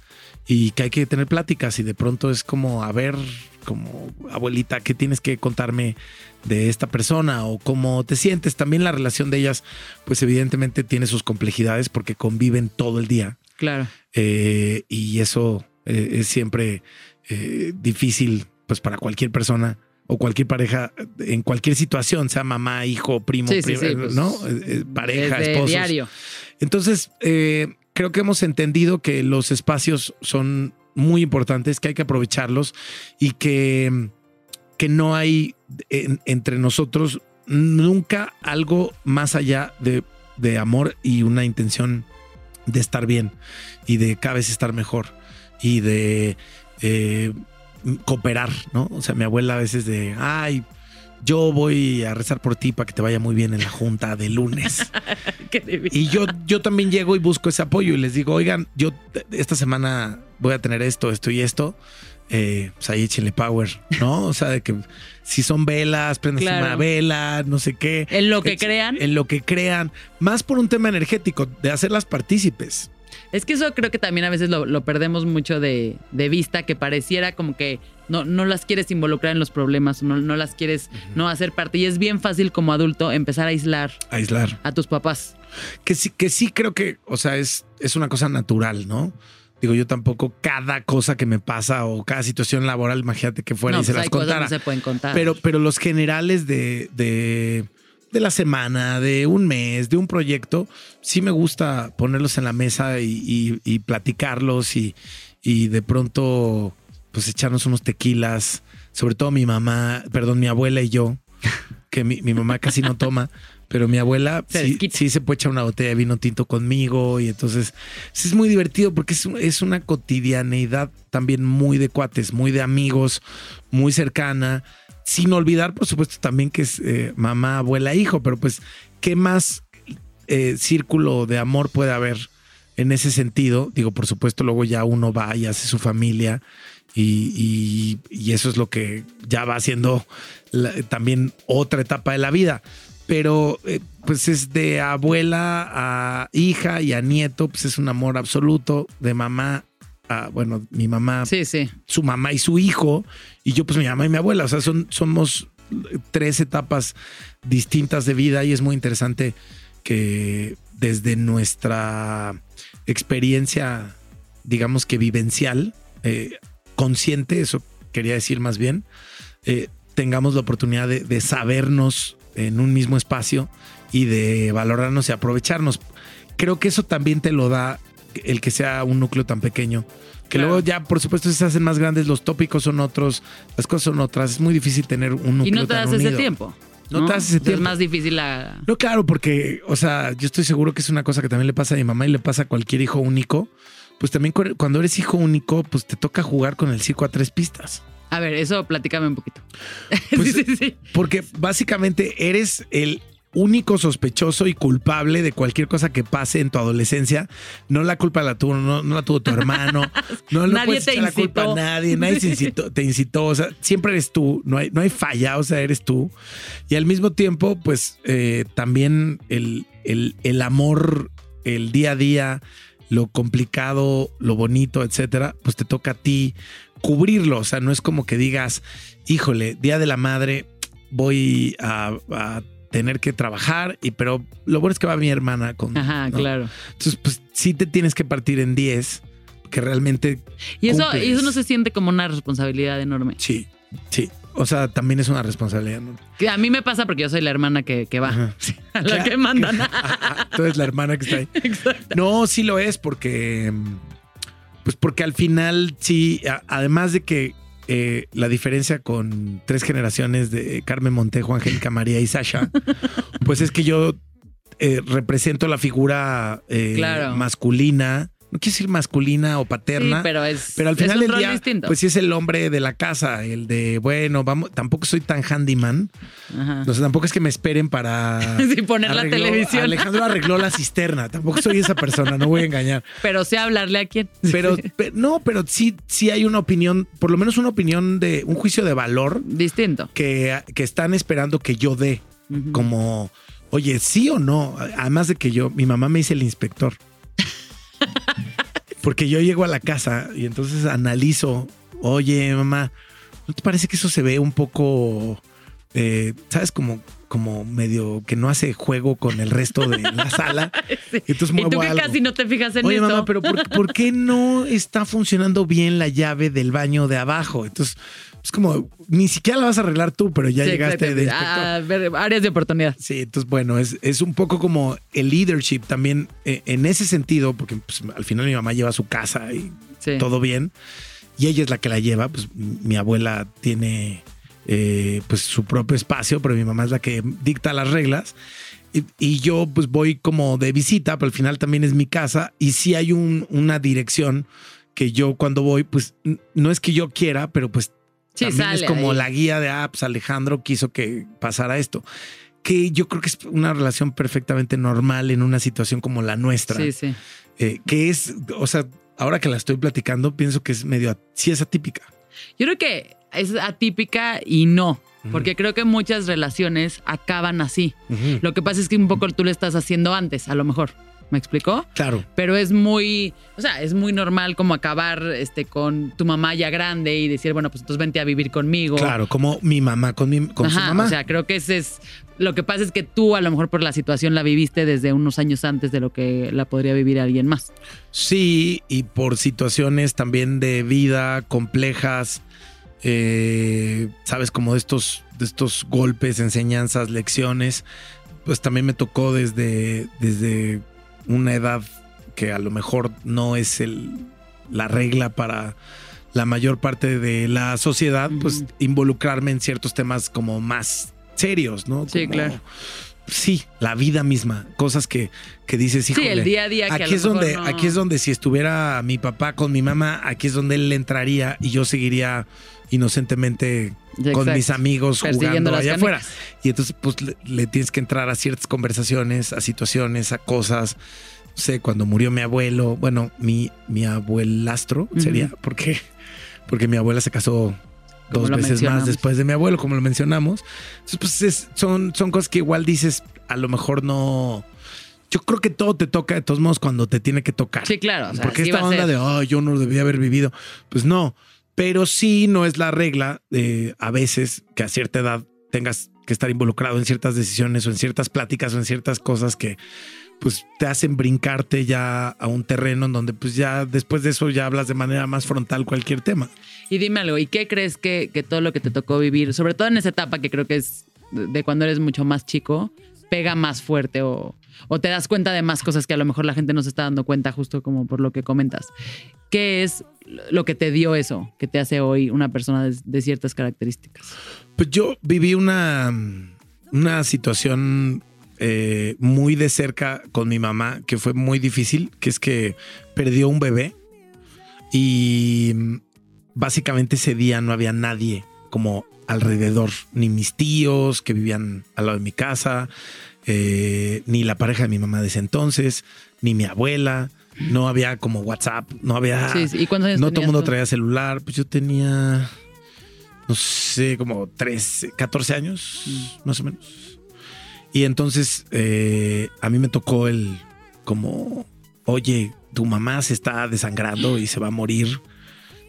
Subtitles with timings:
[0.47, 3.17] y que hay que tener pláticas y de pronto es como, a ver,
[3.65, 5.97] como abuelita, ¿qué tienes que contarme
[6.45, 8.55] de esta persona o cómo te sientes?
[8.55, 9.65] También la relación de ellas,
[10.05, 13.89] pues evidentemente tiene sus complejidades porque conviven todo el día Claro.
[14.15, 16.83] eh, y eso eh, es siempre
[17.29, 23.25] eh, difícil pues para cualquier persona o cualquier pareja en cualquier situación, sea mamá, hijo,
[23.25, 24.31] primo, Sí, sí, pues, ¿no?
[24.47, 25.71] Eh, eh, pareja, Desde esposos.
[25.71, 26.09] diario.
[26.61, 32.03] Entonces, eh, creo que hemos entendido que los espacios son muy importantes, que hay que
[32.03, 32.75] aprovecharlos
[33.19, 34.11] y que,
[34.79, 35.55] que no hay
[35.91, 40.03] en- entre nosotros nunca algo más allá de,
[40.37, 42.05] de amor y una intención
[42.67, 43.33] de estar bien
[43.87, 45.07] y de cada vez estar mejor
[45.63, 46.37] y de
[46.83, 47.33] eh,
[48.05, 48.89] cooperar, ¿no?
[48.93, 50.65] O sea, mi abuela a veces de, ay,
[51.25, 54.17] yo voy a rezar por ti para que te vaya muy bien en la junta
[54.17, 54.83] de lunes.
[55.91, 58.91] Y yo, yo también llego y busco ese apoyo y les digo, oigan, yo
[59.31, 61.75] esta semana voy a tener esto, esto y esto.
[62.29, 64.25] Eh, pues ahí échenle power, ¿no?
[64.25, 64.75] O sea, de que
[65.23, 66.67] si son velas, prendan Claro.
[66.67, 68.07] una vela, no sé qué.
[68.11, 68.97] En lo que crean.
[69.01, 69.93] En lo que crean.
[70.19, 72.91] Más por un tema energético, de hacerlas partícipes.
[73.37, 76.63] Es que eso creo que también a veces lo, lo perdemos mucho de, de vista,
[76.63, 80.55] que pareciera como que no, no las quieres involucrar en los problemas, no, no las
[80.55, 81.77] quieres no hacer parte.
[81.77, 84.59] Y es bien fácil como adulto empezar a aislar Aislar.
[84.63, 85.37] a tus papás.
[85.85, 89.13] Que sí, que sí creo que, o sea, es, es una cosa natural, ¿no?
[89.61, 93.77] Digo, yo tampoco cada cosa que me pasa o cada situación laboral, imagínate que fuera
[93.77, 94.41] no, y se pues las contara.
[94.41, 95.15] no se pueden contar.
[95.15, 97.67] Pero, pero los generales de, de,
[98.17, 100.67] de la semana, de un mes, de un proyecto,
[101.03, 104.95] sí me gusta ponerlos en la mesa y, y- y platicarlos y,
[105.43, 106.75] y de pronto
[107.13, 108.63] pues echarnos unos tequilas,
[108.93, 111.17] sobre todo mi mamá, perdón, mi abuela y yo,
[111.91, 113.31] que mi, mi mamá casi no toma,
[113.69, 117.29] pero mi abuela Se sí, se puede echar una botella de vino tinto conmigo y
[117.29, 117.75] entonces
[118.13, 122.63] sí es muy divertido porque es, es una cotidianeidad también muy de cuates, muy de
[122.63, 123.23] amigos,
[123.71, 124.63] muy cercana,
[125.07, 128.61] sin olvidar por supuesto también que es eh, mamá, abuela, hijo, pero pues
[129.01, 129.63] qué más
[130.27, 132.29] eh, círculo de amor puede haber
[132.77, 133.71] en ese sentido.
[133.73, 136.43] Digo, por supuesto, luego ya uno va y hace su familia
[136.93, 137.99] y,
[138.33, 139.59] eso es lo que ya va
[140.51, 142.63] la- también otra etapa de la vida.
[143.07, 148.19] Pero eh, pues es de abuela a hija y a nieto, pues es un amor
[148.19, 149.65] absoluto, de mamá
[150.09, 151.71] a, bueno, mi mamá sí, sí.
[151.87, 153.05] su mamá y su hijo,
[153.45, 155.49] y yo pues mi mamá y mi abuela, o sea, son, somos
[156.11, 156.95] tres etapas
[157.47, 159.35] distintas de vida y es muy interesante
[159.83, 162.41] que desde nuestra
[162.87, 163.95] experiencia,
[164.45, 166.39] digamos que vivencial, eh,
[166.75, 168.85] consciente, eso quería decir más bien,
[169.45, 173.49] eh, tengamos la oportunidad de, de sabernos en un mismo espacio
[173.93, 175.81] y de valorarnos y aprovecharnos.
[176.37, 177.81] Creo que eso también te lo da
[178.25, 179.85] el que sea un núcleo tan pequeño.
[180.29, 180.49] Que Claro.
[180.49, 183.23] luego ya, por supuesto, se hacen más grandes, los tópicos son otros,
[183.57, 184.33] las cosas son otras.
[184.33, 186.19] Es muy difícil tener un núcleo Y no te tan das ese unido.
[186.19, 186.55] tiempo.
[186.91, 187.59] No te das ese O sea, tiempo.
[187.59, 188.61] Es más difícil la...
[188.67, 191.53] No, claro, porque, o sea, yo estoy seguro que es una cosa que también le
[191.55, 193.49] pasa a mi mamá y le pasa a cualquier hijo único.
[193.99, 197.09] Pues también cu- cuando eres hijo único, pues te toca jugar con el circo a
[197.09, 197.83] tres pistas.
[198.11, 199.41] A ver, eso platícame un poquito.
[200.15, 200.77] Pues- sí, sí, sí.
[200.93, 203.03] Porque básicamente eres el
[203.37, 207.29] único sospechoso y culpable de cualquier cosa que pase en tu adolescencia.
[207.69, 209.83] No la culpa la tuvo, no, no la tuvo tu hermano.
[210.31, 211.57] No, Nadie puedes te echar la culpa a incitó.
[211.57, 211.97] nadie.
[211.97, 213.27] Nadie se incitó- te incitó.
[213.27, 214.43] O sea, siempre eres tú.
[214.45, 215.39] No hay, no hay falla.
[215.39, 216.11] O sea, eres tú.
[216.69, 221.11] Y al mismo tiempo, pues eh, también el, el, el amor,
[221.45, 222.43] el día a día,
[222.89, 226.35] lo complicado, lo bonito, etcétera, pues te toca a ti
[226.81, 227.39] cubrirlo.
[227.39, 228.63] O sea, no es como que digas,
[229.07, 230.47] híjole, día de la madre,
[230.91, 235.55] voy a, a tener que trabajar, y pero lo bueno es que va mi hermana
[235.55, 235.77] con.
[235.77, 236.17] Ajá, ¿no?
[236.19, 236.49] claro.
[236.73, 239.03] Entonces, pues sí te tienes que partir en 10,
[239.51, 240.21] que realmente
[240.61, 241.05] Y eso, cumples.
[241.05, 243.15] y eso no se siente como una responsabilidad enorme.
[243.19, 243.47] sí,
[243.91, 244.11] sí.
[244.39, 245.81] O sea, también es una responsabilidad.
[245.81, 245.97] ¿no?
[246.19, 248.11] Que a mí me pasa porque yo soy la hermana que, que va.
[248.11, 248.35] Ajá.
[248.75, 249.05] A la Claro.
[249.05, 249.59] que mandan.
[250.37, 251.29] Tú eres la hermana que está ahí.
[251.97, 253.51] No, sí lo es porque,
[254.63, 257.33] pues porque al final sí, además de que
[257.69, 262.51] eh, la diferencia con tres generaciones de Carmen Montejo, Angélica María y Sasha,
[263.25, 263.95] pues es que yo
[264.59, 267.17] eh, represento la figura eh, Claro.
[267.17, 270.03] masculina, no quiero decir masculina o Sí, paterna.
[270.03, 271.67] pero es, Pero al es final un del rol día, distinto.
[271.67, 275.23] pues sí es el hombre de la casa, el de, bueno, vamos, tampoco soy tan
[275.25, 275.91] handyman.
[276.39, 276.65] Ajá.
[276.67, 278.21] O sea, tampoco es que me esperen para
[278.55, 279.63] Sí, poner la televisión.
[279.65, 281.09] Alejandro arregló la cisterna.
[281.09, 282.85] Tampoco soy esa persona, no voy a engañar.
[283.03, 284.09] Pero sé hablarle a quién.
[284.33, 288.23] Pero, pe- no, pero sí, sí hay una opinión, por lo menos una opinión de
[288.27, 289.89] un juicio de valor Distinto.
[289.95, 292.03] que, que están esperando que yo dé.
[292.53, 293.11] Como,
[293.51, 294.57] oye, sí o no.
[294.77, 296.75] Además de que yo, mi mamá me dice el inspector.
[298.87, 301.49] Porque yo llego a la casa y entonces analizo,
[301.83, 302.71] oye, mamá,
[303.27, 305.21] ¿no te parece que eso se ve un poco,
[305.75, 310.53] eh, sabes, como, como medio que no hace juego con el resto de la sala?
[310.91, 311.03] Sí.
[311.07, 311.81] Entonces Y tú muevo que algo.
[311.83, 312.89] casi no te fijas en Oye, eso.
[312.89, 317.47] mamá, pero por, por qué no está funcionando bien la llave del baño de abajo?
[317.47, 317.77] Entonces,
[318.25, 321.29] es como, ni siquiera la vas a arreglar tú, pero ya Sí, llegaste de inspector.
[321.45, 322.75] A ver, áreas de oportunidad.
[322.79, 327.35] Sí, entonces, bueno, es, es un poco como el leadership también eh, en ese sentido,
[327.35, 329.99] porque pues, al final mi mamá lleva su casa y Sí.
[329.99, 330.51] todo bien,
[331.17, 334.03] y ella es la que la lleva, pues mi abuela tiene
[334.47, 338.15] eh, pues su propio espacio, pero mi mamá es la que dicta las reglas.
[338.73, 342.33] Y, y yo pues voy como de visita, pero al final también es mi casa
[342.39, 344.27] y sí hay un- una dirección
[344.75, 345.95] que yo cuando voy, pues
[346.35, 347.73] no es que yo quiera, pero pues
[348.15, 348.97] Sí, también es como ahí.
[348.99, 351.83] la guía de, ah, pues Alejandro quiso que pasara esto.
[352.43, 356.57] Que yo creo que es una relación perfectamente normal en una situación como la nuestra.
[356.63, 356.95] Sí, sí.
[357.39, 358.67] Eh, que es, o sea,
[358.99, 361.83] ahora que la estoy platicando, pienso que es medio, sí es atípica.
[362.39, 364.81] Yo creo que es atípica y no.
[365.13, 367.75] Porque creo que muchas relaciones acaban así.
[368.23, 370.71] Lo que pasa es que un poco tú lo estás haciendo antes, a lo mejor.
[371.11, 371.65] ¿Me explicó?
[371.75, 372.05] Claro.
[372.17, 376.51] Pero es muy, o sea, es muy normal como acabar este, con tu mamá ya
[376.51, 378.77] grande y decir, bueno, pues entonces vente a vivir conmigo.
[378.77, 380.85] Claro, como mi mamá con, mi, con su mamá.
[380.85, 381.81] O sea, creo que ese es.
[382.19, 384.93] Lo que pasa es que tú, a lo mejor por la situación, la viviste desde
[384.93, 387.53] unos años antes de lo que la podría vivir alguien más.
[387.91, 392.23] Sí, y por situaciones también de vida complejas,
[392.83, 397.65] eh, sabes, como de estos, de estos golpes, enseñanzas, lecciones,
[398.25, 400.61] pues también me tocó desde, desde
[401.07, 401.63] una edad
[402.15, 403.91] que a lo mejor no es el,
[404.51, 405.57] la regla para
[406.13, 411.87] la mayor parte de la sociedad, pues involucrarme en ciertos temas como más serios, ¿no?
[411.89, 412.41] Sí, Como- claro.
[413.09, 415.11] Sí, la vida misma, cosas que,
[415.47, 417.75] que dices, Sí, híjole, el día a día que aquí es donde no- aquí es
[417.75, 421.65] donde si estuviera mi papá con mi mamá aquí es donde él entraría y yo
[421.65, 422.27] seguiría
[422.71, 423.75] inocentemente
[424.13, 425.77] con mis amigos jugando allá canicas.
[425.77, 426.01] afuera
[426.43, 430.77] y entonces pues le, le tienes que entrar a ciertas conversaciones a situaciones a cosas
[431.25, 435.79] no sé cuando murió mi abuelo bueno mi mi abuelastro sería porque
[436.49, 437.55] porque mi abuela se casó
[438.11, 440.45] dos lo veces más después de mi abuelo como lo mencionamos
[440.81, 444.45] entonces pues es- son son cosas que igual dices a lo mejor no
[445.11, 447.65] yo creo que todo te toca de todos modos cuando te tiene que tocar.
[447.65, 448.11] Sí, claro.
[448.11, 450.33] O sea, Porque esta onda de, oh, yo no debía haber vivido.
[450.69, 451.15] Pues no,
[451.57, 453.23] pero sí no es la regla.
[453.79, 457.77] a veces que a cierta edad tengas que estar involucrado en ciertas decisiones o en
[457.77, 459.57] ciertas pláticas o en ciertas cosas que
[460.21, 464.31] pues te hacen brincarte ya a un terreno en donde pues ya después de eso
[464.31, 466.31] ya hablas de manera más frontal cualquier tema.
[466.71, 469.55] Y dime algo, ¿y qué crees que, que todo lo que te tocó vivir, sobre
[469.55, 472.73] todo en esa etapa que creo que es de cuando eres mucho más chico,
[473.11, 474.35] pega más fuerte o,
[474.69, 476.69] o te das cuenta de más cosas que a lo mejor la gente no se
[476.69, 478.69] está dando cuenta justo como por lo que comentas?
[479.31, 479.85] ¿Qué es
[480.31, 484.07] lo que te dio eso, que te hace hoy una persona de, ciertas características?
[484.57, 485.93] Pues yo viví una,
[486.73, 488.03] una situación
[488.39, 492.57] eh, muy de cerca con mi mamá, que fue muy difícil, que es que
[492.95, 493.75] perdió un bebé
[494.73, 495.55] y
[496.35, 501.99] básicamente ese día no había nadie como alrededor, ni mis tíos que vivían al lado
[501.99, 502.69] de mi casa,
[503.27, 505.85] eh, ni la pareja de mi mamá de ese entonces,
[506.21, 507.11] ni mi abuela.
[507.51, 509.31] No había como WhatsApp, no había.
[509.33, 509.59] Sí, sí.
[509.59, 510.47] ¿Y cuántos años no todo el mundo tú?
[510.47, 511.21] traía celular.
[511.23, 512.31] Pues yo tenía,
[513.29, 516.29] no sé, como 13, 14 años, Mm.
[516.29, 516.99] más o menos.
[517.75, 520.39] Y entonces eh, a mí me tocó el
[520.85, 521.45] como,
[521.85, 525.01] oye, tu mamá se está desangrando y se va a morir.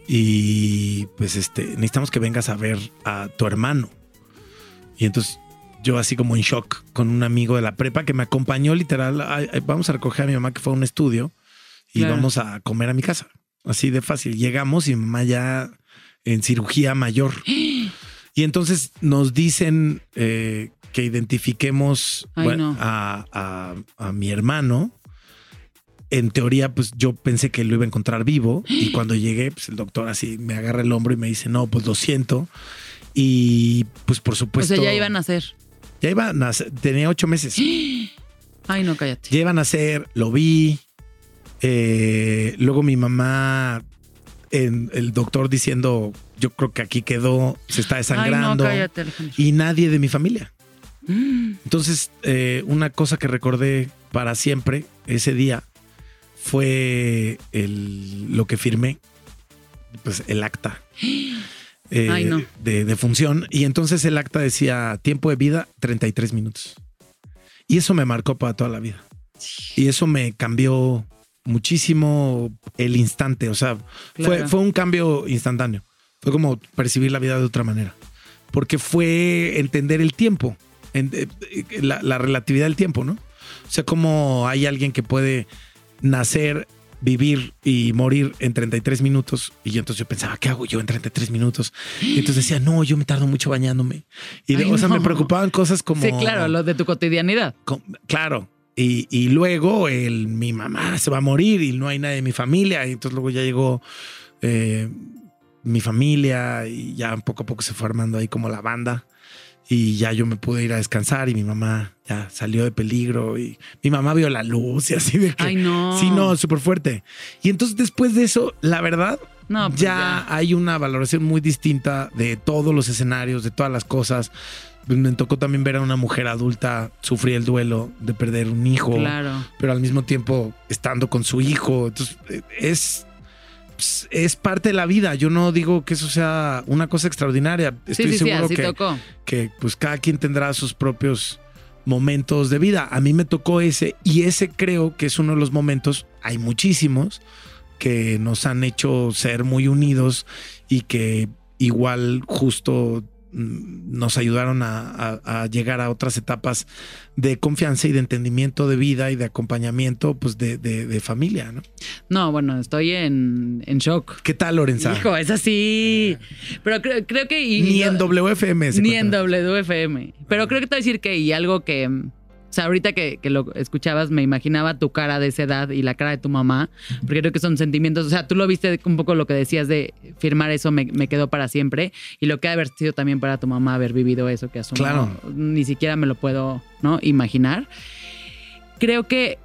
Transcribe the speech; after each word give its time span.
Y 0.06 1.04
pues 1.18 1.36
este, 1.36 1.64
necesitamos 1.66 2.10
que 2.10 2.18
vengas 2.18 2.48
a 2.48 2.56
ver 2.56 2.78
a 3.04 3.28
tu 3.36 3.46
hermano. 3.46 3.90
Y 4.96 5.04
entonces 5.04 5.38
yo 5.82 5.98
así 5.98 6.16
como 6.16 6.36
en 6.36 6.42
shock 6.42 6.82
con 6.92 7.08
un 7.08 7.22
amigo 7.22 7.56
de 7.56 7.62
la 7.62 7.76
prepa 7.76 8.04
que 8.04 8.12
me 8.14 8.22
acompañó 8.24 8.74
literal, 8.74 9.20
"Ay, 9.20 9.48
ay, 9.52 9.60
vamos 9.64 9.88
a 9.88 9.92
recoger 9.92 10.24
a 10.24 10.26
mi 10.28 10.34
mamá 10.34 10.52
que 10.52 10.60
fue 10.60 10.72
a 10.72 10.76
un 10.76 10.82
estudio 10.82 11.32
y 11.94 12.00
Claro. 12.00 12.16
vamos 12.16 12.36
a 12.38 12.60
comer 12.60 12.88
a 12.90 12.94
mi 12.94 13.02
casa. 13.02 13.28
Así 13.64 13.90
de 13.90 14.02
fácil. 14.02 14.36
Llegamos 14.36 14.88
y 14.88 14.94
mi 14.96 15.02
mamá 15.04 15.24
ya 15.24 15.70
en 16.24 16.42
cirugía 16.42 16.94
mayor. 16.94 17.32
Y 18.34 18.44
entonces 18.44 18.92
nos 19.00 19.34
dicen 19.34 20.00
eh, 20.14 20.70
que 20.92 21.02
identifiquemos 21.02 22.28
Ay, 22.36 22.44
bueno, 22.44 22.72
no. 22.74 22.76
a, 22.80 23.24
a- 23.32 23.74
a 23.96 24.12
mi 24.12 24.30
hermano. 24.30 24.92
En 26.10 26.30
teoría, 26.30 26.72
pues 26.74 26.92
yo 26.96 27.14
pensé 27.14 27.50
que 27.50 27.64
lo 27.64 27.74
iba 27.74 27.84
a 27.84 27.86
encontrar 27.88 28.24
vivo. 28.24 28.62
Y 28.68 28.92
cuando 28.92 29.14
llegué, 29.16 29.50
pues 29.50 29.68
el 29.70 29.76
doctor 29.76 30.08
así 30.08 30.38
me 30.38 30.54
agarra 30.54 30.82
el 30.82 30.92
hombro 30.92 31.12
y 31.12 31.16
me 31.16 31.26
dice, 31.26 31.48
no, 31.48 31.66
pues 31.66 31.84
lo 31.84 31.94
siento. 31.96 32.48
Y 33.12 33.84
pues 34.06 34.20
por 34.20 34.34
O 34.34 34.36
supuesto. 34.36 34.74
sea, 34.76 34.84
ya 34.84 34.94
iban 34.94 35.16
a 35.16 35.18
hacer. 35.18 35.54
Ya 36.00 36.10
iba 36.10 36.28
a 36.28 36.32
nacer, 36.32 36.70
tenía 36.70 37.08
ocho 37.08 37.26
meses. 37.26 37.56
Ay, 38.68 38.84
no, 38.84 38.96
cállate. 38.96 39.30
Ya 39.30 39.40
iban 39.40 39.58
a 39.58 39.64
ser, 39.64 40.08
lo 40.14 40.30
vi. 40.30 40.78
Eh, 41.60 42.54
luego 42.58 42.82
mi 42.84 42.96
mamá, 42.96 43.82
en- 44.50 44.90
el 44.94 45.12
doctor 45.12 45.48
diciendo, 45.48 46.12
yo 46.38 46.50
creo 46.50 46.72
que 46.72 46.82
aquí 46.82 47.02
quedó, 47.02 47.58
se 47.68 47.80
está 47.80 47.96
Ay, 47.96 48.02
no, 48.02 48.14
desangrando. 48.16 48.64
cállate, 48.64 49.06
y 49.36 49.52
nadie 49.52 49.88
de 49.90 49.98
mi 49.98 50.08
familia. 50.08 50.52
Mm. 51.06 51.54
Entonces, 51.64 52.10
eh, 52.22 52.62
una 52.66 52.90
cosa 52.90 53.16
que 53.16 53.26
recordé 53.26 53.88
para 54.12 54.34
siempre 54.36 54.84
ese 55.06 55.34
día 55.34 55.64
fue 56.40 57.38
el, 57.52 58.36
lo 58.36 58.46
que 58.46 58.56
firmé, 58.56 58.98
pues 60.04 60.22
el 60.28 60.42
acta 60.44 60.80
eh, 61.90 62.08
Ay, 62.10 62.24
no. 62.24 62.42
de, 62.62 62.84
de 62.84 62.96
función. 62.96 63.46
Y 63.50 63.64
entonces 63.64 64.04
el 64.04 64.18
acta 64.18 64.40
decía 64.40 64.98
tiempo 65.02 65.30
de 65.30 65.36
vida 65.36 65.68
33 65.80 66.32
minutos. 66.32 66.74
Y 67.66 67.78
eso 67.78 67.94
me 67.94 68.04
marcó 68.04 68.38
para 68.38 68.54
toda 68.54 68.70
la 68.70 68.80
vida. 68.80 69.02
Y 69.76 69.88
eso 69.88 70.06
me 70.06 70.32
cambió 70.32 71.06
muchísimo 71.44 72.50
el 72.76 72.96
instante. 72.96 73.48
O 73.48 73.54
sea, 73.54 73.76
fue, 74.16 74.24
Claro. 74.24 74.48
fue 74.48 74.60
un 74.60 74.72
cambio 74.72 75.26
instantáneo. 75.28 75.84
Fue 76.22 76.32
como 76.32 76.58
percibir 76.76 77.12
la 77.12 77.18
vida 77.18 77.38
de 77.38 77.44
otra 77.44 77.64
manera. 77.64 77.94
Porque 78.50 78.78
fue 78.78 79.58
entender 79.60 80.00
el 80.00 80.14
tiempo, 80.14 80.56
en- 80.94 81.10
eh, 81.12 81.26
eh, 81.50 81.64
la, 81.82 82.00
la 82.02 82.18
relatividad 82.18 82.64
del 82.66 82.76
tiempo, 82.76 83.04
¿no? 83.04 83.12
O 83.12 83.70
sea, 83.70 83.84
como 83.84 84.48
hay 84.48 84.64
alguien 84.66 84.92
que 84.92 85.02
puede 85.02 85.46
nacer, 86.00 86.66
vivir 87.00 87.54
y 87.64 87.92
morir 87.92 88.32
en 88.40 88.54
33 88.54 89.02
minutos. 89.02 89.52
Y 89.64 89.70
yo 89.70 89.80
entonces 89.80 89.98
yo 90.00 90.06
pensaba, 90.06 90.36
¿qué 90.36 90.48
hago 90.48 90.66
yo 90.66 90.80
en 90.80 90.86
33 90.86 91.30
minutos? 91.30 91.72
Y 92.00 92.18
entonces 92.18 92.36
decía, 92.36 92.60
no, 92.60 92.82
yo 92.84 92.96
me 92.96 93.04
tardo 93.04 93.26
mucho 93.26 93.50
bañándome. 93.50 94.04
Y 94.46 94.56
de- 94.56 94.64
Ay, 94.64 94.78
sea, 94.78 94.88
no. 94.88 94.94
me 94.96 95.00
preocupaban 95.00 95.50
cosas 95.50 95.82
como... 95.82 96.02
Sí, 96.02 96.10
claro, 96.18 96.48
lo 96.48 96.62
de 96.62 96.74
tu 96.74 96.84
cotidianidad. 96.84 97.54
Claro. 98.06 98.48
Y, 98.76 99.06
y 99.10 99.28
luego 99.30 99.88
el, 99.88 100.28
mi 100.28 100.52
mamá 100.52 100.98
se 100.98 101.10
va 101.10 101.18
a 101.18 101.20
morir 101.20 101.62
y 101.62 101.72
no 101.72 101.88
hay 101.88 101.98
nadie 101.98 102.16
de 102.16 102.22
mi 102.22 102.32
familia. 102.32 102.86
Y 102.86 102.92
entonces 102.92 103.14
luego 103.14 103.30
ya 103.30 103.42
llegó 103.42 103.82
eh, 104.40 104.88
mi 105.64 105.80
familia 105.80 106.66
y 106.66 106.94
ya 106.94 107.16
poco 107.16 107.42
a 107.42 107.46
poco 107.46 107.62
se 107.62 107.74
fue 107.74 107.86
armando 107.86 108.18
ahí 108.18 108.28
como 108.28 108.48
la 108.48 108.60
banda. 108.60 109.04
Y 109.70 109.96
ya 109.98 110.12
yo 110.12 110.24
me 110.24 110.36
pude 110.36 110.64
ir 110.64 110.72
a 110.72 110.76
descansar 110.76 111.28
y 111.28 111.34
mi 111.34 111.44
mamá 111.44 111.92
ya 112.08 112.28
salió 112.30 112.64
de 112.64 112.72
peligro 112.72 113.36
y 113.38 113.58
mi 113.82 113.90
mamá 113.90 114.14
vio 114.14 114.30
la 114.30 114.42
luz 114.42 114.90
y 114.90 114.94
así 114.94 115.18
de 115.18 115.34
que... 115.34 115.44
Ay, 115.44 115.56
no. 115.56 115.98
Sí, 115.98 116.10
no, 116.10 116.34
súper 116.36 116.58
fuerte. 116.58 117.04
Y 117.42 117.50
entonces 117.50 117.76
después 117.76 118.14
de 118.14 118.24
eso, 118.24 118.54
la 118.62 118.80
verdad, 118.80 119.20
No, 119.48 119.68
pues 119.68 119.80
ya, 119.80 120.24
hay 120.34 120.54
una 120.54 120.78
valoración 120.78 121.22
muy 121.22 121.42
distinta 121.42 122.08
de 122.14 122.36
todos 122.36 122.74
los 122.74 122.88
escenarios, 122.88 123.42
de 123.44 123.50
todas 123.50 123.70
las 123.70 123.84
cosas. 123.84 124.32
Me 124.86 125.12
tocó 125.12 125.36
también 125.36 125.64
ver 125.64 125.76
a 125.76 125.82
una 125.82 125.96
mujer 125.96 126.28
adulta 126.28 126.90
sufrir 127.02 127.34
el 127.36 127.44
duelo 127.44 127.90
de 128.00 128.14
perder 128.14 128.48
un 128.48 128.66
hijo, 128.66 128.94
Claro. 128.96 129.32
pero 129.58 129.72
al 129.72 129.80
mismo 129.80 130.02
tiempo 130.02 130.54
estando 130.70 131.10
con 131.10 131.24
su 131.24 131.42
hijo. 131.42 131.88
Entonces, 131.88 132.16
eh, 132.30 132.40
es, 132.58 133.06
pues, 133.78 134.08
es 134.10 134.34
parte 134.34 134.70
de 134.70 134.72
la 134.72 134.86
vida. 134.86 135.14
Yo 135.14 135.30
no 135.30 135.52
digo 135.52 135.84
que 135.84 135.94
eso 135.94 136.08
sea 136.08 136.64
una 136.66 136.88
cosa 136.88 137.06
extraordinaria. 137.06 137.76
Estoy 137.86 138.06
sí, 138.06 138.18
sí, 138.18 138.24
seguro 138.24 138.48
que, 138.48 138.62
tocó. 138.64 138.98
que 139.24 139.52
pues 139.60 139.76
cada 139.76 139.98
quien 139.98 140.18
tendrá 140.18 140.52
sus 140.52 140.74
propios 140.74 141.38
momentos 141.84 142.50
de 142.50 142.58
vida. 142.58 142.88
A 142.90 143.00
mí 143.00 143.12
me 143.12 143.24
tocó 143.24 143.60
ese 143.60 143.94
y 144.02 144.22
ese 144.22 144.48
creo 144.48 144.96
que 144.96 145.06
es 145.06 145.20
uno 145.20 145.34
de 145.34 145.38
los 145.38 145.52
momentos, 145.52 146.06
hay 146.22 146.38
muchísimos, 146.38 147.22
que 147.78 148.18
nos 148.18 148.46
han 148.46 148.64
hecho 148.64 149.12
ser 149.12 149.44
muy 149.44 149.68
unidos 149.68 150.26
y 150.68 150.80
que 150.80 151.28
igual 151.58 152.22
justo 152.26 153.04
nos 153.32 154.16
ayudaron 154.18 154.62
a, 154.62 154.90
a- 154.90 155.42
a 155.42 155.46
llegar 155.46 155.80
a 155.80 155.90
otras 155.90 156.16
etapas 156.16 156.66
de 157.16 157.38
confianza 157.38 157.88
y 157.88 157.92
de 157.92 157.98
entendimiento 157.98 158.68
de 158.68 158.76
vida 158.76 159.10
y 159.10 159.16
de 159.16 159.24
acompañamiento 159.26 160.14
pues 160.16 160.38
de, 160.38 160.56
de- 160.58 160.86
de 160.86 161.00
familia, 161.00 161.52
¿no? 161.52 161.62
No, 162.08 162.32
bueno, 162.32 162.58
estoy 162.58 162.92
en, 162.92 163.62
en 163.66 163.78
shock. 163.78 164.22
¿Qué 164.22 164.34
tal, 164.34 164.56
Lorenza? 164.56 164.92
Hijo, 164.96 165.16
es 165.16 165.30
así. 165.30 166.16
Pero 166.64 166.80
creo, 166.80 167.06
creo 167.06 167.28
que... 167.28 167.42
y- 167.42 167.62
Ni 167.62 167.82
en 167.82 167.98
WFM. 167.98 168.70
Ni 168.80 168.94
en. 168.94 169.10
WFM. 169.10 170.14
Pero 170.28 170.48
creo 170.48 170.60
que 170.60 170.66
te 170.66 170.74
voy 170.74 170.78
a 170.78 170.84
decir 170.84 171.00
que, 171.00 171.16
y 171.18 171.32
algo 171.32 171.64
que, 171.64 171.88
mm, 171.88 172.10
o 172.48 172.52
sea, 172.52 172.64
ahorita 172.64 172.92
que, 172.92 173.18
que 173.20 173.28
lo 173.30 173.52
escuchabas, 173.54 174.10
me 174.10 174.22
imaginaba 174.22 174.78
tu 174.78 174.90
cara 174.90 175.18
de 175.20 175.26
esa 175.26 175.42
edad 175.42 175.68
y 175.70 175.82
la 175.82 175.94
cara 175.94 176.10
de 176.12 176.18
tu 176.18 176.28
mamá, 176.30 176.70
porque 177.06 177.20
creo 177.20 177.32
que 177.32 177.40
son 177.40 177.56
sentimientos, 177.58 178.06
o 178.06 178.10
sea, 178.10 178.26
tú 178.26 178.34
lo 178.34 178.46
viste 178.46 178.80
un 178.84 178.96
poco 178.96 179.14
lo 179.14 179.26
que 179.26 179.34
decías 179.34 179.68
de 179.68 179.92
firmar 180.18 180.50
eso 180.50 180.70
me, 180.70 180.86
me 180.86 181.08
quedó 181.08 181.28
para 181.28 181.48
siempre, 181.48 181.92
y 182.20 182.26
lo 182.26 182.40
que 182.40 182.48
ha 182.48 182.52
haber 182.52 182.68
sido 182.68 182.92
también 182.94 183.20
para 183.20 183.38
tu 183.38 183.46
mamá 183.46 183.74
haber 183.74 183.92
vivido 183.92 184.28
eso, 184.28 184.50
que 184.50 184.58
asumo, 184.60 184.78
Claro. 184.78 185.10
ni 185.34 185.64
siquiera 185.64 185.94
me 185.96 186.06
lo 186.06 186.14
puedo, 186.14 186.62
¿no? 186.82 186.98
Imaginar. 187.02 187.68
Creo 188.78 189.04
que 189.08 189.38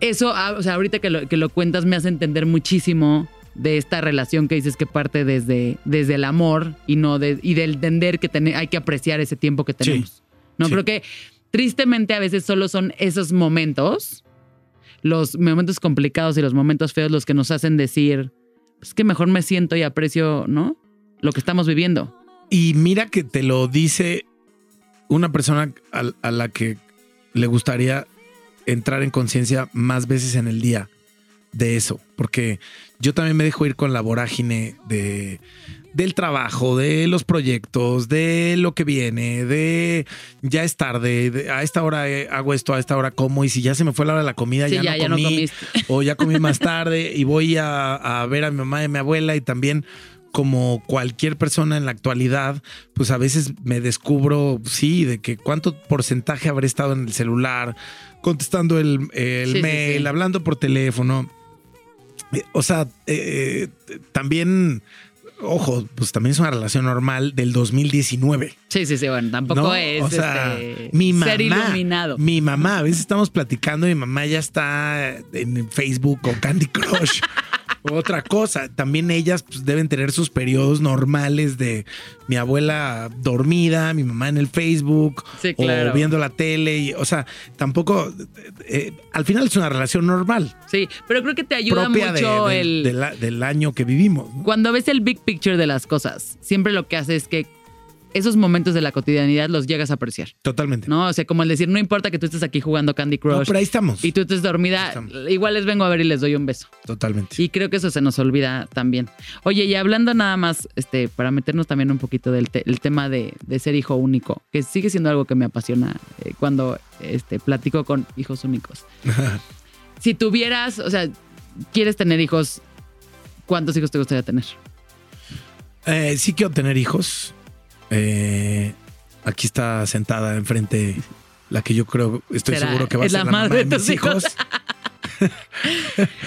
eso, 0.00 0.32
ah, 0.34 0.54
o 0.56 0.62
sea, 0.62 0.74
ahorita 0.74 0.98
que 0.98 1.10
lo, 1.10 1.28
que 1.28 1.36
lo 1.36 1.48
cuentas 1.48 1.84
me 1.84 1.96
hace 1.96 2.08
entender 2.08 2.44
muchísimo 2.46 3.28
de 3.54 3.76
esta 3.76 4.00
relación 4.00 4.48
que 4.48 4.54
dices 4.54 4.76
que 4.76 4.86
parte 4.86 5.24
desde, 5.24 5.76
desde 5.84 6.14
el 6.14 6.24
amor 6.24 6.74
y 6.86 6.96
no 6.96 7.18
de, 7.18 7.38
y 7.42 7.54
del 7.54 7.74
entender 7.74 8.18
que 8.18 8.28
ten- 8.28 8.54
hay 8.54 8.66
que 8.68 8.76
apreciar 8.76 9.20
ese 9.20 9.36
tiempo 9.36 9.64
que 9.64 9.74
tenemos. 9.74 10.22
No 10.58 10.66
Sí. 10.66 10.72
creo 10.72 10.84
que 10.84 11.02
tristemente 11.52 12.14
a 12.14 12.18
veces 12.18 12.44
solo 12.44 12.66
son 12.66 12.92
esos 12.98 13.32
momentos, 13.32 14.24
los 15.02 15.38
momentos 15.38 15.78
complicados 15.78 16.36
y 16.36 16.42
los 16.42 16.54
momentos 16.54 16.92
feos 16.92 17.12
los 17.12 17.24
que 17.24 17.34
nos 17.34 17.52
hacen 17.52 17.76
decir, 17.76 18.32
es 18.80 18.94
que 18.94 19.04
mejor 19.04 19.28
me 19.28 19.42
siento 19.42 19.76
y 19.76 19.82
aprecio, 19.82 20.46
¿no? 20.48 20.76
Lo 21.20 21.30
que 21.30 21.38
estamos 21.38 21.68
viviendo. 21.68 22.12
Y 22.50 22.74
mira 22.74 23.06
que 23.06 23.22
te 23.22 23.44
lo 23.44 23.68
dice 23.68 24.24
una 25.08 25.30
persona 25.30 25.72
a, 25.92 26.10
a 26.22 26.30
la 26.32 26.48
que 26.48 26.78
le 27.34 27.46
gustaría 27.46 28.06
entrar 28.66 29.02
en 29.02 29.10
conciencia 29.10 29.68
más 29.72 30.08
veces 30.08 30.34
en 30.34 30.48
el 30.48 30.60
día 30.60 30.88
de 31.52 31.76
eso, 31.76 32.00
porque 32.16 32.58
yo 32.98 33.14
también 33.14 33.36
me 33.36 33.44
dejo 33.44 33.66
ir 33.66 33.76
con 33.76 33.92
la 33.92 34.00
vorágine 34.00 34.76
de, 34.88 35.40
del 35.92 36.14
trabajo, 36.14 36.76
de 36.76 37.06
los 37.06 37.24
proyectos, 37.24 38.08
de 38.08 38.54
lo 38.58 38.74
que 38.74 38.84
viene, 38.84 39.44
de 39.44 40.06
ya 40.40 40.64
es 40.64 40.76
tarde, 40.76 41.30
de, 41.30 41.50
a 41.50 41.62
esta 41.62 41.82
hora 41.82 42.08
eh, 42.08 42.28
hago 42.30 42.54
esto, 42.54 42.74
a 42.74 42.78
esta 42.78 42.96
hora 42.96 43.10
como, 43.10 43.44
y 43.44 43.48
si 43.48 43.60
ya 43.60 43.74
se 43.74 43.84
me 43.84 43.92
fue 43.92 44.06
la 44.06 44.12
hora 44.14 44.22
de 44.22 44.26
la 44.26 44.34
comida, 44.34 44.68
Sí, 44.68 44.76
ya, 44.76 44.82
ya, 44.82 44.92
no 44.92 44.98
ya 44.98 45.08
no 45.08 45.16
comí, 45.16 45.24
comiste. 45.24 45.56
o 45.88 46.02
ya 46.02 46.14
comí 46.14 46.38
más 46.38 46.58
tarde, 46.58 47.12
y 47.14 47.24
voy 47.24 47.56
a, 47.56 47.94
a 47.94 48.26
ver 48.26 48.44
a 48.44 48.50
mi 48.50 48.58
mamá 48.58 48.82
y 48.82 48.84
a 48.86 48.88
mi 48.88 48.98
abuela, 48.98 49.36
y 49.36 49.40
también 49.40 49.84
como 50.32 50.82
cualquier 50.86 51.36
persona 51.36 51.76
en 51.76 51.84
la 51.84 51.90
actualidad, 51.90 52.62
pues 52.94 53.10
a 53.10 53.18
veces 53.18 53.52
me 53.62 53.80
descubro, 53.80 54.60
sí, 54.64 55.04
de 55.04 55.18
que 55.18 55.36
cuánto 55.36 55.76
porcentaje 55.82 56.48
habré 56.48 56.66
estado 56.66 56.94
en 56.94 57.02
el 57.02 57.12
celular, 57.12 57.76
contestando 58.22 58.78
el, 58.78 59.08
el 59.12 59.52
sí, 59.52 59.60
mail, 59.62 60.00
sí. 60.00 60.06
hablando 60.06 60.42
por 60.42 60.56
teléfono. 60.56 61.28
Eh, 62.32 62.42
O 62.52 62.62
sea, 62.62 62.86
eh, 63.06 63.68
también, 64.12 64.82
ojo, 65.40 65.86
pues 65.94 66.12
también 66.12 66.32
es 66.32 66.38
una 66.38 66.50
relación 66.50 66.84
normal 66.84 67.34
del 67.34 67.52
2019. 67.52 68.54
Sí, 68.68 68.86
sí, 68.86 68.96
sí, 68.98 69.08
bueno, 69.08 69.30
tampoco 69.30 69.60
¿no? 69.60 69.74
es 69.74 70.02
o 70.02 70.10
sea, 70.10 70.58
este, 70.58 70.90
mi 70.92 71.12
mamá, 71.12 71.26
ser 71.26 71.40
iluminado. 71.40 72.18
Mi 72.18 72.40
mamá, 72.40 72.78
a 72.78 72.82
veces 72.82 73.00
estamos 73.00 73.30
platicando 73.30 73.86
y 73.86 73.90
mi 73.94 74.00
mamá 74.00 74.26
ya 74.26 74.38
está 74.38 75.16
en 75.32 75.70
Facebook 75.70 76.20
o 76.24 76.32
Candy 76.40 76.66
Crush. 76.66 77.20
Otra 77.90 78.22
cosa, 78.22 78.68
también 78.68 79.10
ellas 79.10 79.42
pues, 79.42 79.64
deben 79.64 79.88
tener 79.88 80.12
sus 80.12 80.30
periodos 80.30 80.80
normales 80.80 81.58
de 81.58 81.84
mi 82.28 82.36
abuela 82.36 83.10
dormida, 83.22 83.92
mi 83.92 84.04
mamá 84.04 84.28
en 84.28 84.38
el 84.38 84.46
Facebook, 84.46 85.24
Sí, 85.40 85.54
claro. 85.54 85.90
o 85.90 85.92
viendo 85.92 86.16
la 86.18 86.28
tele, 86.30 86.78
y, 86.78 86.92
o 86.92 87.04
sea, 87.04 87.26
tampoco, 87.56 88.12
eh, 88.68 88.92
al 89.12 89.24
final 89.24 89.46
es 89.48 89.56
una 89.56 89.68
relación 89.68 90.06
normal, 90.06 90.54
Sí, 90.70 90.88
pero 91.08 91.22
creo 91.22 91.34
que 91.34 91.42
te 91.44 91.56
ayuda 91.56 91.82
de- 91.82 91.88
mucho 91.88 92.46
de- 92.46 92.60
el... 92.60 92.82
de 92.84 92.92
la- 92.92 93.14
del 93.16 93.42
año 93.42 93.72
que 93.72 93.84
vivimos. 93.84 94.32
¿no? 94.32 94.44
Cuando 94.44 94.70
ves 94.72 94.86
el 94.86 95.00
big 95.00 95.18
picture 95.20 95.56
de 95.56 95.66
las 95.66 95.86
cosas, 95.88 96.38
siempre 96.40 96.72
lo 96.72 96.86
que 96.86 96.96
hace 96.96 97.16
es 97.16 97.26
que 97.26 97.46
esos 98.14 98.36
momentos 98.36 98.74
de 98.74 98.80
la 98.80 98.92
cotidianidad 98.92 99.48
los 99.48 99.66
llegas 99.66 99.90
a 99.90 99.94
apreciar, 99.94 100.28
Totalmente. 100.42 100.88
¿no? 100.88 101.06
O 101.06 101.12
sea, 101.12 101.24
como 101.24 101.42
el 101.42 101.48
decir, 101.48 101.68
no 101.68 101.78
importa 101.78 102.10
que 102.10 102.18
tú 102.18 102.26
estés 102.26 102.42
aquí 102.42 102.60
jugando 102.60 102.94
Candy 102.94 103.18
Crush 103.18 103.38
No, 103.38 103.42
pero 103.46 103.58
ahí 103.58 103.64
estamos. 103.64 104.04
y 104.04 104.12
tú 104.12 104.22
estés 104.22 104.42
dormida, 104.42 104.88
Estamos. 104.88 105.12
igual 105.28 105.54
les 105.54 105.64
vengo 105.64 105.84
a 105.84 105.88
ver 105.88 106.00
y 106.00 106.04
les 106.04 106.20
doy 106.20 106.34
un 106.34 106.46
beso. 106.46 106.68
Totalmente. 106.86 107.42
Y 107.42 107.48
creo 107.48 107.70
que 107.70 107.76
eso 107.76 107.90
se 107.90 108.00
nos 108.00 108.18
olvida 108.18 108.68
también. 108.72 109.08
Oye, 109.44 109.64
y 109.64 109.74
hablando 109.74 110.14
nada 110.14 110.36
más, 110.36 110.68
este, 110.76 111.08
para 111.08 111.30
meternos 111.30 111.66
también 111.66 111.90
un 111.90 111.98
poquito 111.98 112.32
del 112.32 112.50
te- 112.50 112.62
el 112.68 112.80
tema 112.80 113.08
de, 113.08 113.34
de 113.46 113.58
ser 113.58 113.74
hijo 113.74 113.94
único, 113.96 114.42
que 114.52 114.62
sigue 114.62 114.90
siendo 114.90 115.10
algo 115.10 115.24
que 115.24 115.34
me 115.34 115.44
apasiona 115.44 115.96
eh, 116.24 116.32
cuando 116.38 116.78
este, 117.00 117.38
platico 117.38 117.84
con 117.84 118.06
hijos 118.16 118.44
únicos. 118.44 118.84
si 120.00 120.14
tuvieras, 120.14 120.78
o 120.78 120.90
sea, 120.90 121.08
quieres 121.72 121.96
tener 121.96 122.20
hijos, 122.20 122.60
¿cuántos 123.46 123.76
hijos 123.76 123.90
te 123.90 123.98
gustaría 123.98 124.22
tener? 124.22 124.44
Eh, 125.86 126.16
sí 126.16 126.32
quiero 126.32 126.52
tener 126.52 126.76
hijos. 126.76 127.34
Eh, 127.94 128.72
aquí 129.24 129.46
está 129.46 129.86
sentada 129.86 130.36
enfrente 130.36 130.96
la 131.50 131.60
que 131.62 131.74
yo 131.74 131.84
creo, 131.84 132.22
estoy 132.32 132.54
Será- 132.54 132.66
seguro 132.68 132.88
que 132.88 132.96
va 132.96 133.04
a 133.04 133.08
ser 133.10 133.24
la 133.26 133.30
madre 133.30 133.58
de 133.58 133.64
de 133.66 133.76
mis 133.78 133.88
hijos. 133.90 134.24
hijos. 134.24 134.36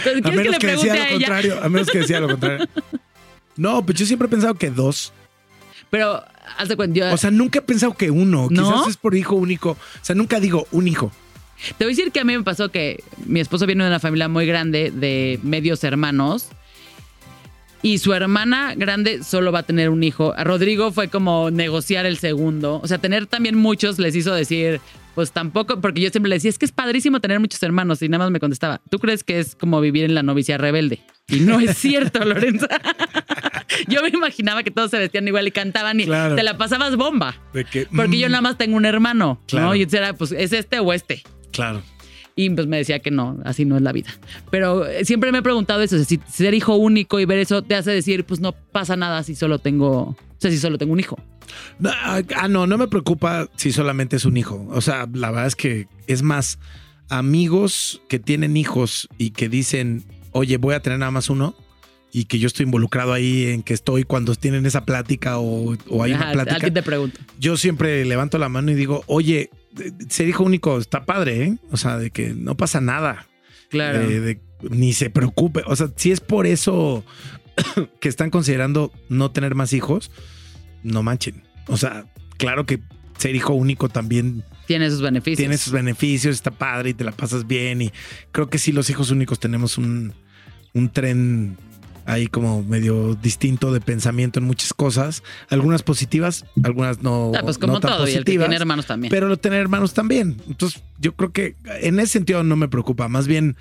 ¿Quieres 0.03 0.25
A 0.25 0.31
menos 0.31 0.57
que, 0.59 0.67
decía 0.67 0.93
a 0.93 0.97
lo 1.05 1.11
contrario. 1.11 1.63
A 1.63 1.69
menos 1.69 1.89
que 1.89 1.97
decía 1.99 2.19
lo 2.19 2.27
contrario. 2.29 2.67
No, 3.57 3.85
pues 3.85 3.97
yo 3.97 4.05
siempre 4.05 4.27
he 4.27 4.29
pensado 4.29 4.53
que 4.55 4.69
dos. 4.69 5.11
Pero, 5.89 6.23
haz 6.57 6.67
de 6.69 6.75
cuenta, 6.75 6.99
yo 6.99 7.13
O 7.13 7.17
sea, 7.17 7.31
nunca 7.31 7.59
he 7.59 7.61
pensado 7.61 7.93
que 7.93 8.11
uno. 8.11 8.47
¿No? 8.51 8.63
Quizás 8.71 8.87
es 8.89 8.97
por 8.97 9.15
hijo 9.15 9.35
único. 9.35 9.71
O 9.71 9.77
sea, 10.01 10.15
nunca 10.15 10.39
digo 10.39 10.67
un 10.71 10.87
hijo. 10.87 11.11
Te 11.77 11.85
voy 11.85 11.93
a 11.93 11.95
decir 11.95 12.11
que 12.11 12.19
a 12.19 12.23
mí 12.23 12.37
me 12.37 12.43
pasó 12.43 12.69
que 12.69 13.03
mi 13.25 13.39
esposo 13.39 13.65
viene 13.65 13.83
de 13.83 13.89
una 13.89 13.99
familia 13.99 14.27
muy 14.27 14.45
grande 14.45 14.91
de 14.91 15.39
medios 15.41 15.83
hermanos 15.83 16.49
y 17.85 17.99
su 17.99 18.13
hermana 18.15 18.73
grande 18.75 19.23
solo 19.23 19.51
va 19.51 19.59
a 19.59 19.63
tener 19.63 19.91
un 19.91 20.01
hijo. 20.03 20.33
A 20.35 20.43
Rodrigo 20.43 20.91
fue 20.91 21.07
como 21.07 21.51
negociar 21.51 22.07
el 22.07 22.17
segundo. 22.17 22.79
O 22.83 22.87
sea, 22.87 22.97
tener 22.97 23.27
también 23.27 23.55
muchos 23.55 23.99
les 23.99 24.15
hizo 24.15 24.33
decir, 24.33 24.81
pues 25.13 25.31
tampoco, 25.31 25.79
porque 25.81 26.01
yo 26.01 26.09
siempre 26.09 26.29
le 26.29 26.37
decía, 26.37 26.49
es 26.49 26.57
que 26.57 26.65
es 26.65 26.71
padrísimo 26.71 27.19
tener 27.21 27.39
muchos 27.39 27.61
hermanos 27.61 28.01
y 28.01 28.09
nada 28.09 28.23
más 28.25 28.31
me 28.31 28.39
contestaba, 28.39 28.81
¿tú 28.89 28.97
crees 28.97 29.23
que 29.23 29.37
es 29.39 29.55
como 29.55 29.79
vivir 29.81 30.03
en 30.05 30.15
la 30.15 30.23
novicia 30.23 30.57
rebelde? 30.57 30.99
Y 31.27 31.41
no 31.41 31.59
es 31.59 31.77
cierto, 31.77 32.25
Lorenza. 32.25 32.67
yo 33.87 34.01
me 34.01 34.09
imaginaba 34.09 34.63
que 34.63 34.71
todos 34.71 34.89
se 34.89 34.97
vestían 34.97 35.27
igual 35.27 35.47
y 35.47 35.51
cantaban 35.51 35.99
y 35.99 36.05
Claro. 36.05 36.35
te 36.35 36.41
la 36.41 36.57
pasabas 36.57 36.95
bomba. 36.95 37.35
De 37.53 37.65
que, 37.65 37.85
Porque 37.85 38.17
yo 38.17 38.27
mm, 38.29 38.31
nada 38.31 38.41
más 38.41 38.57
tengo 38.57 38.77
un 38.77 38.85
hermano, 38.85 39.39
Claro. 39.47 39.67
¿no? 39.67 39.75
Y 39.75 39.83
era, 39.83 40.13
pues, 40.13 40.31
¿es 40.31 40.53
este 40.53 40.79
o 40.79 40.91
este? 40.91 41.21
Claro. 41.51 41.83
Y 42.35 42.49
pues 42.49 42.67
me 42.67 42.77
decía 42.77 42.99
que 42.99 43.11
no, 43.11 43.39
así 43.45 43.63
no 43.63 43.77
es 43.77 43.81
la 43.81 43.93
vida. 43.93 44.09
Pero 44.51 44.85
eh, 44.85 45.05
siempre 45.05 45.31
me 45.31 45.37
he 45.37 45.41
preguntado 45.41 45.81
eso, 45.81 46.03
si 46.03 46.19
ser 46.29 46.53
hijo 46.53 46.75
único 46.75 47.19
y 47.19 47.25
ver 47.25 47.39
eso 47.39 47.61
te 47.61 47.75
hace 47.75 47.91
decir, 47.91 48.25
pues 48.25 48.41
no 48.41 48.51
pasa 48.51 48.97
nada 48.97 49.23
si 49.23 49.35
solo 49.35 49.59
tengo, 49.59 49.99
o 49.99 50.17
sea, 50.37 50.51
si 50.51 50.57
solo 50.57 50.77
tengo 50.77 50.91
un 50.91 50.99
hijo. 50.99 51.17
Ah, 51.83 52.47
no, 52.49 52.67
no 52.67 52.77
me 52.77 52.87
preocupa 52.87 53.47
si 53.55 53.71
solamente 53.71 54.17
es 54.17 54.25
un 54.25 54.35
hijo. 54.35 54.67
O 54.71 54.81
sea, 54.81 55.07
la 55.13 55.31
verdad 55.31 55.47
es 55.47 55.55
que 55.55 55.87
es 56.07 56.23
más 56.23 56.59
amigos 57.09 58.01
que 58.09 58.19
tienen 58.19 58.57
hijos 58.57 59.07
y 59.17 59.31
que 59.31 59.47
dicen, 59.47 60.03
oye, 60.31 60.57
voy 60.57 60.75
a 60.75 60.81
tener 60.81 60.99
nada 60.99 61.11
más 61.11 61.29
uno. 61.29 61.55
Y 62.17 62.25
que 62.25 62.39
yo 62.39 62.47
estoy 62.47 62.63
involucrado 62.65 63.11
ahí 63.11 63.47
en 63.47 63.61
que 63.61 63.73
estoy 63.73 64.03
cuando 64.05 64.35
tienen 64.35 64.65
esa 64.65 64.85
plática 64.85 65.37
o, 65.37 65.75
o 65.89 66.03
hay 66.03 66.13
Ajá, 66.13 66.23
una 66.25 66.31
plática. 66.31 66.67
ti 66.67 66.71
te 66.73 66.81
pregunto. 66.81 67.19
Yo 67.39 67.57
siempre 67.57 68.05
levanto 68.05 68.37
la 68.37 68.47
mano 68.47 68.71
y 68.71 68.75
digo, 68.75 69.03
oye, 69.07 69.49
eh, 69.79 69.91
ser 70.07 70.29
hijo 70.29 70.43
único 70.45 70.77
está 70.77 71.03
padre, 71.05 71.43
¿eh? 71.43 71.57
O 71.71 71.77
sea, 71.77 71.97
de 71.97 72.11
que 72.11 72.29
no 72.33 72.55
pasa 72.55 72.79
nada. 72.79 73.27
Claro. 73.69 73.99
De- 74.07 74.19
de- 74.21 74.39
ni 74.69 74.93
se 74.93 75.09
preocupe. 75.09 75.61
O 75.67 75.75
sea, 75.75 75.89
si 75.97 76.11
es 76.13 76.21
por 76.21 76.47
eso 76.47 77.03
que 77.99 78.07
están 78.07 78.29
considerando 78.29 78.93
no 79.09 79.31
tener 79.31 79.53
más 79.53 79.73
hijos, 79.73 80.09
no 80.83 81.03
manchen. 81.03 81.43
O 81.67 81.75
sea, 81.75 82.05
claro 82.37 82.65
que 82.65 82.79
ser 83.17 83.35
hijo 83.35 83.53
único 83.53 83.89
también 83.89 84.43
Tiene 84.67 84.89
sus 84.89 85.01
beneficios. 85.01 85.37
tiene 85.37 85.57
sus 85.57 85.73
beneficios, 85.73 86.33
está 86.35 86.51
padre 86.51 86.91
y 86.91 86.93
te 86.93 87.03
la 87.03 87.11
pasas 87.11 87.45
bien. 87.45 87.81
Y 87.81 87.91
creo 88.31 88.49
que 88.49 88.57
sí, 88.57 88.71
los 88.71 88.89
hijos 88.89 89.11
únicos 89.11 89.39
tenemos 89.39 89.77
un, 89.77 90.13
un 90.73 90.89
tren 90.89 91.57
ahí 92.05 92.27
como 92.27 92.63
medio 92.63 93.15
distinto 93.15 93.73
de 93.73 93.81
pensamiento 93.81 94.39
en 94.39 94.45
muchas 94.45 94.73
cosas. 94.73 95.23
Algunas 95.49 95.83
positivas, 95.83 96.45
algunas 96.63 97.01
no. 97.01 97.31
Ah, 97.35 97.41
pues 97.43 97.57
como 97.57 97.73
no 97.73 97.79
tan 97.79 97.91
todo, 97.91 98.07
y 98.07 98.11
el 98.11 98.17
que 98.17 98.23
positivas. 98.23 98.47
tiene 98.47 98.55
hermanos 98.61 98.85
también. 98.85 99.11
Pero 99.11 99.27
lo 99.27 99.37
tener 99.37 99.59
hermanos 99.59 99.93
también. 99.93 100.37
Entonces, 100.47 100.81
yo 100.99 101.15
creo 101.15 101.31
que 101.31 101.55
en 101.81 101.99
ese 101.99 102.13
sentido 102.13 102.43
no 102.43 102.55
me 102.55 102.67
preocupa. 102.67 103.07
Más 103.07 103.27
bien, 103.27 103.57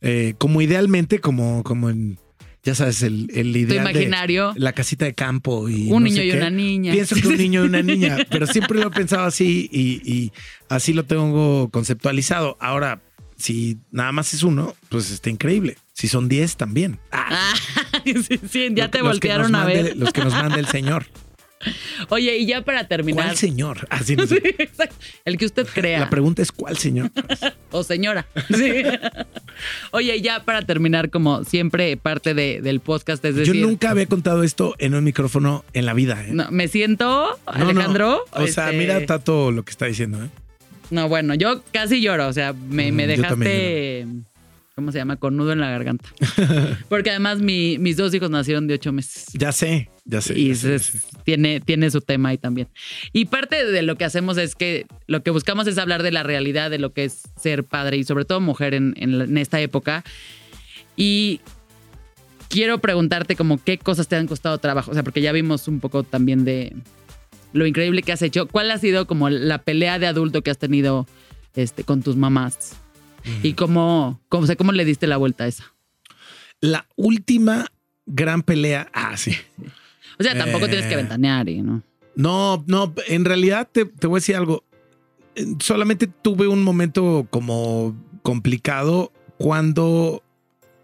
eh, 0.00 0.34
como 0.38 0.62
idealmente, 0.62 1.18
como, 1.18 1.62
como 1.64 1.90
en, 1.90 2.18
ya 2.62 2.74
sabes, 2.74 3.02
el, 3.02 3.30
el 3.34 3.56
ideal 3.56 3.84
de 3.86 3.90
imaginario, 3.92 4.52
la 4.56 4.72
casita 4.72 5.04
de 5.04 5.14
campo 5.14 5.68
y 5.68 5.90
un 5.90 6.02
no 6.02 6.08
niño 6.08 6.16
sé 6.16 6.26
y 6.26 6.30
qué. 6.30 6.36
una 6.36 6.50
niña. 6.50 6.92
Pienso 6.92 7.16
que 7.16 7.28
un 7.28 7.36
niño 7.38 7.64
y 7.64 7.68
una 7.68 7.82
niña, 7.82 8.18
pero 8.30 8.46
siempre 8.46 8.78
lo 8.78 8.88
he 8.88 8.90
pensado 8.90 9.24
así 9.24 9.68
y, 9.72 10.00
y 10.10 10.32
así 10.68 10.92
lo 10.92 11.04
tengo 11.04 11.68
conceptualizado. 11.70 12.56
Ahora, 12.60 13.00
si 13.38 13.78
nada 13.90 14.12
más 14.12 14.34
es 14.34 14.42
uno, 14.42 14.74
pues 14.90 15.10
está 15.10 15.30
increíble. 15.30 15.76
Si 15.94 16.06
son 16.08 16.28
10, 16.28 16.56
también. 16.56 16.98
Ah, 17.12 17.26
Ah, 17.30 17.54
sí, 18.04 18.40
sí, 18.50 18.68
ya 18.74 18.90
te 18.90 18.98
los 18.98 19.08
voltearon 19.08 19.54
a 19.54 19.64
mande- 19.64 19.82
ver. 19.82 19.96
Los 19.96 20.12
que 20.12 20.22
nos 20.22 20.32
mande 20.34 20.58
el 20.60 20.66
Señor. 20.66 21.06
Oye, 22.08 22.36
y 22.38 22.46
ya 22.46 22.62
para 22.62 22.86
terminar. 22.86 23.24
¿Cuál 23.24 23.36
Señor? 23.36 23.86
Así 23.90 24.14
no 24.14 24.26
Sí, 24.28 24.36
sé. 24.36 24.88
El 25.24 25.36
que 25.38 25.46
usted 25.46 25.66
crea. 25.66 25.98
La 26.00 26.08
pregunta 26.10 26.40
es 26.40 26.52
¿cuál 26.52 26.76
Señor? 26.78 27.10
O 27.72 27.82
señora. 27.82 28.26
Sí. 28.48 28.82
Oye, 29.90 30.16
y 30.16 30.22
ya 30.22 30.44
para 30.44 30.62
terminar, 30.62 31.10
como 31.10 31.42
siempre, 31.44 31.96
parte 31.96 32.32
de- 32.34 32.60
del 32.62 32.78
podcast, 32.80 33.24
es 33.24 33.34
Yo 33.34 33.40
decir. 33.40 33.56
nunca 33.56 33.90
había 33.90 34.06
contado 34.06 34.42
esto 34.44 34.74
en 34.78 34.94
un 34.94 35.02
micrófono 35.04 35.64
en 35.72 35.84
la 35.86 35.94
vida. 35.94 36.24
¿eh? 36.24 36.30
No, 36.32 36.48
me 36.50 36.68
siento, 36.68 37.38
No, 37.46 37.58
no. 37.64 37.70
Alejandro. 37.70 38.24
O 38.32 38.46
sea, 38.46 38.66
este, 38.66 38.78
mira 38.78 39.04
Tato 39.04 39.50
lo 39.50 39.64
que 39.64 39.70
está 39.72 39.86
diciendo. 39.86 40.24
¿eh? 40.24 40.28
No, 40.90 41.08
bueno, 41.08 41.34
yo 41.34 41.62
casi 41.72 42.00
lloro. 42.00 42.28
O 42.28 42.32
sea, 42.32 42.52
me, 42.52 42.90
Mm, 42.92 42.96
dejaste. 42.96 44.06
¿Cómo 44.74 44.92
se 44.92 44.98
llama? 44.98 45.16
Con 45.16 45.36
nudo 45.36 45.52
en 45.52 45.58
la 45.60 45.70
garganta. 45.70 46.08
Porque 46.88 47.10
además 47.10 47.40
mi- 47.40 47.78
mis 47.78 47.96
dos 47.96 48.14
hijos 48.14 48.30
nacieron 48.30 48.68
de 48.68 48.74
ocho 48.74 48.92
meses. 48.92 49.26
Ya 49.34 49.50
sé, 49.50 49.90
ya 50.04 50.20
sé. 50.20 50.38
y 50.38 50.48
ya 50.50 50.54
sé, 50.54 50.68
ya 50.68 50.74
es- 50.76 50.82
sé. 50.84 50.98
tiene, 51.24 51.60
tiene 51.60 51.90
su 51.90 52.00
tema 52.00 52.28
ahí 52.28 52.38
también. 52.38 52.68
Y 53.12 53.24
parte 53.24 53.64
de 53.66 53.82
lo 53.82 53.96
que 53.96 54.04
hacemos 54.04 54.38
es 54.38 54.54
que 54.54 54.86
lo 55.08 55.24
que 55.24 55.30
buscamos 55.32 55.66
es 55.66 55.78
hablar 55.78 56.04
de 56.04 56.12
la 56.12 56.22
realidad 56.22 56.70
de 56.70 56.78
lo 56.78 56.92
que 56.92 57.04
es 57.06 57.22
ser 57.40 57.64
padre 57.64 57.96
y 57.96 58.04
sobre 58.04 58.24
todo 58.24 58.40
mujer 58.40 58.72
en, 58.74 58.94
en 58.98 59.20
en 59.20 59.36
esta 59.36 59.60
época. 59.60 60.04
Y 60.96 61.40
quiero 62.48 62.78
preguntarte 62.78 63.34
como 63.34 63.62
qué 63.62 63.78
cosas 63.78 64.06
te 64.06 64.14
han 64.14 64.28
costado 64.28 64.58
trabajo. 64.58 64.92
O 64.92 64.94
sea, 64.94 65.02
porque 65.02 65.20
ya 65.22 65.32
vimos 65.32 65.66
un 65.66 65.80
poco 65.80 66.04
también 66.04 66.44
de 66.44 66.72
lo 67.52 67.66
increíble 67.66 68.02
que 68.02 68.12
has 68.12 68.22
hecho. 68.22 68.46
¿Cuál 68.48 68.70
ha 68.70 68.78
sido 68.78 69.06
como 69.06 69.30
la 69.30 69.58
pelea 69.58 69.98
de 69.98 70.06
adulto 70.06 70.42
que 70.42 70.50
has 70.50 70.58
tenido 70.58 71.06
este, 71.54 71.84
con 71.84 72.02
tus 72.02 72.16
mamás? 72.16 72.76
Y 73.42 73.52
cómo, 73.54 74.20
cómo, 74.28 74.44
o 74.44 74.46
sea, 74.46 74.56
cómo 74.56 74.72
le 74.72 74.84
diste 74.84 75.06
la 75.06 75.16
vuelta 75.18 75.44
a 75.44 75.48
esa. 75.48 75.74
La 76.60 76.86
última 76.96 77.66
gran 78.06 78.42
pelea. 78.42 78.88
Ah, 78.92 79.16
sí. 79.16 79.32
O 80.18 80.22
sea, 80.22 80.36
tampoco 80.36 80.66
tienes 80.66 80.86
que 80.86 80.94
Eh. 80.94 80.96
ventanear 80.96 81.48
y 81.48 81.62
no. 81.62 81.82
No, 82.16 82.64
no, 82.66 82.92
en 83.06 83.24
realidad 83.24 83.68
te, 83.70 83.84
te 83.84 84.06
voy 84.06 84.16
a 84.18 84.20
decir 84.20 84.34
algo. 84.36 84.64
Solamente 85.60 86.06
tuve 86.08 86.48
un 86.48 86.62
momento 86.64 87.26
como 87.30 87.94
complicado 88.22 89.12
cuando 89.36 90.24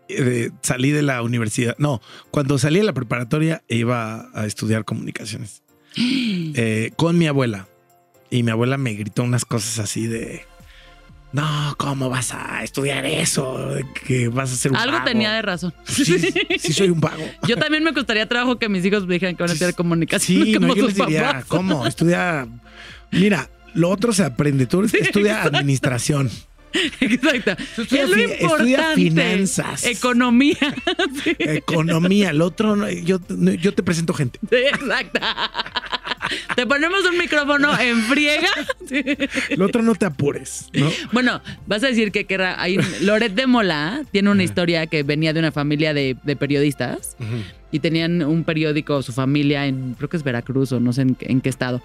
eh, 0.09 0.51
salí 0.63 0.91
de 0.93 1.03
la 1.03 1.23
universidad. 1.23 1.75
No, 1.79 2.01
cuando 2.31 2.59
salí 2.59 2.79
de 2.79 2.85
la 2.85 2.93
preparatoria 2.93 3.65
iba 3.69 4.29
a 4.33 4.47
estudiar 4.47 4.85
comunicaciones 4.85 5.64
eh, 5.97 6.93
con 6.97 7.19
mi 7.19 7.27
abuela. 7.27 7.67
Y 8.31 8.43
mi 8.43 8.51
abuela 8.51 8.77
me 8.79 8.95
gritó 8.95 9.23
unas 9.23 9.45
cosas 9.45 9.79
así 9.79 10.07
de. 10.07 10.45
No, 11.33 11.75
¿cómo 11.79 12.09
vas 12.11 12.33
a 12.33 12.63
estudiar 12.63 13.05
eso? 13.07 13.69
Que 14.07 14.29
vas 14.29 14.53
a 14.53 14.57
ser 14.57 14.71
un 14.71 14.77
Algo 14.77 14.93
vago". 14.99 15.05
tenía 15.05 15.33
de 15.33 15.43
razón. 15.43 15.75
Sí, 15.85 16.05
sí 16.59 16.73
soy 16.73 16.91
un 16.91 17.01
vago. 17.01 17.25
Yo 17.49 17.57
también 17.57 17.83
me 17.83 17.93
costaría 17.93 18.29
trabajo 18.29 18.59
que 18.59 18.69
mis 18.69 18.85
hijos 18.85 19.07
me 19.07 19.15
dijeran 19.15 19.35
que 19.37 19.43
van 19.43 19.51
a 19.51 19.53
estudiar 19.53 19.75
comunicación 19.75 20.45
Sí, 20.45 20.55
como 20.55 20.69
no, 20.69 20.75
yo 20.77 20.85
sus 20.89 20.97
les 20.99 21.07
diría, 21.07 21.27
papás. 21.27 21.45
¿cómo? 21.47 21.87
Estudia. 21.87 22.47
Mira, 23.11 23.51
lo 23.75 23.91
otro 23.91 24.13
se 24.13 24.25
aprende. 24.25 24.67
Tú 24.67 24.83
estudia 24.85 25.43
administración. 25.43 26.31
Exacto. 27.01 27.57
estudia 27.83 28.05
es 28.05 28.11
lo 28.11 28.23
importante. 28.23 28.95
finanzas. 28.95 29.87
Economía. 29.87 30.57
Sí, 31.23 31.37
Economía. 31.39 32.31
El 32.31 32.43
otro, 32.43 32.89
yo, 32.91 33.19
yo 33.61 33.75
te 33.75 33.83
presento 33.83 34.13
gente. 34.15 34.39
sí, 34.51 34.57
exacto. 34.57 35.21
Te 36.57 36.67
ponemos 36.67 37.05
un 37.05 37.19
micrófono 37.19 37.79
en 37.79 38.01
friega. 38.03 38.49
El 39.49 39.63
otro 39.63 39.83
no 39.83 39.95
te 39.95 40.07
apures, 40.07 40.69
¿no? 40.73 40.91
Bueno, 41.13 41.41
vas 41.67 41.85
a 41.85 41.89
decir 41.89 42.13
que, 42.13 42.25
que 42.25 42.37
hay 42.43 42.79
Loret 43.03 43.35
de 43.35 43.47
Mola 43.47 44.03
tiene 44.11 44.31
una 44.31 44.43
historia 44.43 44.87
que 44.87 45.03
venía 45.03 45.33
de 45.33 45.41
una 45.41 45.53
familia 45.53 45.95
de, 45.95 46.17
de 46.23 46.37
periodistas 46.37 47.17
y 47.71 47.81
tenían 47.81 48.23
un 48.23 48.45
periódico, 48.45 49.03
su 49.03 49.13
familia 49.13 49.67
en, 49.67 49.95
creo 49.95 50.09
que 50.09 50.17
es 50.17 50.23
Veracruz 50.23 50.73
o 50.73 50.81
no 50.81 50.93
sé 50.93 51.03
en 51.03 51.41
qué 51.41 51.49
estado, 51.49 51.83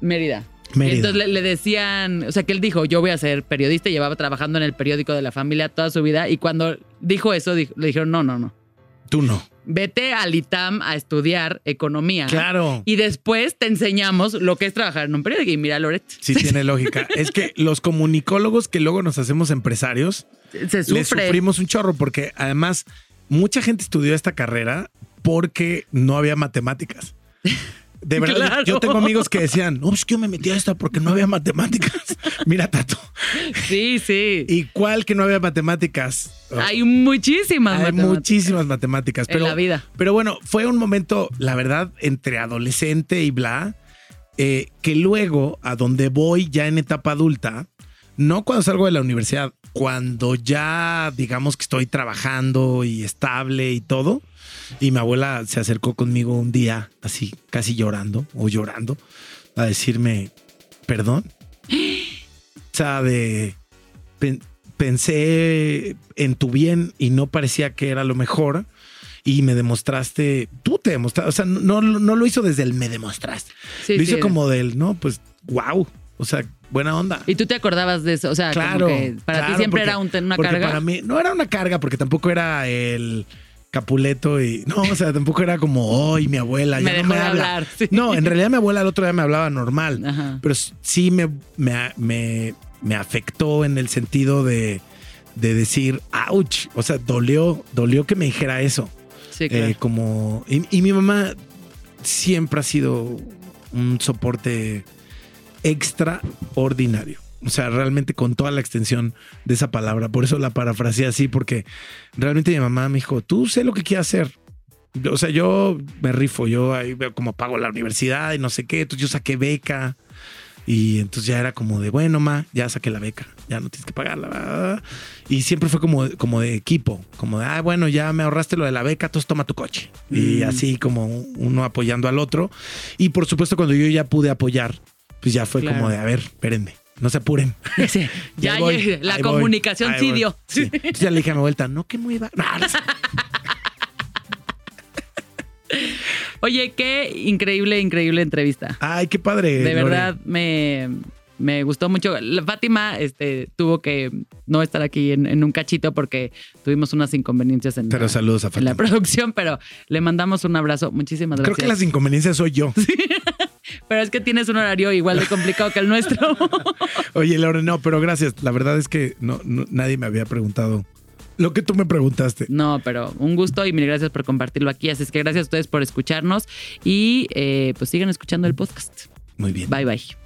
Mérida. 0.00 0.44
Mérida. 0.74 0.96
Entonces 0.96 1.16
le, 1.18 1.28
le 1.32 1.42
decían, 1.42 2.24
o 2.24 2.32
sea, 2.32 2.42
que 2.42 2.52
él 2.52 2.60
dijo, 2.60 2.84
yo 2.84 3.00
voy 3.00 3.10
a 3.10 3.18
ser 3.18 3.42
periodista 3.42 3.88
y 3.88 3.92
llevaba 3.92 4.16
trabajando 4.16 4.58
en 4.58 4.64
el 4.64 4.72
periódico 4.74 5.12
de 5.12 5.22
la 5.22 5.32
familia 5.32 5.68
toda 5.68 5.90
su 5.90 6.02
vida 6.02 6.28
y 6.28 6.36
cuando 6.38 6.76
dijo 7.00 7.32
eso, 7.34 7.54
dijo- 7.54 7.72
le 7.76 7.86
dijeron, 7.88 8.10
no, 8.10 8.22
no, 8.22 8.38
no, 8.38 8.52
Tú 9.08 9.22
no. 9.22 9.40
vete 9.64 10.12
al 10.12 10.34
ITAM 10.34 10.82
a 10.82 10.96
estudiar 10.96 11.62
economía. 11.64 12.26
Claro. 12.26 12.82
Y 12.84 12.96
después 12.96 13.56
te 13.56 13.66
enseñamos 13.68 14.34
lo 14.34 14.56
que 14.56 14.66
es 14.66 14.74
trabajar 14.74 15.06
en 15.06 15.14
un 15.14 15.22
periódico. 15.22 15.50
Y 15.52 15.56
mira, 15.56 15.78
Loret, 15.78 16.02
Sí, 16.20 16.34
tiene 16.34 16.64
lógica. 16.64 17.06
Es 17.14 17.30
que 17.30 17.52
los 17.56 17.80
comunicólogos 17.80 18.66
que 18.66 18.80
luego 18.80 19.02
nos 19.02 19.18
hacemos 19.18 19.50
empresarios, 19.50 20.26
se 20.68 20.82
sufre. 20.82 20.94
le 20.94 21.04
sufrimos 21.04 21.58
un 21.60 21.66
chorro 21.66 21.94
porque 21.94 22.32
además 22.36 22.84
mucha 23.28 23.62
gente 23.62 23.84
estudió 23.84 24.14
esta 24.14 24.32
carrera 24.32 24.90
porque 25.22 25.86
no 25.92 26.16
había 26.18 26.34
matemáticas. 26.36 27.14
De 28.08 28.20
verdad, 28.20 28.36
Claro. 28.46 28.64
yo 28.64 28.78
tengo 28.78 28.98
amigos 28.98 29.28
que 29.28 29.40
decían, 29.40 29.80
no, 29.80 29.92
es 29.92 30.04
que 30.04 30.14
yo 30.14 30.18
me 30.18 30.28
metí 30.28 30.50
a 30.50 30.56
esta 30.56 30.76
porque 30.76 31.00
no 31.00 31.10
había 31.10 31.26
matemáticas. 31.26 31.92
Mira, 32.46 32.70
Tato. 32.70 32.96
Sí, 33.66 33.98
sí. 33.98 34.46
¿Y 34.48 34.64
cuál 34.72 35.04
que 35.04 35.16
no 35.16 35.24
había 35.24 35.40
matemáticas? 35.40 36.30
Hay 36.56 36.84
muchísimas 36.84 37.74
Hay 37.80 37.86
matemáticas 37.86 38.08
muchísimas 38.16 38.66
matemáticas. 38.66 39.28
en 39.28 39.32
Pero, 39.32 39.46
la 39.48 39.54
vida. 39.56 39.84
pero 39.96 40.12
bueno, 40.12 40.38
fue 40.44 40.66
un 40.66 40.76
momento, 40.76 41.28
la 41.38 41.56
verdad, 41.56 41.90
entre 42.00 42.38
adolescente 42.38 43.24
y 43.24 43.32
bla, 43.32 43.74
eh, 44.38 44.68
que 44.82 44.94
luego 44.94 45.58
a 45.62 45.74
donde 45.74 46.08
voy 46.08 46.48
ya 46.48 46.68
en 46.68 46.78
etapa 46.78 47.10
adulta, 47.10 47.66
no 48.16 48.44
cuando 48.44 48.62
salgo 48.62 48.86
de 48.86 48.92
la 48.92 49.00
universidad, 49.00 49.52
cuando 49.72 50.34
ya 50.34 51.12
digamos 51.16 51.56
que 51.56 51.62
estoy 51.62 51.86
trabajando 51.86 52.84
y 52.84 53.02
estable 53.04 53.72
y 53.72 53.80
todo, 53.80 54.22
y 54.80 54.90
mi 54.90 54.98
abuela 54.98 55.44
se 55.46 55.60
acercó 55.60 55.94
conmigo 55.94 56.36
un 56.38 56.52
día, 56.52 56.90
así 57.02 57.34
casi 57.50 57.74
llorando 57.74 58.26
o 58.34 58.48
llorando, 58.48 58.96
a 59.56 59.64
decirme, 59.64 60.30
perdón. 60.86 61.24
O 61.70 62.76
sea, 62.76 63.02
de 63.02 63.54
pen- 64.18 64.42
pensé 64.76 65.96
en 66.16 66.34
tu 66.34 66.50
bien 66.50 66.92
y 66.98 67.10
no 67.10 67.26
parecía 67.26 67.74
que 67.74 67.88
era 67.88 68.04
lo 68.04 68.14
mejor. 68.14 68.66
Y 69.24 69.42
me 69.42 69.56
demostraste, 69.56 70.48
tú 70.62 70.78
te 70.78 70.90
demostraste, 70.90 71.28
o 71.28 71.32
sea, 71.32 71.44
no, 71.44 71.82
no 71.82 72.14
lo 72.14 72.26
hizo 72.26 72.42
desde 72.42 72.62
el 72.62 72.74
me 72.74 72.88
demostraste. 72.88 73.50
Sí, 73.84 73.96
lo 73.96 74.02
hizo 74.04 74.14
sí. 74.16 74.20
como 74.20 74.46
del, 74.48 74.78
no, 74.78 74.94
pues, 74.94 75.20
wow. 75.46 75.84
O 76.16 76.24
sea, 76.24 76.44
buena 76.70 76.96
onda. 76.98 77.22
Y 77.26 77.34
tú 77.34 77.46
te 77.46 77.54
acordabas 77.54 78.02
de 78.02 78.14
eso, 78.14 78.30
o 78.30 78.34
sea, 78.34 78.52
como 78.52 78.66
Claro. 78.66 78.86
que 78.88 79.16
para 79.24 79.46
ti 79.48 79.54
siempre 79.56 79.80
porque- 79.80 79.82
era 79.90 79.98
un- 79.98 80.10
una 80.24 80.36
carga. 80.36 80.66
Para 80.68 80.80
mí 80.80 81.00
no 81.04 81.18
era 81.20 81.32
una 81.32 81.46
carga 81.48 81.78
porque 81.80 81.96
tampoco 81.96 82.30
era 82.30 82.66
el 82.68 83.26
Capuleto 83.70 84.40
y 84.40 84.64
no, 84.66 84.76
o 84.82 84.94
sea, 84.96 85.12
tampoco 85.12 85.42
era 85.42 85.58
como, 85.58 85.86
hoy 85.88 86.28
mi 86.28 86.36
abuela 86.38 86.80
ya 86.80 87.02
no 87.02 87.08
me 87.08 87.14
de 87.16 87.20
habla. 87.20 87.56
hablar, 87.56 87.66
sí. 87.78 87.88
No, 87.90 88.14
en 88.14 88.24
realidad 88.24 88.48
mi 88.50 88.56
abuela 88.56 88.80
el 88.80 88.86
otro 88.86 89.04
día 89.04 89.12
me 89.12 89.22
hablaba 89.22 89.50
normal, 89.50 90.02
Ajá. 90.06 90.38
pero 90.40 90.54
sí 90.80 91.10
me, 91.10 91.28
me, 91.56 91.92
me, 91.96 92.54
me 92.80 92.94
afectó 92.94 93.64
en 93.64 93.76
el 93.78 93.88
sentido 93.88 94.44
de, 94.44 94.80
de 95.34 95.54
decir, 95.54 96.00
ouch, 96.30 96.68
o 96.74 96.82
sea, 96.82 96.96
dolió, 96.98 97.64
dolió 97.72 98.04
que 98.04 98.14
me 98.14 98.24
dijera 98.24 98.62
eso. 98.62 98.88
Sí, 99.30 99.48
claro. 99.50 99.66
Eh, 99.66 99.76
como, 99.78 100.44
y, 100.48 100.62
y 100.74 100.80
mi 100.80 100.92
mamá 100.94 101.34
siempre 102.02 102.60
ha 102.60 102.62
sido 102.62 103.16
un 103.72 103.98
soporte 104.00 104.84
extraordinario. 105.70 107.18
O 107.44 107.50
sea, 107.50 107.68
realmente 107.70 108.14
con 108.14 108.34
toda 108.34 108.50
la 108.50 108.60
extensión 108.60 109.14
de 109.44 109.54
esa 109.54 109.70
palabra. 109.70 110.08
Por 110.08 110.24
eso 110.24 110.38
la 110.38 110.50
parafraseé 110.50 111.06
así, 111.06 111.28
porque 111.28 111.64
realmente 112.16 112.50
mi 112.50 112.60
mamá 112.60 112.88
me 112.88 112.96
dijo, 112.96 113.20
tú 113.20 113.46
sé 113.46 113.62
lo 113.62 113.72
que 113.72 113.82
quieras 113.82 114.08
hacer. 114.08 114.32
O 115.10 115.18
sea, 115.18 115.28
yo 115.28 115.76
me 116.00 116.10
rifo, 116.12 116.46
yo 116.48 116.74
ahí 116.74 116.94
veo 116.94 117.14
cómo 117.14 117.34
pago 117.34 117.58
la 117.58 117.68
universidad 117.68 118.32
y 118.32 118.38
no 118.38 118.48
sé 118.50 118.66
qué. 118.66 118.80
Entonces 118.82 119.02
yo 119.02 119.08
saqué 119.08 119.36
beca. 119.36 119.96
Y 120.68 120.98
entonces 120.98 121.26
ya 121.26 121.38
era 121.38 121.52
como 121.52 121.78
de, 121.80 121.90
bueno, 121.90 122.18
ma, 122.18 122.44
ya 122.52 122.68
saqué 122.68 122.90
la 122.90 122.98
beca, 122.98 123.24
ya 123.48 123.60
no 123.60 123.68
tienes 123.68 123.86
que 123.86 123.92
pagarla. 123.92 124.82
Y 125.28 125.42
siempre 125.42 125.68
fue 125.68 125.78
como, 125.78 126.08
como 126.16 126.40
de 126.40 126.54
equipo, 126.56 127.04
como 127.18 127.38
de, 127.38 127.44
ah, 127.44 127.60
bueno, 127.62 127.86
ya 127.86 128.12
me 128.12 128.24
ahorraste 128.24 128.56
lo 128.56 128.64
de 128.64 128.72
la 128.72 128.82
beca, 128.82 129.06
entonces 129.06 129.28
toma 129.28 129.44
tu 129.44 129.54
coche. 129.54 129.92
Y 130.10 130.40
Mm. 130.42 130.48
así 130.48 130.76
como 130.76 131.06
uno 131.06 131.62
apoyando 131.62 132.08
al 132.08 132.18
otro. 132.18 132.50
Y 132.98 133.10
por 133.10 133.26
supuesto, 133.26 133.54
cuando 133.54 133.74
yo 133.74 133.86
ya 133.86 134.06
pude 134.06 134.28
apoyar, 134.28 134.74
pues 135.26 135.34
ya 135.34 135.44
fue 135.44 135.60
Claro. 135.60 135.78
como 135.78 135.88
de, 135.90 135.96
a 135.96 136.04
ver, 136.04 136.20
espérenme, 136.20 136.76
no 137.00 137.10
se 137.10 137.18
apuren. 137.18 137.52
Sí, 137.88 138.06
ya 138.36 138.60
voy, 138.60 138.76
llegué, 138.76 138.98
la 139.02 139.14
voy, 139.14 139.22
comunicación 139.22 139.94
sí 139.98 140.12
dio. 140.12 140.36
Sí. 140.46 140.68
Entonces 140.72 141.00
ya 141.00 141.10
le 141.10 141.16
dije 141.16 141.32
a 141.32 141.34
mi 141.34 141.40
vuelta, 141.40 141.66
no 141.66 141.82
que 141.84 141.98
mueva. 141.98 142.30
No, 142.36 142.44
no 142.60 142.68
sé. 142.68 142.78
Oye, 146.40 146.74
qué 146.76 147.10
increíble, 147.24 147.80
increíble 147.80 148.22
entrevista. 148.22 148.76
Ay, 148.78 149.08
qué 149.08 149.18
padre. 149.18 149.58
De 149.58 149.70
Lore. 149.74 149.74
verdad, 149.82 150.16
me, 150.24 150.88
me 151.38 151.64
gustó 151.64 151.88
mucho. 151.88 152.16
La 152.20 152.44
Fátima 152.44 152.96
este, 152.98 153.48
tuvo 153.56 153.80
que 153.82 154.10
no 154.46 154.62
estar 154.62 154.80
aquí 154.80 155.10
en, 155.10 155.26
en 155.26 155.42
un 155.42 155.50
cachito 155.50 155.92
porque 155.92 156.30
tuvimos 156.64 156.92
unas 156.92 157.12
inconveniencias 157.14 157.78
en, 157.78 157.88
Pero 157.88 158.04
la, 158.04 158.08
saludos 158.08 158.44
a 158.44 158.50
en 158.54 158.64
la 158.64 158.74
producción, 158.76 159.32
pero 159.32 159.58
le 159.88 160.00
mandamos 160.00 160.44
un 160.44 160.54
abrazo. 160.54 160.92
Muchísimas 160.92 161.40
Creo 161.40 161.46
gracias. 161.54 161.64
que 161.64 161.68
las 161.68 161.82
inconveniencias 161.82 162.36
soy 162.36 162.52
yo. 162.52 162.72
Pero 163.88 164.00
es 164.02 164.10
que 164.10 164.20
tienes 164.20 164.48
un 164.48 164.56
horario 164.56 164.92
igual 164.92 165.18
de 165.18 165.26
complicado 165.26 165.70
que 165.72 165.78
el 165.80 165.88
nuestro. 165.88 166.36
Oye, 167.14 167.38
Lore, 167.38 167.62
no, 167.62 167.80
pero 167.80 168.00
gracias. 168.00 168.34
La 168.42 168.50
verdad 168.50 168.78
es 168.78 168.88
que 168.88 169.16
no, 169.20 169.40
no- 169.44 169.64
nadie 169.70 169.96
me 169.96 170.06
había 170.06 170.24
preguntado 170.24 170.84
lo 171.38 171.52
que 171.52 171.60
tú 171.62 171.74
me 171.74 171.84
preguntaste. 171.84 172.46
No, 172.48 172.80
pero 172.82 173.12
un 173.18 173.36
gusto 173.36 173.66
y 173.66 173.72
mil 173.72 173.86
gracias 173.86 174.10
por 174.10 174.24
compartirlo 174.24 174.70
aquí. 174.70 174.88
Así 174.90 175.02
es 175.02 175.12
que 175.12 175.18
gracias 175.18 175.42
a 175.42 175.46
ustedes 175.46 175.66
por 175.66 175.82
escucharnos 175.82 176.46
y 176.84 177.26
eh, 177.34 177.74
pues 177.76 177.90
sigan 177.90 178.08
escuchando 178.08 178.46
el 178.48 178.54
podcast. 178.54 179.06
Muy 179.36 179.52
bien. 179.52 179.68
Bye 179.68 179.84
bye. 179.84 180.25